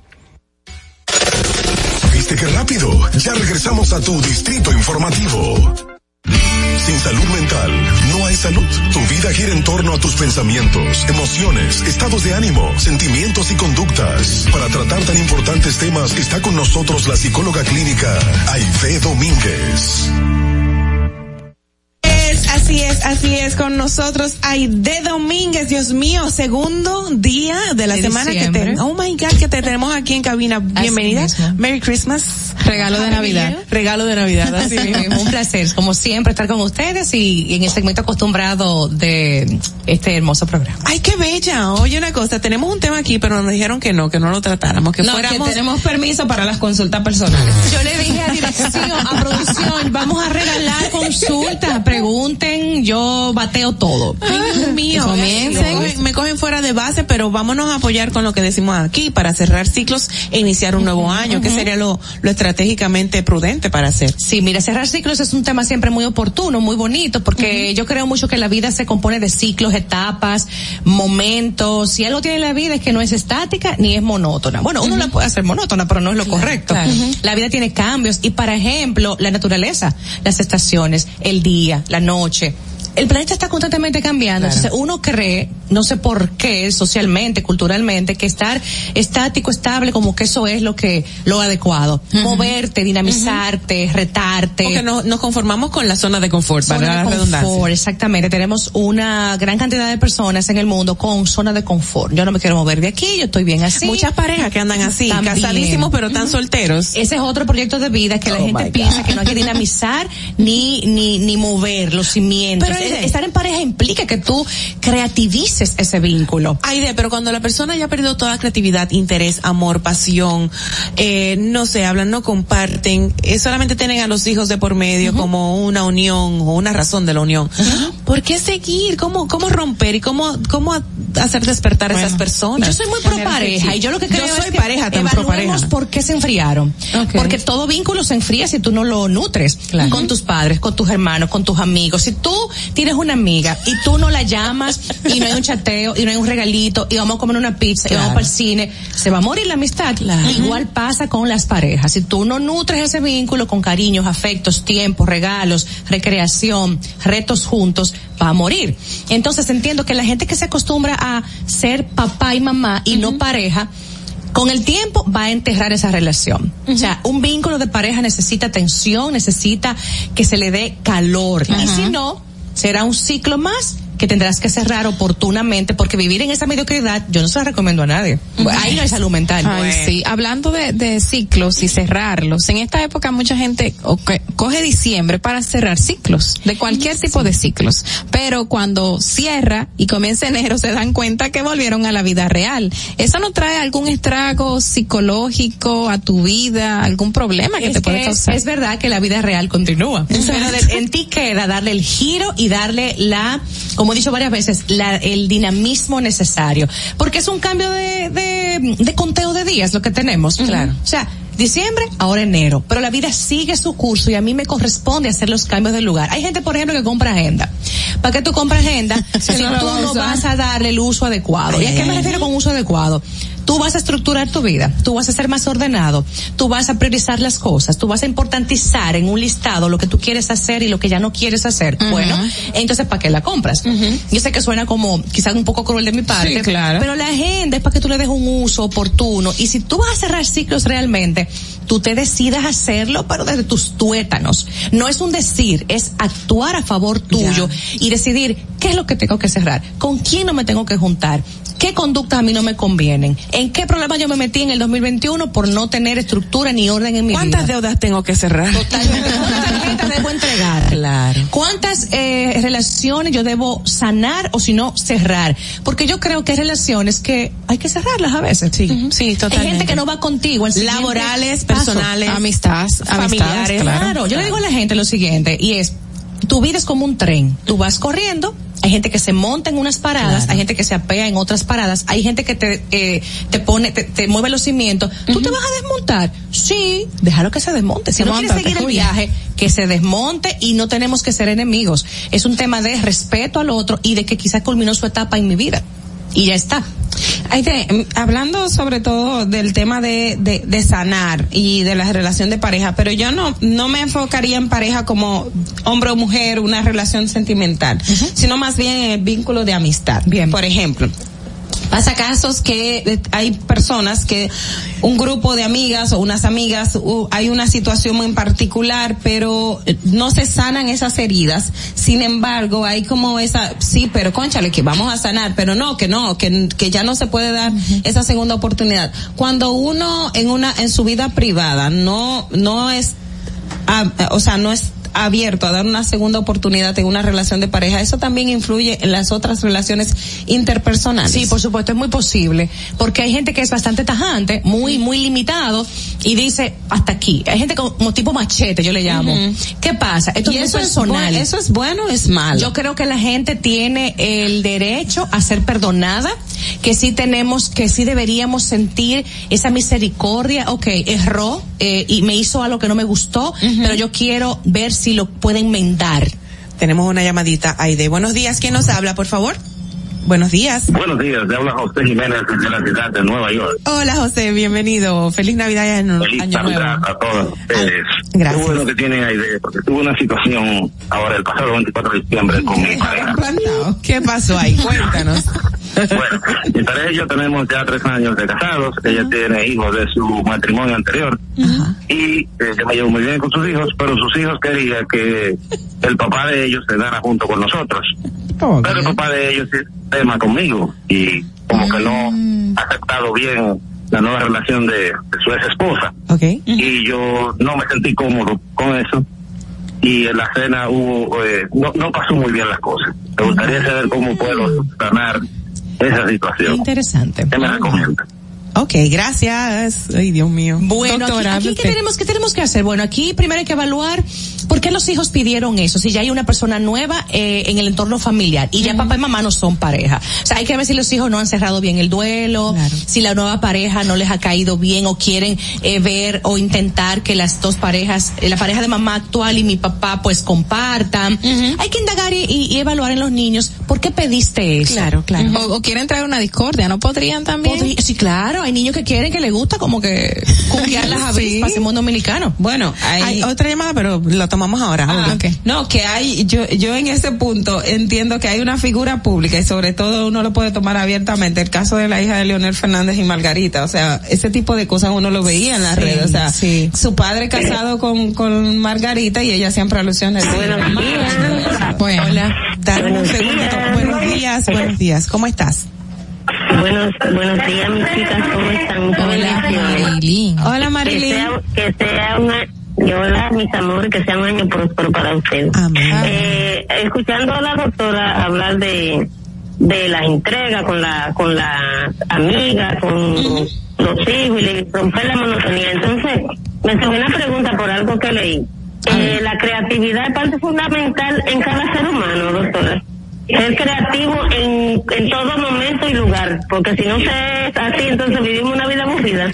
[2.31, 3.11] ¿Viste qué rápido?
[3.17, 5.75] Ya regresamos a tu distrito informativo.
[6.85, 7.71] Sin salud mental,
[8.09, 8.65] no hay salud.
[8.93, 14.47] Tu vida gira en torno a tus pensamientos, emociones, estados de ánimo, sentimientos y conductas.
[14.49, 18.17] Para tratar tan importantes temas está con nosotros la psicóloga clínica
[18.47, 20.09] Aide Domínguez.
[22.71, 28.01] Así es, así es con nosotros Aide Domínguez, Dios mío, segundo día de la De
[28.03, 28.63] semana diciembre.
[28.63, 30.59] que te, oh my god, que te tenemos aquí en cabina.
[30.59, 31.27] Bienvenida.
[31.57, 32.23] Merry Christmas.
[32.71, 33.57] Regalo de Navidad.
[33.69, 35.21] Regalo de Navidad, así mismo.
[35.21, 40.15] Un placer, como siempre, estar con ustedes y, y en el segmento acostumbrado de este
[40.15, 40.79] hermoso programa.
[40.85, 41.73] Ay, qué bella.
[41.73, 44.41] Oye, una cosa, tenemos un tema aquí, pero nos dijeron que no, que no lo
[44.41, 45.47] tratáramos, que No, fuéramos.
[45.47, 47.53] que tenemos permiso para las consultas personales.
[47.73, 54.15] Yo le dije a dirección, a producción, vamos a regalar consultas, pregunten, yo bateo todo.
[54.21, 55.03] Ay, Dios mío.
[55.05, 55.63] Comiencen.
[55.63, 58.77] Me cogen, me cogen fuera de base, pero vámonos a apoyar con lo que decimos
[58.77, 63.69] aquí para cerrar ciclos e iniciar un nuevo año, que sería lo, lo estratégicamente prudente
[63.69, 64.13] para hacer.
[64.17, 68.05] Sí, mira, cerrar ciclos es un tema siempre muy oportuno, muy bonito, porque yo creo
[68.05, 70.47] mucho que la vida se compone de ciclos, etapas,
[70.83, 71.91] momentos.
[71.91, 74.61] Si algo tiene la vida es que no es estática ni es monótona.
[74.61, 76.73] Bueno, uno la puede hacer monótona, pero no es lo correcto.
[76.73, 76.91] claro.
[77.23, 82.53] La vida tiene cambios y, por ejemplo, la naturaleza, las estaciones, el día, la noche.
[82.95, 84.55] El planeta está constantemente cambiando, Claro.
[84.57, 88.61] entonces uno cree, no sé por qué, socialmente, culturalmente, que estar
[88.95, 92.01] estático, estable, como que eso es lo que, lo adecuado.
[92.13, 94.63] Moverte, dinamizarte, retarte.
[94.65, 97.73] Porque no, nos conformamos con la zona de confort, Zona para de la confort, redundancia.
[97.73, 98.29] exactamente.
[98.29, 102.13] Tenemos una gran cantidad de personas en el mundo con zona de confort.
[102.13, 103.85] Yo no me quiero mover de aquí, yo estoy bien así.
[103.85, 105.35] Muchas parejas que andan así, También.
[105.35, 106.95] casadísimos pero tan solteros.
[106.95, 109.35] Ese es otro proyecto de vida que la Oh gente piensa que no hay que
[109.35, 110.07] dinamizar
[110.37, 112.67] ni, ni, ni mover los cimientos.
[112.67, 113.05] Pero, Aide.
[113.05, 114.45] Estar en pareja implica que tú
[114.79, 116.57] creativices ese vínculo.
[116.63, 120.51] Aide, pero cuando la persona ya ha perdido toda creatividad, interés, amor, pasión,
[120.97, 125.13] eh, no se hablan, no comparten, eh, solamente tienen a los hijos de por medio
[125.13, 127.49] como una unión o una razón de la unión.
[128.05, 128.97] ¿Por qué seguir?
[128.97, 130.73] ¿Cómo, cómo romper y cómo, cómo
[131.19, 132.67] hacer despertar a esas personas?
[132.67, 134.91] Yo soy muy pro pareja y yo lo que creo yo soy es que pareja,
[134.91, 135.57] tan pro pareja.
[135.69, 136.73] por qué se enfriaron.
[137.13, 139.57] Porque todo vínculo se enfría si tú no lo nutres
[139.89, 142.03] con tus padres, con tus hermanos, con tus amigos.
[142.03, 142.33] Si tú
[142.73, 144.79] tienes una amiga y tú no la llamas
[145.13, 147.57] y no hay un chateo y no hay un regalito y vamos a comer una
[147.57, 149.95] pizza y vamos para el cine, se va a morir la amistad.
[150.37, 151.93] Igual pasa con las parejas.
[151.93, 158.29] Si tú no nutres ese vínculo con cariños, afectos, tiempos, regalos, recreación, retos juntos, va
[158.29, 158.75] a morir.
[159.09, 163.17] Entonces entiendo que la gente que se acostumbra a ser papá y mamá y no
[163.17, 163.69] pareja,
[164.33, 166.53] con el tiempo va a enterrar esa relación.
[166.67, 169.75] O sea, un vínculo de pareja necesita tensión, necesita
[170.15, 171.45] que se le dé calor.
[171.49, 172.21] Y si no,
[172.53, 177.21] será un ciclo más que tendrás que cerrar oportunamente porque vivir en esa mediocridad yo
[177.21, 178.17] no se la recomiendo a nadie.
[178.63, 179.45] Ahí no hay salud mental.
[179.47, 183.75] Ay, sí, hablando de, de ciclos y cerrarlos, en esta época mucha gente
[184.35, 190.27] coge diciembre para cerrar ciclos, de cualquier tipo de ciclos, pero cuando cierra y comienza
[190.27, 192.73] enero se dan cuenta que volvieron a la vida real.
[192.97, 197.99] ¿Eso no trae algún estrago psicológico a tu vida, algún problema que Es te puede
[197.99, 198.33] que causar?
[198.33, 200.07] Es verdad que la vida real continúa.
[200.07, 203.39] Pero en ti queda darle el giro y darle la,
[203.75, 206.67] como he dicho varias veces, la, el dinamismo necesario.
[206.97, 210.37] Porque es un cambio de, de, de conteo de días lo que tenemos.
[210.37, 210.73] Claro.
[210.83, 211.07] O sea,
[211.37, 212.63] diciembre, ahora enero.
[212.67, 215.81] Pero la vida sigue su curso y a mí me corresponde hacer los cambios de
[215.81, 216.09] lugar.
[216.11, 217.51] Hay gente, por ejemplo, que compra agenda.
[218.01, 221.57] ¿Para qué tú compras agenda si no tú no vas a darle el uso adecuado?
[221.57, 223.01] Ay, ¿Y a qué me refiero con uso adecuado?
[223.45, 226.05] Tú vas a estructurar tu vida, tú vas a ser más ordenado,
[226.35, 229.87] tú vas a priorizar las cosas, tú vas a importantizar en un listado lo que
[229.87, 231.77] tú quieres hacer y lo que ya no quieres hacer.
[231.91, 232.17] Bueno,
[232.53, 233.63] entonces ¿para qué la compras?
[234.11, 236.79] Yo sé que suena como quizás un poco cruel de mi parte, Sí, claro.
[236.79, 239.77] pero la agenda es para que tú le des un uso oportuno y si tú
[239.77, 241.27] vas a cerrar ciclos realmente,
[241.67, 244.47] tú te decidas hacerlo, pero desde tus tuétanos.
[244.71, 248.95] No es un decir, es actuar a favor tuyo y decidir qué es lo que
[248.95, 251.23] tengo que cerrar, con quién no me tengo que juntar,
[251.61, 254.57] qué conductas a mí no me convienen, en qué problema yo me metí en el
[254.57, 257.19] 2021 por no tener estructura ni orden en mi vida.
[257.19, 258.51] ¿Cuántas deudas tengo que cerrar?
[258.51, 259.09] Totalmente.
[259.19, 260.69] ¿Cuántas tarjetas debo entregar?
[260.69, 261.21] Claro.
[261.29, 265.37] ¿Cuántas eh, relaciones yo debo sanar o si no cerrar?
[265.63, 268.49] Porque yo creo que hay relaciones que hay que cerrarlas a veces.
[268.51, 269.41] Sí, sí, totalmente.
[269.41, 270.47] Hay gente que no va contigo.
[270.47, 271.73] Laborales, paso.
[271.73, 273.05] personales, Amistades, familiares.
[273.05, 273.79] amistades, claro.
[273.79, 275.73] Claro, yo le digo a la gente lo siguiente y es,
[276.27, 277.37] tu vida es como un tren.
[277.45, 278.33] Tú vas corriendo.
[278.63, 281.43] Hay gente que se monta en unas paradas, hay gente que se apea en otras
[281.43, 284.91] paradas, hay gente que te, eh, te pone, te, te mueve los cimientos.
[285.11, 286.11] ¿Tú te vas a desmontar?
[286.31, 287.91] Sí, déjalo que se desmonte.
[287.91, 291.85] Si no quieres seguir el viaje, que se desmonte y no tenemos que ser enemigos.
[292.11, 295.27] Es un tema de respeto al otro y de que quizás culminó su etapa en
[295.27, 295.63] mi vida.
[296.13, 296.63] Y ya está.
[297.29, 302.29] Aide, mm, hablando sobre todo del tema de, de, de sanar y de la relación
[302.29, 305.29] de pareja, pero yo no, no me enfocaría en pareja como
[305.63, 307.81] hombre o mujer, una relación sentimental,
[308.13, 310.03] sino más bien en el vínculo de amistad.
[310.05, 310.29] Bien.
[310.29, 310.89] Por ejemplo.
[311.71, 314.29] Pasa casos que eh, hay personas que
[314.81, 319.77] un grupo de amigas o unas amigas, u- hay una situación en particular, pero eh,
[319.85, 321.45] no se sanan esas heridas.
[321.73, 325.87] Sin embargo, hay como esa, sí, pero conchale, que vamos a sanar, pero no, que
[325.87, 327.53] no, que, que ya no se puede dar
[327.85, 328.91] esa segunda oportunidad.
[329.15, 332.91] Cuando uno en una, en su vida privada no, no es,
[333.67, 337.47] ah, o sea, no es abierto a dar una segunda oportunidad en una relación de
[337.47, 339.93] pareja, eso también influye en las otras relaciones
[340.27, 341.11] interpersonales.
[341.11, 344.97] Sí, por supuesto, es muy posible, porque hay gente que es bastante tajante, muy, muy
[344.99, 345.65] limitado,
[346.03, 347.23] y dice, hasta aquí.
[347.27, 349.13] Hay gente como tipo machete, yo le llamo.
[349.13, 349.35] Ujú.
[349.61, 350.11] ¿Qué pasa?
[350.11, 351.13] Esto Y es eso es personal.
[351.13, 352.39] bu- eso es bueno o es malo.
[352.39, 356.09] Yo creo que la gente tiene el derecho a ser perdonada,
[356.61, 362.41] que sí tenemos, que sí deberíamos sentir esa misericordia, ok, erró, eh, y me hizo
[362.41, 366.07] algo que no me gustó, pero yo quiero ver si lo pueden enmendar.
[366.59, 367.87] Tenemos una llamadita, Aide.
[367.87, 369.35] Buenos días, ¿quién nos habla, por favor?
[370.05, 370.69] Buenos días.
[370.71, 373.57] Buenos días, le habla José Jiménez de la ciudad de Nueva York.
[373.65, 375.09] Hola, José, bienvenido.
[375.11, 376.59] Feliz Navidad y año, Feliz año nuevo.
[376.59, 377.83] Navidad a todos ustedes.
[378.13, 378.41] gracias.
[378.45, 381.99] Qué bueno que tienen ahí, de- porque tuve una situación ahora el pasado 24 de
[382.01, 383.15] diciembre con mi pareja.
[383.83, 384.55] ¿Qué pasó ahí?
[384.57, 385.23] Cuéntanos.
[385.75, 386.21] Bueno,
[386.53, 388.75] mi pareja y yo tenemos ya tres años de casados.
[388.83, 391.17] Ella tiene hijos de su matrimonio anterior.
[391.87, 392.27] Y eh,
[392.67, 395.37] me llevo muy bien con sus hijos, pero sus hijos querían que
[395.83, 397.85] el papá de ellos se dara junto con nosotros.
[398.63, 399.49] Pero el papá de ellos
[399.89, 402.11] tema conmigo y como que no
[402.57, 403.59] ha aceptado bien
[403.91, 405.93] la nueva relación de, de su ex esposa.
[406.45, 409.05] Y yo no me sentí cómodo con eso.
[409.81, 412.95] Y en la cena hubo, eh, no, no pasó muy bien las cosas.
[413.17, 415.19] Me gustaría saber cómo puedo sanar
[415.79, 416.55] esa situación.
[416.55, 417.27] Interesante.
[417.29, 418.05] ¿Qué me recomienda?
[418.55, 419.85] Ok, gracias.
[419.95, 420.57] Ay, Dios mío.
[420.61, 422.63] Bueno, Doctora, aquí, aquí ¿qué tenemos, ¿qué tenemos que hacer?
[422.63, 424.03] Bueno, aquí primero hay que evaluar
[424.47, 425.79] por qué los hijos pidieron eso.
[425.79, 428.97] Si ya hay una persona nueva eh, en el entorno familiar y ya papá y
[428.97, 430.01] mamá no son pareja.
[430.23, 432.53] O sea, hay que ver si los hijos no han cerrado bien el duelo,
[432.85, 437.01] si la nueva pareja no les ha caído bien o quieren eh, ver o intentar
[437.03, 441.17] que las dos parejas, eh, la pareja de mamá actual y mi papá, pues compartan.
[441.59, 444.73] Hay que indagar y, y- y evaluar en los niños por qué pediste eso.
[444.73, 445.29] Claro, claro.
[445.39, 447.57] O, o quieren traer una discordia, ¿no podrían también?
[447.57, 451.55] Podría- sí, claro, hay niños que quieren que les gusta como que cuquear las avispas
[451.55, 452.33] en mundo dominicano.
[452.37, 454.87] Bueno, hay, Hay otra llamada, pero lo tomamos ahora.
[454.89, 455.17] Ah.
[455.45, 459.43] No, que hay, yo, yo en ese punto entiendo que hay una figura pública y
[459.43, 461.41] sobre todo uno lo puede tomar abiertamente.
[461.41, 464.67] El caso de la hija de Leonel Fernández y Margarita, o sea, ese tipo de
[464.67, 466.69] cosas uno lo veía en las Sí, redes, o sea, sí.
[466.75, 470.25] su padre casado con, con Margarita y ella siempre alusiones.
[470.35, 470.55] Bueno,
[472.07, 472.35] Hola.
[472.59, 473.43] Dame un segundo.
[473.73, 475.07] Buenos días, buenos días.
[475.07, 475.65] ¿Cómo estás?
[476.59, 478.83] Buenos, buenos días, mis chicas, ¿cómo están?
[479.09, 479.41] Hola.
[479.51, 480.39] Marilyn.
[480.39, 481.09] Hola Que Marilyn.
[481.15, 485.15] sea, que sea un año, y hola, mis amores, que sea un año próspero para
[485.15, 485.51] ustedes.
[485.55, 485.91] Amén.
[486.05, 489.07] Eh, escuchando a la doctora hablar de,
[489.59, 495.71] de la entrega con la, con la amiga, con los hijos y romper la monotonía.
[495.73, 496.21] Entonces,
[496.63, 498.45] me surgió una pregunta por algo que leí.
[498.91, 502.81] Eh, la creatividad es parte fundamental en cada ser humano, doctora.
[503.37, 508.21] Ser creativo en, en todo momento y lugar, porque si no se es así, entonces
[508.21, 509.33] vivimos una vida aburrida.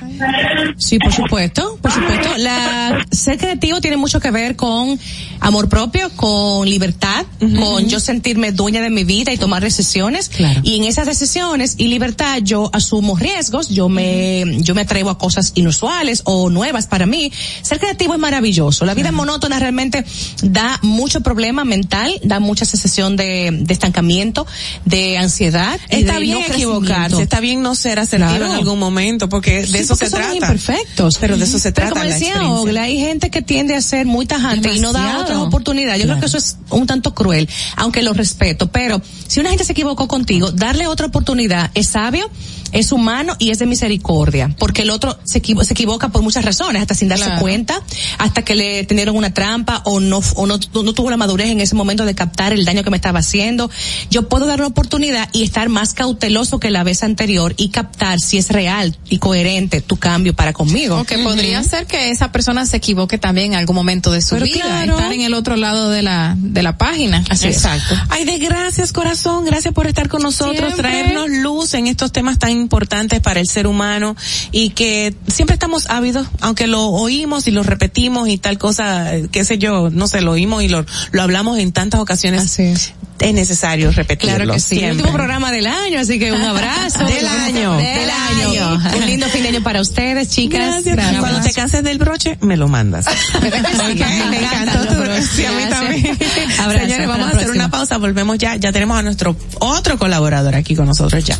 [0.77, 2.37] Sí, por supuesto, por supuesto.
[2.37, 4.99] La, ser creativo tiene mucho que ver con
[5.39, 10.31] amor propio, con libertad, con yo sentirme dueña de mi vida y tomar decisiones.
[10.63, 15.17] Y en esas decisiones y libertad yo asumo riesgos, yo me, yo me atrevo a
[15.17, 17.31] cosas inusuales o nuevas para mí.
[17.61, 18.85] Ser creativo es maravilloso.
[18.85, 20.05] La vida monótona realmente
[20.43, 24.45] da mucho problema mental, da mucha sensación de, de estancamiento,
[24.85, 25.79] de ansiedad.
[25.89, 28.45] y Está de bien no equivocarse, está bien no ser asertivo Claro.
[28.45, 30.35] en algún momento, porque de Sí, eso porque se trata.
[30.35, 31.17] imperfectos.
[31.19, 32.49] Pero de eso se Pero trata como la decía.
[32.51, 36.01] Ogla, hay gente que tiende a ser muy tajante y no da otras oportunidades.
[36.01, 38.67] Yo creo que eso es un tanto cruel, aunque lo respeto.
[38.71, 42.29] Pero si una gente se equivocó contigo, darle otra oportunidad es sabio,
[42.71, 44.55] es humano y es de misericordia.
[44.59, 47.41] Porque el otro se, equivo- se equivoca por muchas razones, hasta sin darse Claro.
[47.41, 47.81] cuenta,
[48.17, 51.61] hasta que le tendieron una trampa o no, o no, no tuvo la madurez en
[51.61, 53.69] ese momento de captar el daño que me estaba haciendo.
[54.09, 58.19] Yo puedo dar una oportunidad y estar más cauteloso que la vez anterior y captar
[58.19, 60.99] si es real y coherente tu cambio para conmigo.
[60.99, 64.35] O que podría ser que esa persona se equivoque también en algún momento de su
[64.35, 64.97] Pero vida, claro.
[64.97, 67.23] estar en el otro lado de la de la página.
[67.29, 67.55] Así es.
[67.57, 67.95] Exacto.
[68.09, 69.45] Ay, de gracias, corazón.
[69.45, 70.77] Gracias por estar con nosotros, Siempre.
[70.81, 74.15] traernos luz en estos temas tan importantes para el ser humano
[74.51, 79.45] y que siempre estamos ávidos, aunque lo oímos y lo repetimos y tal cosa, qué
[79.45, 82.41] sé yo, no sé, lo oímos y lo, lo hablamos en tantas ocasiones.
[82.43, 82.93] Así es.
[83.19, 84.35] Es necesario repetirlo.
[84.35, 84.75] Claro que sí.
[84.75, 84.97] El siempre.
[84.97, 87.03] último programa del año, así que un abrazo.
[87.03, 87.75] Del año.
[87.75, 88.79] Del año.
[88.95, 90.83] Un lindo fin de año para ustedes, chicas.
[90.83, 91.19] Gracias.
[91.19, 93.07] Cuando te canses del broche, me lo mandas.
[93.07, 93.43] Ok,
[94.29, 96.17] me encantó tu sí, a mí también.
[96.59, 97.65] Abrazo, Señores, vamos a hacer próxima.
[97.65, 101.39] una pausa, volvemos ya, ya tenemos a nuestro otro colaborador aquí con nosotros ya.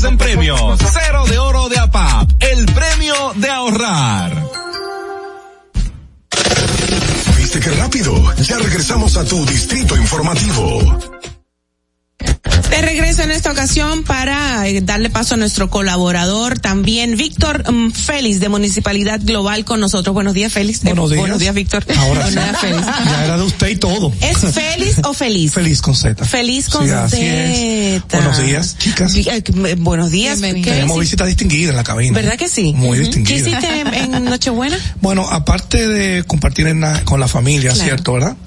[0.03, 0.79] en premios.
[0.91, 4.43] Cero de oro de APAP, el premio de ahorrar.
[7.37, 8.35] ¿Viste qué rápido?
[8.37, 10.97] Ya regresamos a tu Distrito Informativo.
[12.71, 17.91] De regreso en esta ocasión para eh, darle paso a nuestro colaborador también, Víctor mm,
[17.91, 20.13] Félix de Municipalidad Global con nosotros.
[20.13, 20.81] Buenos días, Félix.
[20.83, 21.19] Buenos días.
[21.19, 21.83] Buenos días, Víctor.
[21.97, 22.33] Ahora sí.
[22.35, 22.85] Buenos días, Félix.
[23.05, 24.13] Ya era de usted y todo.
[24.21, 25.51] ¿Es Félix o feliz?
[25.51, 26.23] Feliz con Z.
[26.25, 27.25] Feliz con Sí, así Z.
[27.25, 28.01] es.
[28.11, 29.13] Buenos días, chicas.
[29.13, 29.43] Vi- eh,
[29.77, 30.39] Buenos días.
[30.41, 32.15] ¿Qué Tenemos visita distinguida en la cabina.
[32.15, 32.73] ¿Verdad que sí?
[32.73, 33.49] Muy ¿Qué distinguida.
[33.49, 34.77] hiciste en, en Nochebuena?
[35.01, 37.83] Bueno, aparte de compartir en la- con la familia, Claro.
[37.85, 38.37] ¿cierto, verdad?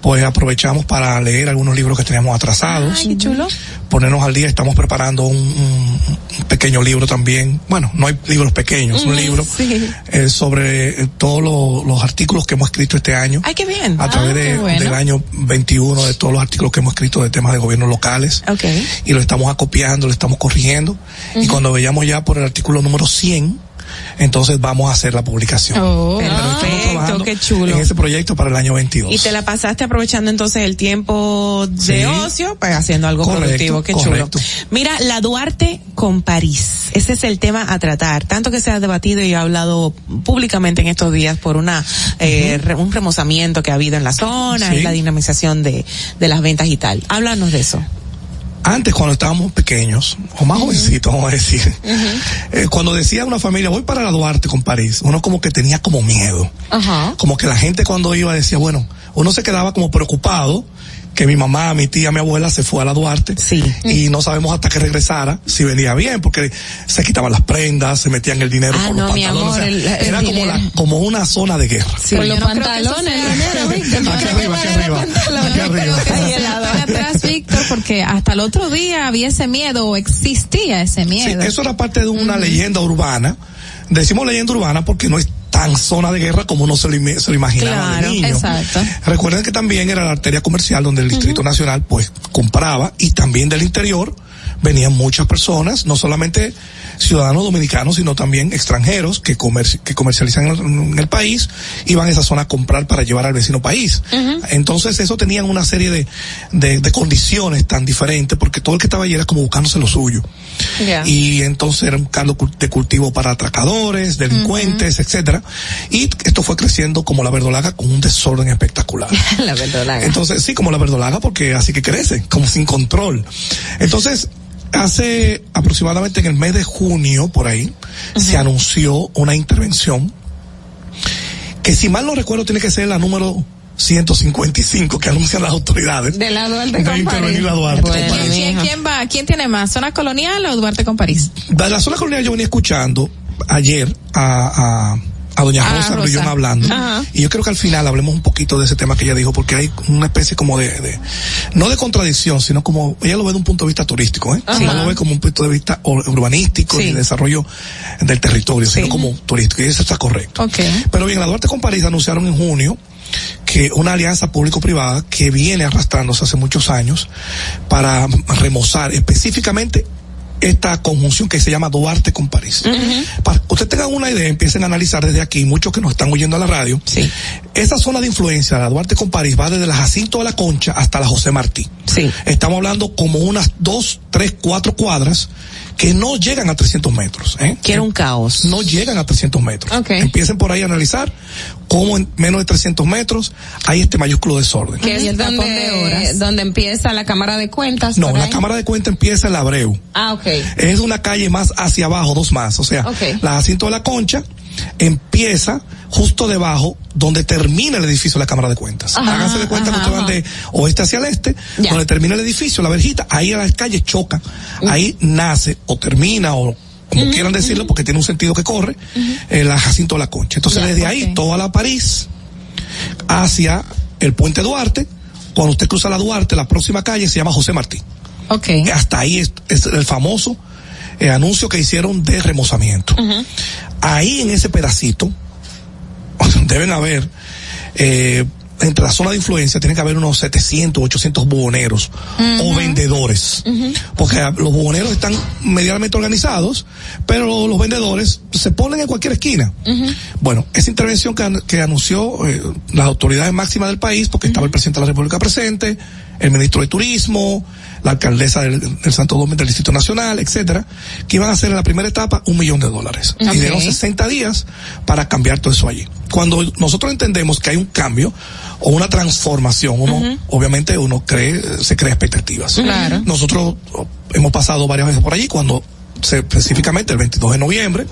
[0.00, 2.94] Pues aprovechamos para leer algunos libros que teníamos atrasados.
[2.98, 3.46] Ay, chulo.
[3.88, 6.00] Ponernos al día, estamos preparando un,
[6.48, 7.60] pequeño libro también.
[7.68, 9.90] Bueno, no hay libros pequeños, un Ujú, libro sí.
[10.08, 13.40] eh, sobre eh, todos lo- los artículos que hemos escrito este año.
[13.44, 14.00] Ay, qué bien.
[14.00, 14.80] a través Ah, de- qué bueno.
[14.80, 18.42] del año 21 de todos los artículos que hemos escrito de temas de gobiernos locales
[18.48, 18.64] Ok.
[19.04, 20.96] y lo estamos acopiando, lo estamos corrigiendo
[21.34, 23.58] y cuando vayamos ya por el artículo número 100
[24.18, 25.78] entonces vamos a hacer la publicación.
[25.80, 27.74] Oh, perfecto, qué chulo.
[27.74, 29.12] En ese proyecto para el año 22.
[29.12, 32.04] Y te la pasaste aprovechando entonces el tiempo de Sí.
[32.04, 34.38] ocio, pues haciendo algo Correcto, productivo, qué correcto.
[34.38, 34.44] chulo.
[34.70, 38.80] Mira, la Duarte con París, ese es el tema a tratar, tanto que se ha
[38.80, 39.94] debatido y ha hablado
[40.24, 41.84] públicamente en estos días por una
[42.18, 44.76] eh, re- un remozamiento que ha habido en la zona Sí.
[44.76, 45.84] y la dinamización de,
[46.18, 47.02] de las ventas y tal.
[47.08, 47.82] Háblanos de eso.
[48.62, 51.74] Antes cuando estábamos pequeños, o más jovencitos vamos a decir,
[52.52, 55.80] eh, cuando decía una familia voy para la Duarte con París, uno como que tenía
[55.80, 56.50] como miedo.
[56.70, 57.14] Ajá.
[57.16, 60.64] como que la gente cuando iba decía, bueno, uno se quedaba como preocupado
[61.14, 63.34] que mi mamá, mi tía, mi abuela se fue a la Duarte
[63.84, 66.50] y no sabemos hasta que regresara si venía bien porque
[66.86, 69.52] se quitaban las prendas, se metían el dinero Ah, por no, los mi pantalones, amor,
[69.52, 71.90] o sea, el- el era como la, como una zona de guerra.
[72.10, 74.14] Por los pantalones, el dinero, Víctor.
[74.14, 75.60] Aquí arriba, aquí arriba, aquí
[76.34, 76.82] arriba.
[76.82, 81.42] Atrás, Víctor, porque hasta el otro día había ese miedo o existía ese Sí, miedo.
[81.42, 83.36] eso era parte de una leyenda urbana.
[83.90, 87.30] Decimos leyenda urbana porque no es tan zona de guerra como uno se lo, se
[87.30, 88.26] lo imaginaba de Claro, niño.
[88.28, 88.80] exacto.
[89.04, 93.48] Recuerden que también era la arteria comercial donde el Distrito Nacional pues compraba y también
[93.48, 94.14] del interior
[94.62, 96.52] venían muchas personas, no solamente
[96.98, 100.60] ciudadanos dominicanos, sino también extranjeros que, comerci- que comercializan en el,
[100.92, 101.48] en el país,
[101.86, 104.02] iban a esa zona a comprar para llevar al vecino país.
[104.50, 106.06] Entonces eso tenían una serie de,
[106.52, 109.86] de, de condiciones tan diferentes porque todo el que estaba allí era como buscándose lo
[109.86, 110.22] suyo.
[111.06, 115.42] Y entonces era un caldo de cultivo para atracadores, delincuentes, etcétera.
[115.90, 119.08] Y esto fue creciendo como la verdolaga con un desorden espectacular.
[119.38, 120.04] la verdolaga.
[120.04, 123.24] Entonces, sí, como la verdolaga, porque así que crece, como sin control.
[123.78, 124.28] Entonces,
[124.72, 127.72] hace aproximadamente en el mes de junio, por ahí,
[128.16, 130.12] se anunció una intervención
[131.62, 133.44] que si mal no recuerdo tiene que ser la número
[133.76, 136.18] 155 que anuncian las autoridades.
[136.18, 138.32] De la Duarte de intervenir la Duarte con París.
[138.32, 139.06] ¿quién, quién va?
[139.06, 139.70] ¿Quién tiene más?
[139.70, 141.30] ¿Zona colonial o Duarte con París?
[141.48, 143.10] De la zona colonial yo venía escuchando
[143.48, 145.00] ayer a, a,
[145.36, 145.96] a doña Ah, Rosa.
[145.96, 146.66] Brillón hablando.
[146.72, 147.04] Ajá.
[147.12, 149.32] Y yo creo que al final hablemos un poquito de ese tema que ella dijo,
[149.32, 150.98] porque hay una especie como de, de-
[151.54, 154.42] no de contradicción, sino como, ella lo ve de un punto de vista turístico, ¿eh?
[154.46, 154.60] Ajá.
[154.60, 157.44] No lo ve como un punto de vista ur- urbanístico y de desarrollo
[158.00, 159.62] del territorio, sino como turístico.
[159.62, 160.42] Y eso está correcto.
[160.44, 160.58] Ok.
[160.90, 162.76] Pero bien, la Duarte con París anunciaron en junio
[163.44, 167.08] que una alianza público-privada que viene arrastrándose hace muchos años
[167.68, 168.06] para
[168.38, 169.84] remozar específicamente
[170.40, 172.64] esta conjunción que se llama Duarte con París.
[173.22, 176.12] Para que usted tenga una idea, empiecen a analizar desde aquí, muchos que nos están
[176.12, 176.80] oyendo a la radio,
[177.54, 180.72] esa zona de influencia, la Duarte con París, va desde la Jacinto de la Concha
[180.72, 181.68] hasta la José Martí.
[182.26, 185.28] Estamos hablando como unas dos, tres, cuatro cuadras
[185.80, 187.38] que no llegan a 300 metros.
[187.40, 187.56] ¿eh?
[187.62, 188.44] Que era un caos.
[188.44, 189.72] No llegan a 300 metros.
[189.72, 189.88] Ok.
[189.92, 191.10] Empiecen por ahí a analizar
[191.68, 193.32] cómo en menos de 300 metros
[193.64, 194.78] hay este mayúsculo desorden.
[194.78, 197.96] Que es donde, donde empieza la Cámara de Cuentas.
[197.96, 198.30] No, la ahí.
[198.30, 199.78] Cámara de Cuenta empieza en la Abreu.
[199.94, 200.26] Ah, ok.
[200.58, 202.60] Es una calle más hacia abajo, dos más.
[202.60, 203.22] O sea, Ok.
[203.22, 204.22] la Jacinto de la Concha
[204.78, 208.96] empieza justo debajo donde termina el edificio de la Cámara de Cuentas.
[208.96, 211.70] Ajá, Háganse de cuenta ajá, que ustedes van de oeste hacia el este, Ya.
[211.70, 214.22] donde termina el edificio, la verjita, ahí a las calles chocan.
[214.68, 216.54] Ahí nace o termina o
[216.88, 218.76] como quieran decirlo porque tiene un sentido que corre,
[219.30, 220.38] eh, la Jacinto de la Concha.
[220.38, 222.08] Entonces Ya, desde ahí toda la París
[223.08, 223.64] hacia
[224.00, 224.86] el puente Duarte,
[225.34, 227.80] cuando usted cruza la Duarte, la próxima calle se llama José Martí.
[228.28, 228.48] Ok.
[228.72, 230.36] Hasta ahí es, es el famoso
[231.00, 232.94] eh, anuncio que hicieron de remozamiento.
[233.80, 235.10] Ahí en ese pedacito
[236.46, 237.08] deben haber,
[237.76, 238.26] eh,
[238.60, 241.90] entre la zona de influencia, tienen que haber unos 700, 800 buhoneros
[242.42, 243.42] o vendedores.
[243.96, 246.66] Porque los buhoneros están medianamente organizados,
[247.06, 249.50] pero los vendedores se ponen en cualquier esquina.
[250.20, 252.42] Bueno, esa intervención que anunció eh,
[252.74, 255.78] las autoridades máximas del país, porque estaba el presidente de la República presente,
[256.18, 257.42] el ministro de Turismo,
[257.82, 260.66] la alcaldesa del, del Santo Domingo del Distrito Nacional, etcétera,
[261.08, 263.16] que iban a hacer en la primera etapa un millón de dólares.
[263.20, 264.46] Y dieron 60 días
[264.86, 265.86] para cambiar todo eso allí.
[266.10, 268.12] Cuando nosotros entendemos que hay un cambio
[268.60, 272.54] o una transformación, uno, obviamente uno cree, se crea expectativas.
[272.54, 273.02] Claro.
[273.04, 275.62] Nosotros oh, hemos pasado varias veces por allí cuando
[276.02, 277.86] se, específicamente el 22 de noviembre,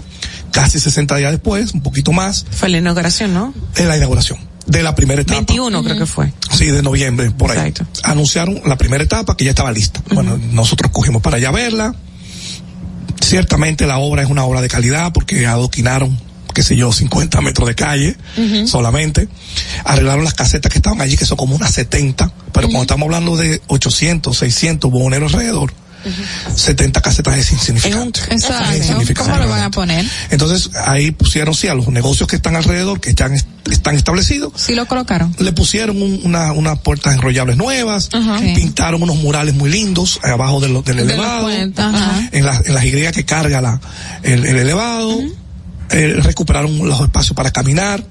[0.52, 3.54] casi 60 días después, un poquito más, Fue la inauguración, ¿no?
[3.76, 4.38] en la inauguración
[4.68, 5.38] de la primera etapa.
[5.38, 6.32] 21 creo que fue.
[6.52, 7.72] Sí, de noviembre, por ahí.
[8.04, 10.02] Anunciaron la primera etapa que ya estaba lista.
[10.12, 11.94] Bueno, nosotros cogimos para allá verla.
[13.20, 16.18] Ciertamente la obra es una obra de calidad porque adoquinaron,
[16.54, 18.16] qué sé yo, 50 metros de calle
[18.66, 19.28] solamente.
[19.84, 23.36] Arreglaron las casetas que estaban allí, que son como unas 70, pero cuando estamos hablando
[23.36, 25.72] de 800, 600 buhoneros alrededor,
[26.54, 28.20] 70 casetas es insignificante.
[28.30, 28.44] Es
[28.76, 29.30] insignificante.
[29.30, 30.04] ¿Cómo lo van a poner?
[30.30, 33.34] Entonces ahí pusieron sí a los negocios que están alrededor, que están,
[33.70, 35.34] están establecidos, Sí lo colocaron.
[35.38, 38.08] le pusieron un- una, unas puertas enrollables nuevas,
[38.54, 41.50] pintaron unos murales muy lindos eh, abajo del, del De los elevado,
[42.32, 43.80] en, la- en las Y que carga la,
[44.22, 45.20] el, el elevado,
[45.90, 48.04] eh, recuperaron los espacios para caminar,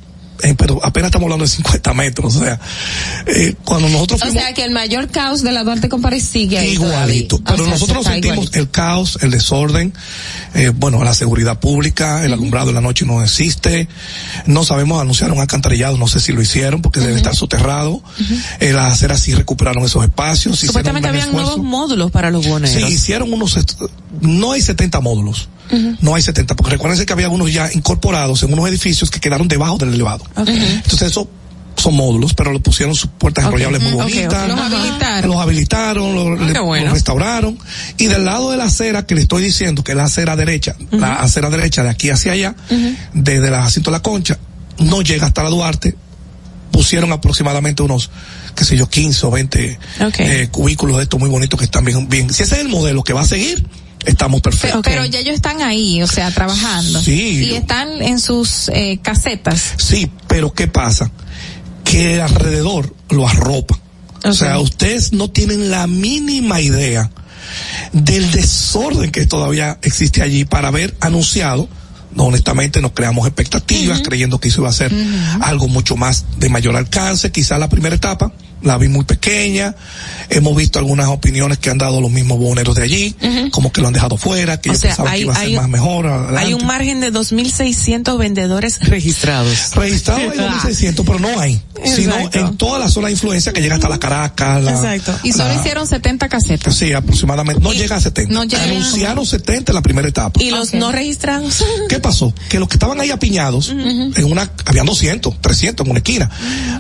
[0.43, 2.59] eh, pero apenas estamos hablando de 50 metros, o sea,
[3.25, 6.57] eh, cuando nosotros O sea que el mayor caos de la Duarte con París sigue
[6.57, 7.43] ahí igualito, todavía.
[7.45, 8.59] pero O sea, nosotros sentimos igualito.
[8.59, 9.93] el caos, el desorden,
[10.53, 13.88] eh, bueno, la seguridad pública, el alumbrado en la noche no existe,
[14.45, 18.01] no sabemos anunciar un alcantarillado, no sé si lo hicieron porque debe estar soterrado,
[18.59, 20.59] las aceras sí recuperaron esos espacios.
[20.59, 21.57] Supuestamente habían esfuerzo.
[21.57, 22.75] nuevos módulos para los buhoneros.
[22.75, 23.57] Sí, hicieron unos,
[24.22, 25.49] no hay 70 módulos,
[26.01, 29.48] no hay 70, porque recuérdense que había unos ya incorporados en unos edificios que quedaron
[29.48, 30.24] debajo del elevado.
[30.35, 31.30] Entonces eso
[31.75, 34.47] son módulos, pero le pusieron sus puertas enrollables muy bonitas.
[34.47, 35.30] Los habilitaron.
[35.30, 36.85] Los habilitaron, lo- le- qué bueno.
[36.85, 37.57] los restauraron.
[37.97, 40.75] Y del lado de la acera que le estoy diciendo, que es la acera derecha,
[40.91, 42.56] la acera derecha de aquí hacia allá,
[43.14, 44.39] desde la Jacinto La Concha,
[44.80, 45.95] no llega hasta la Duarte,
[46.72, 48.09] pusieron aproximadamente unos,
[48.56, 50.19] qué sé yo, 15 o 20 Ok.
[50.19, 52.33] eh, cubículos de estos muy bonitos que están bien, bien.
[52.33, 53.65] Si ese es el modelo que va a seguir,
[54.08, 54.82] estamos Pero, perfectos.
[54.84, 57.02] pero ya ellos están ahí, o sea, trabajando.
[57.02, 57.45] Sí.
[57.45, 59.74] Y están en sus eh, casetas.
[59.77, 61.11] Sí, pero ¿qué pasa?
[61.84, 63.77] Que alrededor lo arropa.
[64.24, 67.10] O sea, ustedes no tienen la mínima idea
[67.94, 71.69] del desorden que todavía existe allí para haber anunciado.
[72.14, 74.92] No, honestamente nos creamos expectativas creyendo que eso iba a ser
[75.42, 79.76] algo mucho más de mayor alcance, quizá la primera etapa, la vi muy pequeña.
[80.30, 83.16] Hemos visto algunas opiniones que han dado los mismos boneros de allí,
[83.52, 85.40] como que lo han dejado fuera, que O ellos sea, pensaban hay- que iba a
[85.42, 86.08] ser más mejor.
[86.38, 89.76] Hay un margen de 2.600 vendedores registrados.
[89.76, 91.61] Registrados hay 2.600, pero no hay.
[91.86, 94.64] Sino en toda la zona de influencia que llega hasta la Caracas.
[94.64, 95.14] La, Exacto.
[95.24, 96.76] Y solo la- hicieron 70 casetas.
[96.76, 97.61] Sí, aproximadamente.
[97.61, 98.34] No llega a 70.
[98.34, 98.64] no llega.
[98.64, 100.42] Anunciaron 70 en la primera etapa.
[100.42, 101.64] ¿Y los no registrados?
[101.90, 102.34] ¿Qué pasó?
[102.50, 106.30] Que los que estaban ahí apiñados, en una, habían 200, 300 en una esquina,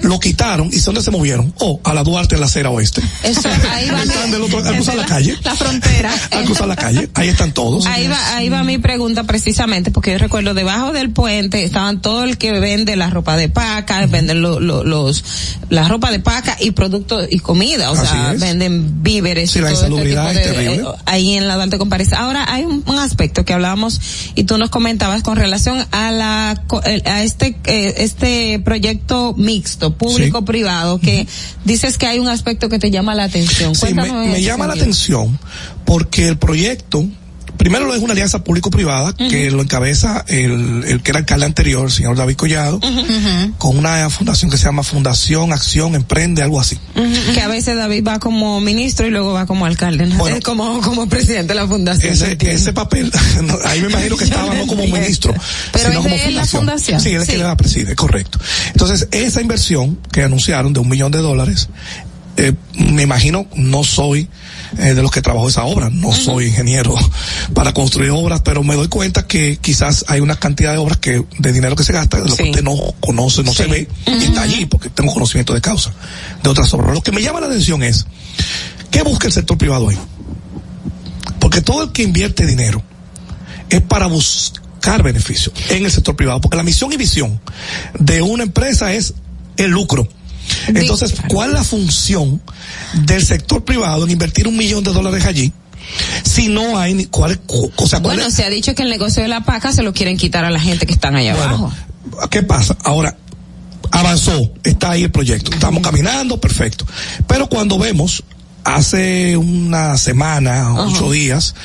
[0.01, 1.53] lo quitaron y ¿se dónde se movieron?
[1.83, 3.01] A la Duarte en la acera oeste.
[3.23, 5.35] Eso, ahí va, Están del otro, al cruzar la calle.
[5.43, 6.11] La frontera.
[6.31, 7.85] Al cruzar la calle, ahí están todos.
[7.85, 12.23] Ahí va, ahí va mi pregunta precisamente, porque yo recuerdo debajo del puente estaban todo
[12.23, 15.23] el que vende la ropa de paca, venden lo- lo- los,
[15.69, 18.39] la ropa de paca y productos y comida, o Así sea, es.
[18.39, 19.51] venden víveres.
[19.51, 20.75] Sí, y la todo este insalubridad tipo es terrible.
[20.75, 22.13] eh, ahí en la Duarte Comparís.
[22.13, 23.99] Ahora hay un, un aspecto que hablábamos
[24.35, 26.61] y tú nos comentabas con relación a la,
[27.05, 31.27] a este, eh, este proyecto mixto, público-privado, que
[31.65, 33.75] dices que hay un aspecto que te llama la atención.
[33.75, 35.37] Sí, me, Cuéntanos llama la atención
[35.85, 37.05] porque el proyecto,
[37.57, 41.85] primero lo es una alianza público-privada que lo encabeza el, el que era alcalde anterior,
[41.85, 42.79] el señor David Collado,
[43.57, 46.77] con una fundación que se llama Fundación Acción Emprende, algo así.
[47.33, 50.15] Que a veces David va como ministro y luego va como alcalde, ¿no?
[50.17, 50.37] Bueno.
[50.43, 52.17] Como, como presidente de la fundación.
[52.17, 53.11] ¿no Ese, ese papel,
[53.43, 55.33] no, ahí me imagino que estaba no como ministro,
[55.73, 56.99] Pero sino es de como él la fundación.
[57.01, 57.33] Sí, él es Sí.
[57.33, 58.39] que la preside, correcto.
[58.71, 61.69] Entonces, esa inversión que anunciaron de un millón de dólares,
[62.37, 64.29] eh, me imagino, no soy
[64.79, 66.95] eh, de los que trabajó esa obra, no soy ingeniero
[67.53, 71.23] para construir obras, pero me doy cuenta que quizás hay una cantidad de obras que,
[71.39, 72.49] de dinero que se gasta, de lo que Sí.
[72.49, 75.91] usted no conoce, no se ve, y está allí porque tengo conocimiento de causa
[76.43, 76.93] de otras obras.
[76.93, 78.05] Lo que me llama la atención es,
[78.91, 79.97] ¿qué busca el sector privado ahí?
[81.39, 82.81] Porque todo el que invierte dinero
[83.69, 87.39] es para buscar beneficio en el sector privado, porque la misión y visión
[87.99, 89.13] de una empresa es
[89.57, 90.07] el lucro.
[90.67, 92.41] Entonces, ¿cuál es la función
[93.05, 95.51] del sector privado en invertir un millón de dólares allí?
[96.23, 99.21] Si no hay ni cuál, o cuál Bueno, es- se ha dicho que el negocio
[99.23, 101.71] de la paca se lo quieren quitar a la gente que están allá abajo.
[102.29, 102.75] ¿Qué pasa?
[102.83, 103.15] Ahora,
[103.91, 106.85] avanzó, está ahí el proyecto, estamos caminando, perfecto.
[107.27, 108.23] Pero cuando vemos,
[108.65, 111.55] hace una semana, ocho días,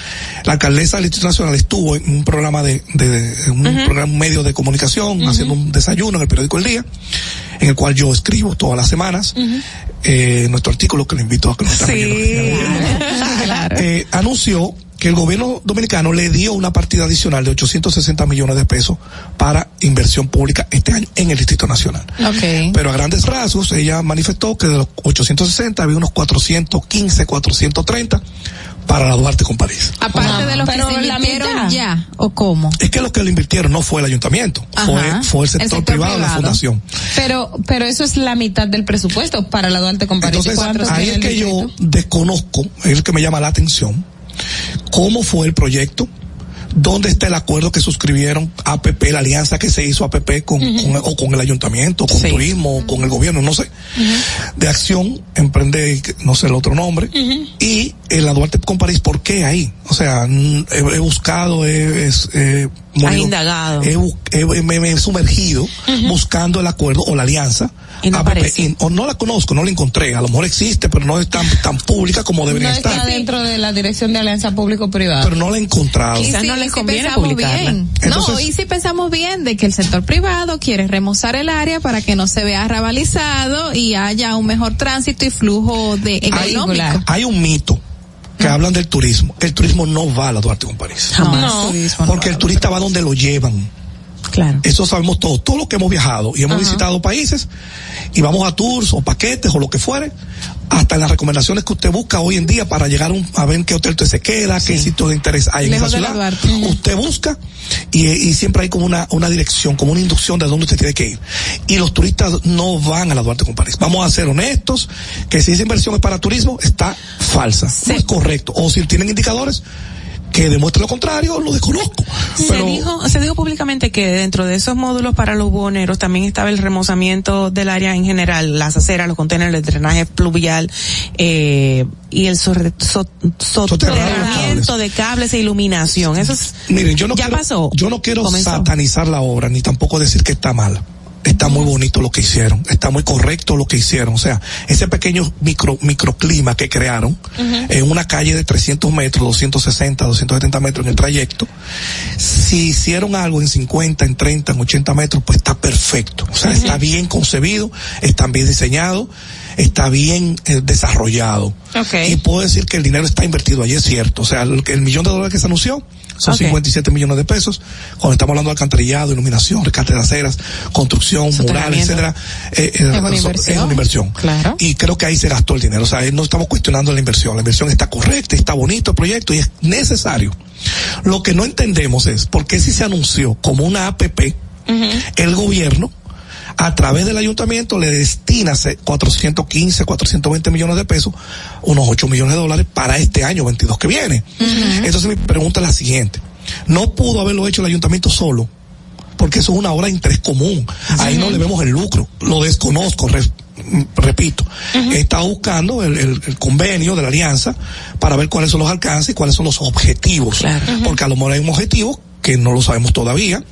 [0.44, 4.55] la alcaldesa del Distrito Nacional estuvo en un programa de, de un programa, medio de
[4.55, 6.85] comunicación, haciendo un desayuno en el periódico El Día,
[7.63, 9.37] en el cual yo escribo todas las semanas,
[10.03, 16.13] eh, nuestro artículo que le invito a que nos eh, anunció que el gobierno dominicano
[16.13, 18.99] le dio una partida adicional de 860 millones de pesos
[19.37, 22.05] para inversión pública este año en el Distrito Nacional.
[22.75, 28.23] Pero a grandes rasgos, ella manifestó que de los 860 había unos 415, 430
[28.86, 29.93] para la Duarte con París.
[30.01, 32.70] Aparte de los que se invirtieron ya, ¿o cómo?
[32.78, 35.70] Es que lo que le invirtieron no fue el ayuntamiento, fue, fue el sector, El
[35.70, 36.83] sector privado, la fundación.
[37.17, 40.39] Pero, pero eso es la mitad del presupuesto para la Duarte con París.
[40.39, 44.05] Entonces, ¿Cuánto ahí es que yo desconozco, es el que me llama la atención,
[44.91, 46.09] cómo fue el proyecto,
[46.75, 50.97] dónde está el acuerdo que suscribieron APP, la alianza que se hizo APP con, con-
[50.97, 52.28] o con el ayuntamiento, con Sí.
[52.31, 53.70] turismo, o con el gobierno, no sé,
[54.57, 57.09] de acción, emprende, no sé el otro nombre,
[57.59, 59.73] y el la Duarte con París, ¿por qué ahí?
[59.89, 62.68] O sea, he, he buscado, he, he
[63.18, 63.83] indagado.
[63.83, 65.67] he bu- he- me, me he sumergido
[66.09, 67.70] buscando el acuerdo o la alianza.
[68.03, 68.63] Y no APP, aparece.
[68.63, 70.15] y- o no la conozco, no la encontré.
[70.15, 72.93] A lo mejor existe, pero no es tan, tan pública como debería No estar.
[72.93, 75.25] está dentro de la dirección de alianza público-privada.
[75.25, 76.21] Pero no la he encontrado.
[76.21, 77.61] Y Quizás si- no y les si conviene pensamos publicarla.
[77.71, 77.91] bien.
[78.03, 81.81] Entonces- no, y si pensamos bien de que el sector privado quiere remozar el área
[81.81, 86.51] para que no se vea rabalizado y haya un mejor tránsito y flujo de Hay,
[86.53, 87.03] económico.
[87.07, 87.79] hay un mito
[88.39, 89.35] que hablan del turismo.
[89.41, 91.13] El turismo no va a la Duarte con París.
[91.15, 91.41] Jamás.
[91.41, 92.07] No.
[92.07, 93.71] Porque el turista va donde lo llevan.
[94.31, 94.60] Claro.
[94.62, 95.42] Eso sabemos todos.
[95.44, 97.49] Todos los que hemos viajado y hemos visitado países
[98.15, 100.10] y vamos a tours o paquetes o lo que fuere,
[100.70, 103.62] hasta las recomendaciones que usted busca hoy en día para llegar a, un- a ver
[103.67, 106.15] qué hotel usted se queda, qué sitio de interés hay en Lejos esa ciudad.
[106.70, 107.39] Usted busca
[107.91, 110.94] y, y siempre hay como una, una dirección, como una inducción de dónde usted tiene
[110.94, 111.18] que ir.
[111.67, 113.76] Y los turistas no van a la Duarte con París.
[113.78, 114.89] Vamos a ser honestos,
[115.28, 117.67] que si esa inversión es para turismo, está falsa.
[117.92, 118.52] No es correcto.
[118.57, 119.62] O si tienen indicadores
[120.33, 122.05] que demuestren lo contrario, lo desconozco.
[122.49, 126.25] Pero- Se dijo, se dijo públicamente que dentro de esos módulos para los buhoneros también
[126.25, 130.70] estaba el remozamiento del área en general, las aceras, los contenedores, el drenaje pluvial,
[131.19, 133.07] eh, y el sorre- so-
[133.39, 136.17] soterramiento de cables e iluminación.
[136.17, 137.70] Eso es, Miren, yo no ya quiero, pasó.
[137.75, 138.51] yo no quiero Comenzó.
[138.51, 140.83] satanizar la obra, ni tampoco decir que está mala.
[141.25, 144.15] Está muy bonito lo que hicieron, está muy correcto lo que hicieron.
[144.15, 150.05] O sea, ese pequeño micro, microclima que crearon en una calle de 300 metros, 260,
[150.05, 151.47] 270 metros en el trayecto,
[152.17, 156.26] si hicieron algo en 50, en 30, en 80 metros, pues está perfecto.
[156.31, 157.70] O sea, está bien concebido,
[158.01, 159.09] está bien diseñado.
[159.57, 161.55] Está bien eh, desarrollado.
[162.09, 164.23] Y puedo decir que el dinero está invertido allí, es cierto.
[164.23, 165.83] O sea, el, el millón de dólares que se anunció
[166.19, 166.39] son Ok.
[166.41, 167.61] 57 millones de pesos.
[167.99, 170.39] Cuando estamos hablando de alcantarillado, iluminación, rescate de aceras,
[170.73, 172.15] construcción, murales, etcétera,
[172.53, 173.57] eh, eh, Es una son- inversión.
[173.57, 174.11] es una inversión.
[174.11, 174.57] Claro.
[174.59, 175.83] Y creo que ahí se gastó el dinero.
[175.83, 177.35] O sea, no estamos cuestionando la inversión.
[177.37, 180.31] La inversión está correcta, está bonito el proyecto y es necesario.
[181.03, 184.35] Lo que no entendemos es por qué si se anunció como una APP,
[185.17, 185.91] el gobierno
[186.57, 191.13] a través del ayuntamiento le destina se- 415, 420 millones de pesos,
[191.63, 194.23] unos 8 millones de dólares para este año 22 que viene.
[194.85, 196.21] Entonces mi pregunta es la siguiente.
[196.67, 198.49] No pudo haberlo hecho el ayuntamiento solo,
[199.17, 200.67] porque eso es una obra de interés común.
[200.99, 202.09] Ahí no le vemos el lucro.
[202.21, 203.23] Lo desconozco, re-
[203.97, 204.45] repito.
[204.75, 207.55] He estado buscando el, el- el convenio de la alianza
[207.99, 210.43] para ver cuáles son los alcances y cuáles son los objetivos.
[210.85, 213.42] Porque a lo mejor hay un objetivo que no lo sabemos todavía,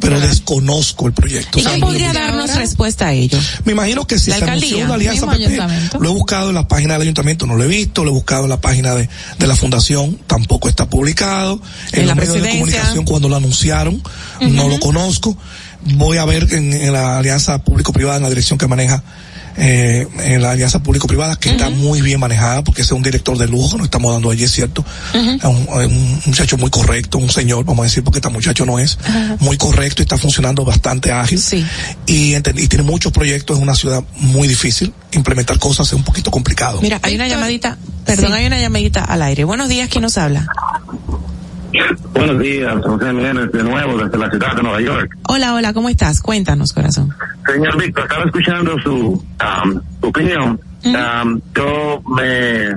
[0.00, 1.58] pero desconozco el proyecto.
[1.58, 3.38] ¿Y O sea, quién podría darnos respuesta a ello?
[3.64, 5.58] me imagino que si La se anunció una alianza PP,
[5.98, 8.44] lo he buscado en la página del ayuntamiento, no lo he visto, lo he buscado
[8.44, 9.08] en la página de,
[9.38, 11.60] de la fundación, tampoco está publicado.
[11.92, 14.02] En, En la los medios de comunicación cuando lo anunciaron,
[14.40, 15.36] no lo conozco.
[15.94, 19.02] Voy a ver en, en la alianza público-privada, en la dirección que maneja
[19.56, 23.36] eh, en la alianza público-privada, que está muy bien manejada, porque ese es un director
[23.38, 24.84] de lujo que nos estamos dando allí, es cierto.
[25.14, 28.64] Es un, es un muchacho muy correcto, un señor, vamos a decir, porque este muchacho
[28.66, 28.98] no es
[29.40, 31.38] muy correcto y está funcionando bastante ágil.
[32.06, 34.92] Y, enten- y tiene muchos proyectos, es una ciudad muy difícil.
[35.12, 36.80] Implementar cosas es un poquito complicado.
[36.82, 39.44] Mira, hay una llamadita, perdón, hay una llamadita al aire.
[39.44, 40.46] Buenos días, ¿quién nos habla?
[42.14, 45.16] Buenos días, José Jiménez de nuevo desde la ciudad de Nueva York.
[45.28, 46.20] Hola, hola, ¿cómo estás?
[46.20, 47.14] Cuéntanos, corazón.
[47.46, 50.60] Señor Víctor, estaba escuchando su um, opinión.
[50.84, 52.70] Um, yo me,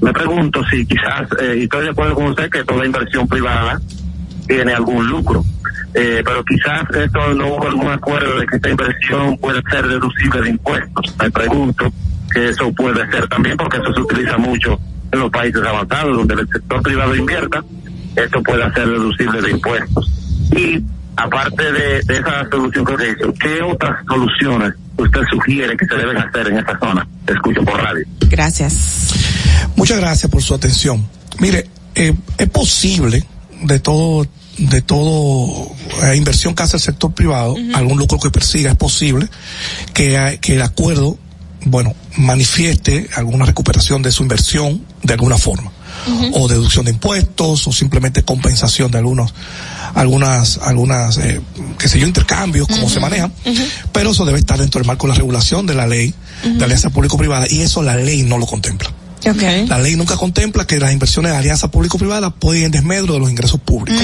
[0.00, 3.80] me pregunto si quizás, eh, y estoy de acuerdo con usted que toda inversión privada
[4.46, 5.44] tiene algún lucro.
[5.94, 10.42] Eh, pero quizás esto no hubo algún acuerdo de que esta inversión puede ser deducible
[10.42, 11.14] de impuestos.
[11.20, 11.92] Me pregunto
[12.32, 14.78] que eso puede ser también porque eso se utiliza mucho
[15.12, 17.62] en los países avanzados donde el sector privado invierta,
[18.16, 20.10] esto puede ser deducible de impuestos.
[20.56, 20.82] Y
[21.16, 25.94] aparte de, de esa solución que usted hizo, ¿qué otras soluciones usted sugiere que se
[25.94, 27.06] deben hacer en esta zona?
[27.24, 28.04] Te escucho por radio.
[28.28, 29.14] Gracias.
[29.76, 31.06] Muchas gracias por su atención.
[31.38, 33.24] Mire, eh, es posible
[33.62, 34.26] de todo
[34.58, 35.66] de todo
[36.04, 39.26] eh, inversión que hace el sector privado, algún lucro que persiga, es posible
[39.94, 41.16] que, hay- que el acuerdo,
[41.64, 45.72] bueno, manifieste alguna recuperación de su inversión de alguna forma.
[46.32, 49.34] O deducción de impuestos o simplemente compensación de algunos
[49.94, 51.40] algunas algunas eh,
[51.78, 53.32] qué sé yo intercambios como se manejan
[53.92, 56.14] pero eso debe estar dentro del marco de la regulación de la ley
[56.44, 58.92] de alianza público privada y eso la ley no lo contempla.
[59.68, 63.20] La ley nunca contempla que las inversiones de alianza público-privada pueden ir en desmedro de
[63.20, 64.02] los ingresos públicos.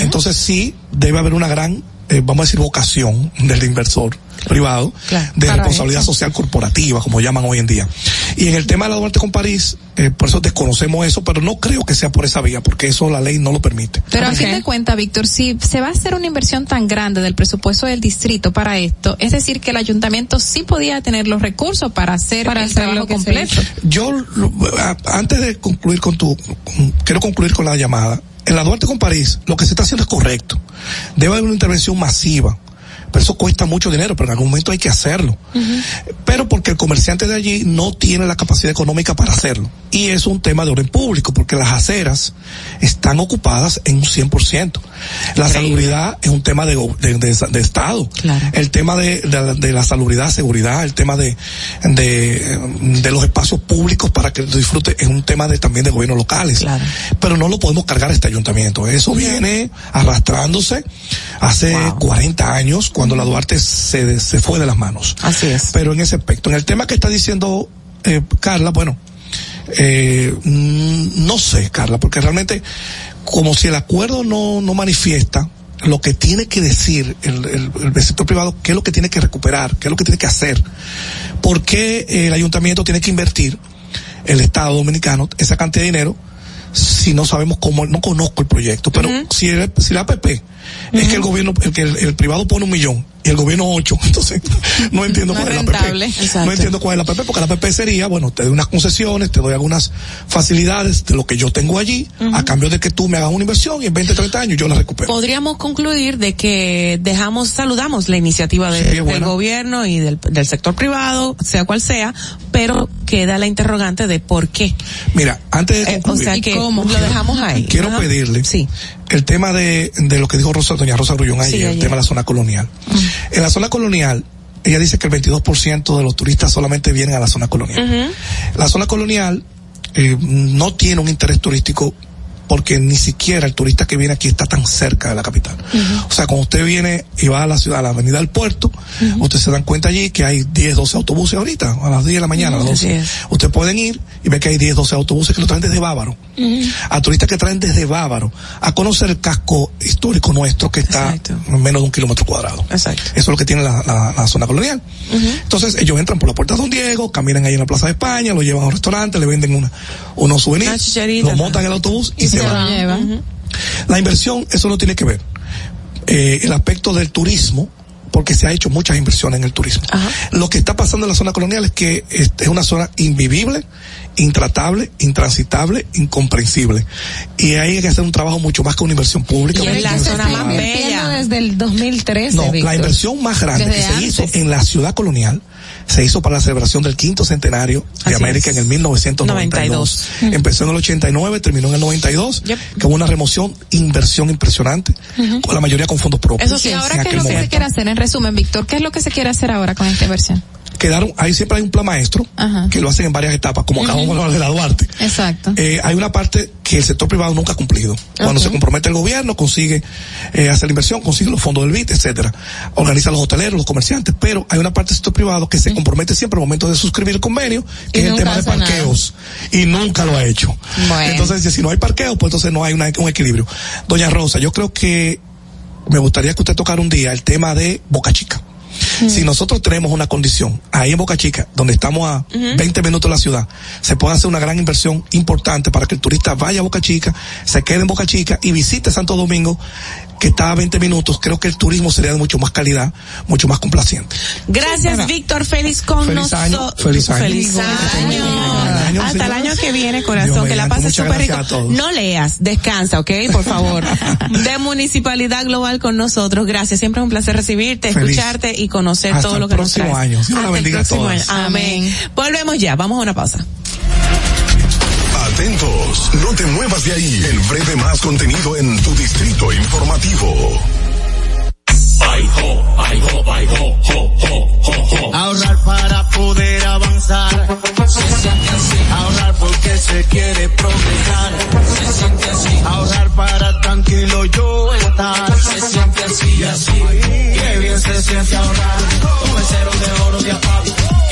[0.00, 4.92] Entonces sí debe haber una gran, eh, vamos a decir, vocación del inversor privado
[5.36, 6.12] de responsabilidad eso.
[6.12, 7.88] social corporativa, como llaman hoy en día.
[8.36, 11.40] Y en el tema de la Duarte con París, eh, por eso desconocemos eso, pero
[11.40, 14.02] no creo que sea por esa vía, porque eso la ley no lo permite.
[14.10, 17.20] Pero a fin de cuenta, Víctor, si se va a hacer una inversión tan grande
[17.20, 21.42] del presupuesto del distrito para esto, es decir, que el ayuntamiento sí podía tener los
[21.42, 23.54] recursos para hacer Para el hacer trabajo lo completo.
[23.82, 28.20] Yo, lo- a- antes de concluir con tu, con- quiero concluir con la llamada.
[28.46, 30.58] En la Duarte con París, lo que se está haciendo es correcto.
[31.16, 32.56] Debe haber una intervención masiva.
[33.10, 35.36] Pero eso cuesta mucho dinero, pero en algún momento hay que hacerlo.
[36.24, 39.70] Pero porque el comerciante de allí no tiene la capacidad económica para hacerlo.
[39.90, 42.34] Y es un tema de orden público, porque las aceras
[42.80, 44.80] están ocupadas en un 100%.
[45.36, 48.08] La salubridad es un tema de, de, de- de Estado.
[48.52, 51.36] El tema de, de, la salubridad, seguridad, el tema de,
[51.84, 52.58] de,
[53.00, 56.64] de los espacios públicos para que disfrute es un tema de, también de gobiernos locales.
[57.20, 58.86] Pero no lo podemos cargar a este ayuntamiento.
[58.86, 60.84] Eso viene arrastrándose
[61.40, 65.16] hace 40 años cuando la Duarte se, se fue de las manos.
[65.22, 65.70] Así es.
[65.72, 67.68] Pero en ese aspecto, en el tema que está diciendo
[68.04, 68.96] eh, Carla, bueno,
[69.76, 72.62] eh, mm, no sé, Carla, porque realmente
[73.24, 75.48] como si el acuerdo no, no manifiesta
[75.84, 79.10] lo que tiene que decir el, el- el sector privado, qué es lo que tiene
[79.10, 80.62] que recuperar, qué es lo que tiene que hacer,
[81.42, 83.58] por qué el ayuntamiento tiene que invertir,
[84.24, 86.16] el Estado dominicano, esa cantidad de dinero,
[86.72, 90.42] si no sabemos cómo, no conozco el proyecto, pero si, el- si la APP
[90.92, 93.64] es que el gobierno, el que el, el privado pone un millón y el gobierno
[93.68, 94.40] ocho, entonces
[94.92, 96.06] no entiendo No cuál es la.
[96.06, 96.46] Exacto.
[96.46, 99.30] No entiendo cuál es la APP, porque la APP sería, bueno, te doy unas concesiones,
[99.30, 99.90] te doy algunas
[100.28, 103.42] facilidades de lo que yo tengo allí, a cambio de que tú me hagas una
[103.42, 105.08] inversión y en 20, 30 años yo la recupero.
[105.08, 110.46] Podríamos concluir de que dejamos, saludamos la iniciativa de- Sí, del gobierno y del, del
[110.46, 112.14] sector privado, sea cual sea,
[112.52, 114.74] pero queda la interrogante de por qué.
[115.14, 116.24] Mira, antes de Eh, o concluir.
[116.24, 117.64] sea que lo dejamos ahí.
[117.64, 117.98] Quiero Ajá.
[117.98, 118.44] pedirle
[119.10, 121.92] el tema de, de lo que dijo Rosa, doña Rosa Grullón ayer, Sí, el tema
[121.92, 122.68] de la zona colonial.
[123.30, 124.24] En la zona colonial,
[124.64, 128.12] ella dice que el 22% de los turistas solamente vienen a la zona colonial.
[128.56, 129.42] La zona colonial
[129.94, 131.94] eh, no tiene un interés turístico
[132.48, 135.56] porque ni siquiera el turista que viene aquí está tan cerca de la capital.
[136.08, 138.72] O sea, cuando usted viene y va a la ciudad, a la avenida del puerto,
[139.18, 142.20] usted se dan cuenta allí que hay 10, 12 autobuses ahorita, a las 10 de
[142.20, 142.86] la mañana, a las 12.
[143.30, 146.16] Ustedes pueden ir y ver que hay 10, 12 autobuses que lo traen desde Bávaro.
[146.90, 151.10] A turistas que traen desde Bávaro a conocer el casco histórico nuestro que está
[151.48, 152.64] en menos de un kilómetro cuadrado.
[152.70, 153.02] Exacto.
[153.10, 154.80] Eso es lo que tiene la, la- la zona colonial.
[155.42, 157.92] Entonces ellos entran por la puerta de Don Diego, caminan ahí en la Plaza de
[157.92, 159.70] España, lo llevan a un restaurante, le venden una,
[160.16, 160.70] unos souvenirs,
[161.30, 163.22] lo montan en el autobús y, se, van.
[163.88, 165.20] La inversión, eso no tiene que ver.
[166.06, 167.68] Eh, el aspecto del turismo,
[168.10, 169.82] porque se ha hecho muchas inversiones en el turismo.
[170.32, 173.64] Lo que está pasando en la zona colonial es que es es una zona invivible,
[174.16, 176.86] intratable, intransitable, incomprensible.
[177.36, 179.62] Y ahí hay que hacer un trabajo mucho más que una inversión pública.
[179.62, 181.08] Y la zona más bella.
[181.08, 182.70] Desde el 2013, No, Víctor.
[182.70, 185.42] la inversión más grande Desde que se hizo en la ciudad colonial
[185.88, 188.56] se hizo para la celebración del quinto centenario de Así América es.
[188.56, 190.08] en el 1992.
[190.20, 190.34] 92.
[190.34, 192.42] Empezó en el 89, terminó en el 92,
[192.78, 194.94] que hubo una remoción, inversión impresionante,
[195.42, 196.46] con la mayoría con fondos propios.
[196.46, 198.82] Eso sí, ahora qué es lo que se quiere hacer, en resumen, Víctor, ¿qué es
[198.82, 200.42] lo que se quiere hacer ahora con esta inversión?
[200.78, 202.24] Quedaron, ahí siempre hay un plan maestro,
[202.70, 204.86] que lo hacen en varias etapas, como acabamos de hablar de la Duarte.
[205.00, 205.52] Exacto.
[205.56, 207.96] Eh, hay una parte que el sector privado nunca ha cumplido.
[208.16, 209.82] Cuando se compromete el gobierno, consigue
[210.34, 212.32] eh, hacer la inversión, consigue los fondos del BIT, etcétera.
[212.76, 216.14] Organiza los hoteleros, los comerciantes, pero hay una parte del sector privado que se compromete
[216.14, 218.58] siempre al momento de suscribir el convenio, que Y es el tema de nada.
[218.58, 219.14] parqueos.
[219.50, 220.56] Y nunca lo ha hecho.
[220.88, 221.10] Bueno.
[221.12, 223.46] Entonces, si no hay parqueos, pues entonces no hay una- un equilibrio.
[223.88, 225.18] Doña Rosa, yo creo que
[225.90, 228.40] me gustaría que usted tocara un día el tema de Boca Chica.
[229.08, 233.14] Si nosotros tenemos una condición ahí en Boca Chica, donde estamos a 20 minutos de
[233.14, 233.48] la ciudad,
[233.80, 237.14] se puede hacer una gran inversión importante para que el turista vaya a Boca Chica,
[237.44, 239.58] se quede en Boca Chica y visite Santo Domingo,
[240.18, 241.18] que está a 20 minutos.
[241.20, 242.92] Creo que el turismo sería de mucho más calidad,
[243.26, 244.16] mucho más complaciente.
[244.48, 245.44] Gracias, Víctor.
[245.44, 246.84] Feliz con Feliz año, nosotros.
[246.84, 247.24] feliz año.
[247.24, 249.02] Feliz año.
[249.02, 250.34] Hasta el año que viene, corazón.
[250.34, 251.34] Dios que la pases súper rico.
[251.34, 251.70] a todos.
[251.72, 253.10] No leas, descansa, ¿ok?
[253.32, 253.84] Por favor.
[254.30, 256.46] de Municipalidad Global con nosotros.
[256.46, 256.80] Gracias.
[256.80, 258.10] Siempre es un placer recibirte, Feliz.
[258.10, 259.98] escucharte y conocer Hasta todo lo que nos próximo traes.
[260.10, 260.18] año.
[260.18, 261.28] Dios la Hasta el bendiga a próximo todas.
[261.28, 261.46] año.
[261.46, 261.96] Amén.
[262.14, 262.76] Volvemos ya.
[262.76, 263.38] Vamos a una pausa.
[265.32, 267.24] Atentos, no te muevas de ahí.
[267.30, 270.60] El breve más contenido en tu distrito informativo.
[275.12, 277.58] Ahorrar para poder avanzar.
[277.86, 278.78] Se siente así.
[278.90, 281.32] Ahorrar porque se quiere progresar.
[281.76, 282.62] Se siente así.
[282.64, 285.40] Ahorrar para tranquilo yo estar.
[285.40, 286.72] Se siente así y así.
[286.72, 288.78] Qué bien se siente ahorrar.
[289.48, 290.97] Cero de oro de APAP.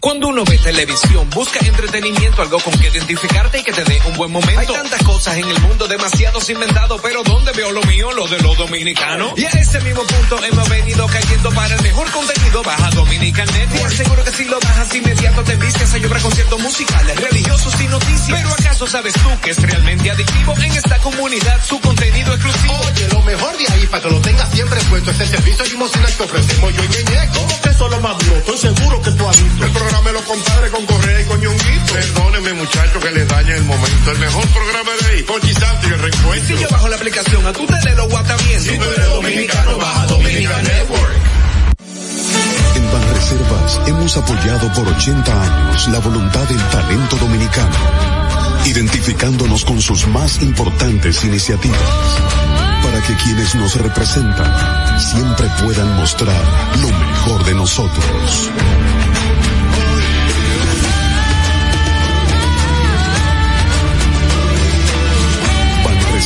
[0.00, 4.16] Cuando uno ve televisión, busca entretenimiento, algo con que identificarte y que te dé un
[4.16, 4.58] buen momento.
[4.58, 8.10] Hay tantas cosas en el mundo, demasiados inventados, pero ¿dónde veo lo mío?
[8.12, 9.34] Lo de los dominicanos.
[9.36, 12.62] Y a ese mismo punto hemos venido cayendo para el mejor contenido.
[12.62, 13.92] Baja Dominican Network.
[13.92, 18.40] Seguro que si lo bajas inmediato te vistes a llorar conciertos musicales, religiosos y noticias.
[18.40, 22.74] Pero ¿acaso sabes tú que es realmente adictivo en esta comunidad su contenido exclusivo?
[22.86, 26.06] Oye, lo mejor de ahí para que lo tengas siempre puesto es el servicio limosina
[26.06, 27.28] que ofrecemos yo y Ñeñe.
[27.34, 28.36] ¿Cómo que eso es lo más duro?
[28.36, 29.89] Estoy seguro que tú has visto.
[29.90, 31.92] El programa de los compadres con Correa y con Ñonguito.
[31.92, 34.12] Perdónenme muchachos que les dañe el momento.
[34.12, 36.56] El mejor programa de ahí, Conchi Santo y el reencuentro.
[36.56, 38.72] Si yo bajo la aplicación, a tú te le lo guataviendo.
[38.72, 41.12] Si tú eres dominicano, baja Dominican Network.
[42.76, 47.76] En Banreservas hemos apoyado por 80 años la voluntad del talento dominicano,
[48.66, 51.80] identificándonos con sus más importantes iniciativas,
[52.84, 56.44] para que quienes nos representan siempre puedan mostrar
[56.80, 58.50] lo mejor de nosotros.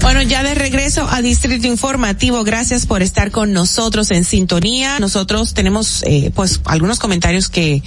[0.00, 4.98] Bueno, ya de regreso a Distrito Informativo, gracias por estar con nosotros en sintonía.
[5.00, 7.82] Nosotros tenemos, eh, pues, algunos comentarios que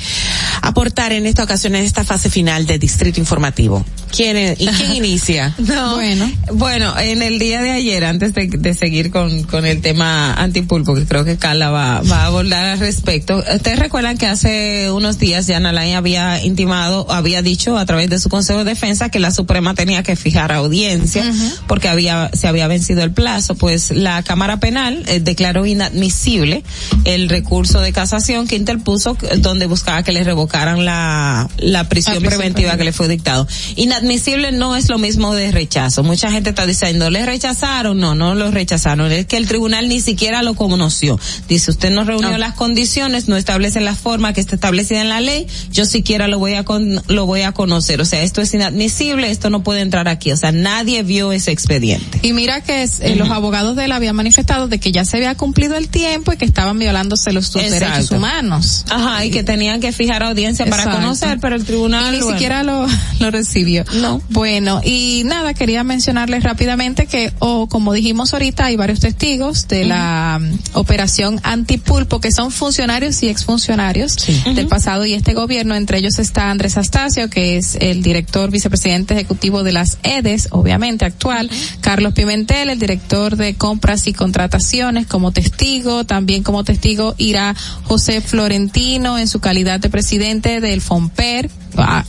[0.62, 3.86] aportar en esta ocasión, en esta fase final de Distrito Informativo.
[4.16, 5.56] ¿Quién, es- ¿Y quién inicia?
[5.60, 6.32] No, bueno.
[6.54, 10.94] Bueno, en el día de ayer, antes de, de seguir con, con el tema antipulpo,
[10.96, 15.18] que creo que Carla va, va a abordar al respecto, ustedes recuerdan que hace unos
[15.20, 19.20] días ya Alain había intimado, había dicho a través de su Consejo de Defensa que
[19.20, 21.24] la Suprema tenía que fijar audiencia
[21.68, 26.64] porque había se había vencido el plazo, pues la Cámara Penal eh, declaró inadmisible
[27.06, 32.16] el recurso de casación que interpuso eh, donde buscaba que le revocaran la, la prisión
[32.18, 33.48] prisión preventiva que le fue dictado.
[33.76, 36.04] Inadmisible no es lo mismo de rechazo.
[36.04, 38.00] Mucha gente está diciendo, ¿le rechazaron?
[38.00, 39.12] No, no lo rechazaron.
[39.12, 41.20] Es que el tribunal ni siquiera lo conoció.
[41.48, 45.22] Dice, usted no reunió las condiciones, no establece la forma que está establecida en la
[45.22, 48.02] ley, yo siquiera lo voy a con- lo voy a conocer.
[48.02, 50.32] O sea, esto es inadmisible, esto no puede entrar aquí.
[50.32, 52.20] O sea, nadie vio ese expediente.
[52.24, 55.18] Y mira que es, eh, los abogados de él habían manifestado de que ya se
[55.18, 57.86] había cumplido el tiempo y que estaban violándose los sus Exacto.
[57.86, 58.86] derechos humanos.
[58.90, 62.38] Ajá, y que tenían que fijar audiencia para conocer, pero el tribunal Y ni bueno.
[62.38, 62.88] siquiera lo,
[63.20, 63.86] lo recibió.
[63.96, 64.22] No.
[64.30, 69.86] Bueno, y nada, quería mencionarles rápidamente que, o como dijimos ahorita, hay varios testigos de
[69.86, 74.16] la mm, operación antipulpo que son funcionarios y exfuncionarios
[74.56, 75.76] del pasado y este gobierno.
[75.76, 81.06] Entre ellos está Andrés Astacio, que es el director vicepresidente ejecutivo de las EDES, obviamente
[81.06, 81.50] actual.
[81.82, 86.04] Carlos Pimentel, el director de compras y contrataciones como testigo.
[86.04, 91.50] También como testigo irá José Florentino en su calidad de presidente del FOMPER,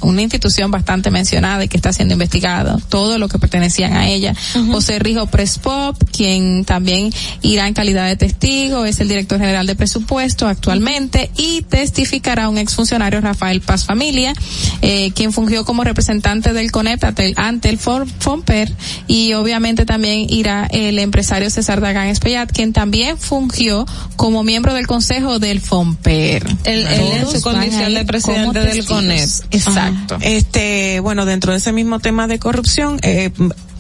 [0.01, 4.35] una institución bastante mencionada y que está siendo investigado, todo lo que pertenecían a ella.
[4.71, 9.75] José Rijo Prespop, quien también irá en calidad de testigo, es el director general de
[9.77, 14.33] presupuesto actualmente y testificará un exfuncionario Rafael Paz Familia,
[14.83, 17.05] eh, quien fungió como representante del CONEP
[17.37, 18.73] ante, el FOMPER
[19.07, 24.87] y obviamente también irá el empresario César Dagán Espellat, quien también fungió como miembro del
[24.87, 26.47] consejo del FOMPER.
[26.65, 28.85] Él- él en su condición de presidente del.
[28.87, 29.21] CONEP.
[29.51, 30.19] Exacto.
[30.21, 33.31] Este, bueno, dentro de ese mismo tema de corrupción, eh,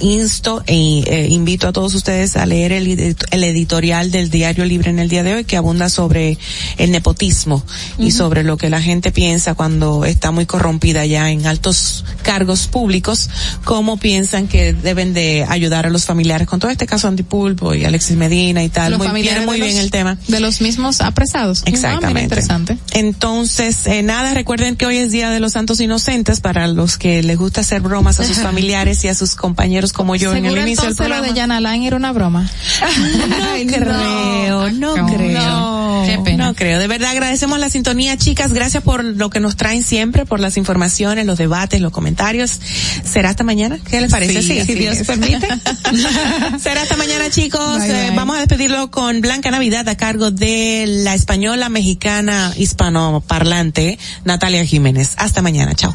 [0.01, 4.91] insto e eh, invito a todos ustedes a leer el, el editorial del Diario Libre
[4.91, 6.39] en el día de hoy que abunda sobre
[6.79, 7.65] el nepotismo
[7.99, 12.67] y sobre lo que la gente piensa cuando está muy corrompida ya en altos cargos
[12.67, 13.31] públicos,
[13.65, 17.85] cómo piensan que deben de ayudar a los familiares con todo este caso Antipulpo y
[17.85, 18.93] Alexis Medina y tal.
[18.93, 20.17] Los muy, viene muy bien el tema.
[20.29, 21.63] De los mismos apresados.
[21.67, 22.23] Ah, Exactamente.
[22.23, 22.79] interesante.
[22.93, 27.23] Entonces, eh, nada, recuerden que hoy es Día de los Santos Inocentes para los que
[27.23, 30.53] les gusta hacer bromas a sus familiares y a sus compañeros como yo en el
[30.53, 31.27] inicio del entonces lo programa.
[31.35, 32.51] de Jan Alain era una broma.
[33.39, 36.03] no creo, no, creo.
[36.07, 36.47] Qué pena.
[36.47, 36.79] No creo.
[36.79, 38.53] De verdad agradecemos la sintonía, chicas.
[38.53, 42.59] Gracias por lo que nos traen siempre, por las informaciones, los debates, los comentarios.
[43.05, 43.79] ¿Será hasta mañana?
[43.89, 44.43] ¿Qué les parece?
[44.43, 45.07] Sí, si Dios es.
[45.07, 45.47] permite.
[46.59, 47.79] Será hasta mañana, chicos.
[47.79, 53.99] Bye, Eh, vamos a despedirlo con Blanca Navidad a cargo de la española mexicana hispanoparlante
[54.25, 55.13] Natalia Jiménez.
[55.17, 55.75] Hasta mañana.
[55.75, 55.95] Chao.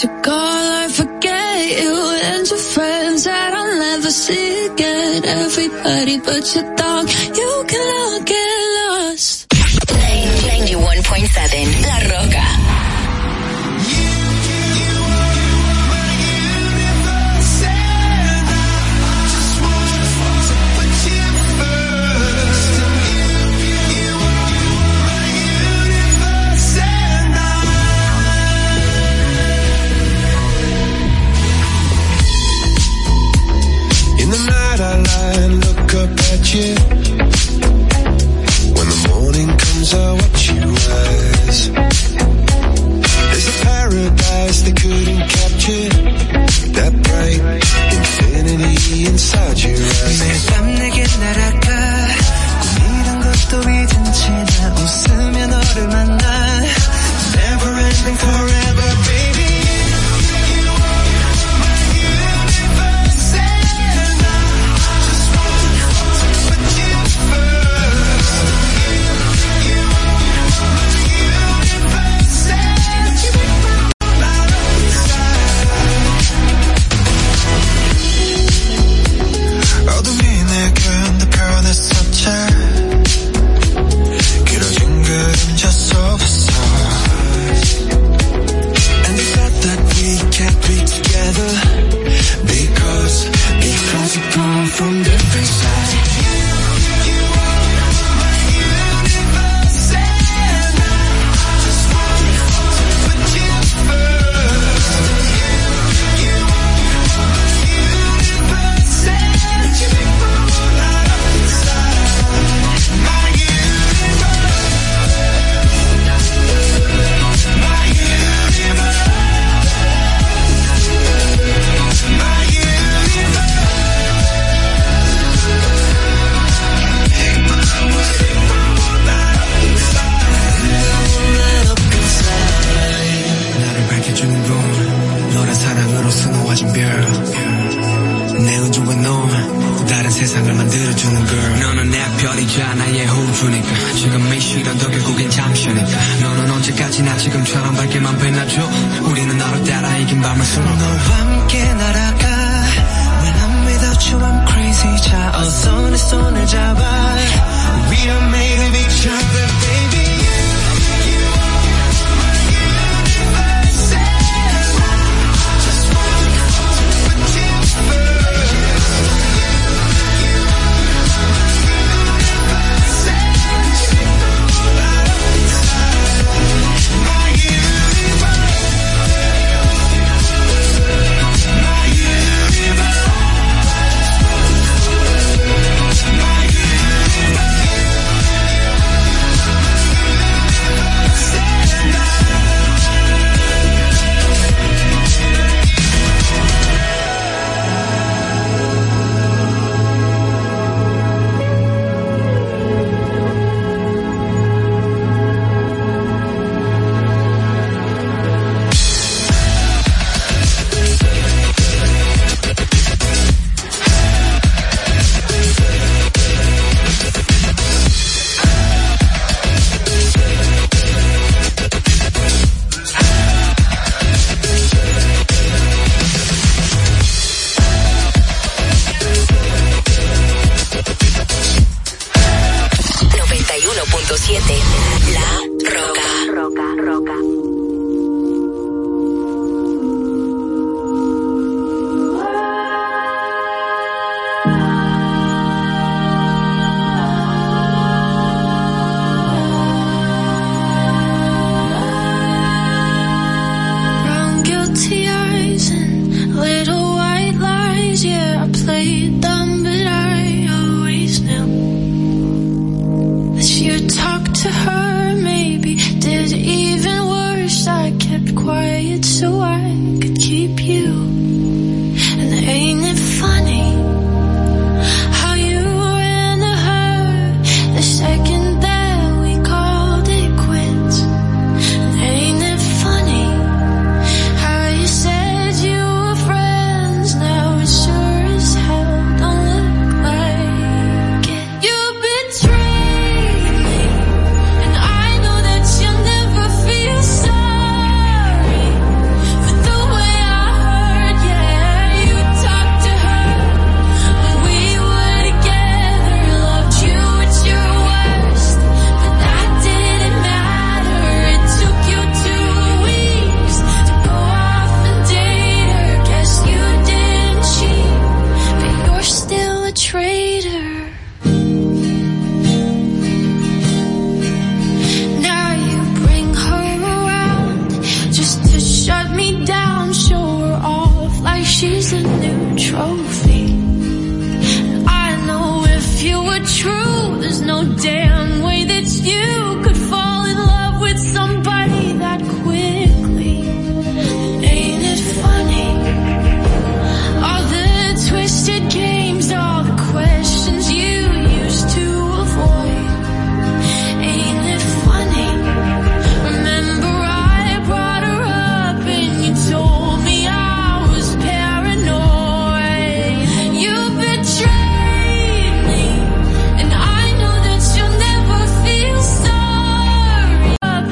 [0.03, 5.25] you call I forget you and your friends that I'll never see again.
[5.25, 7.92] Everybody but your dog, you can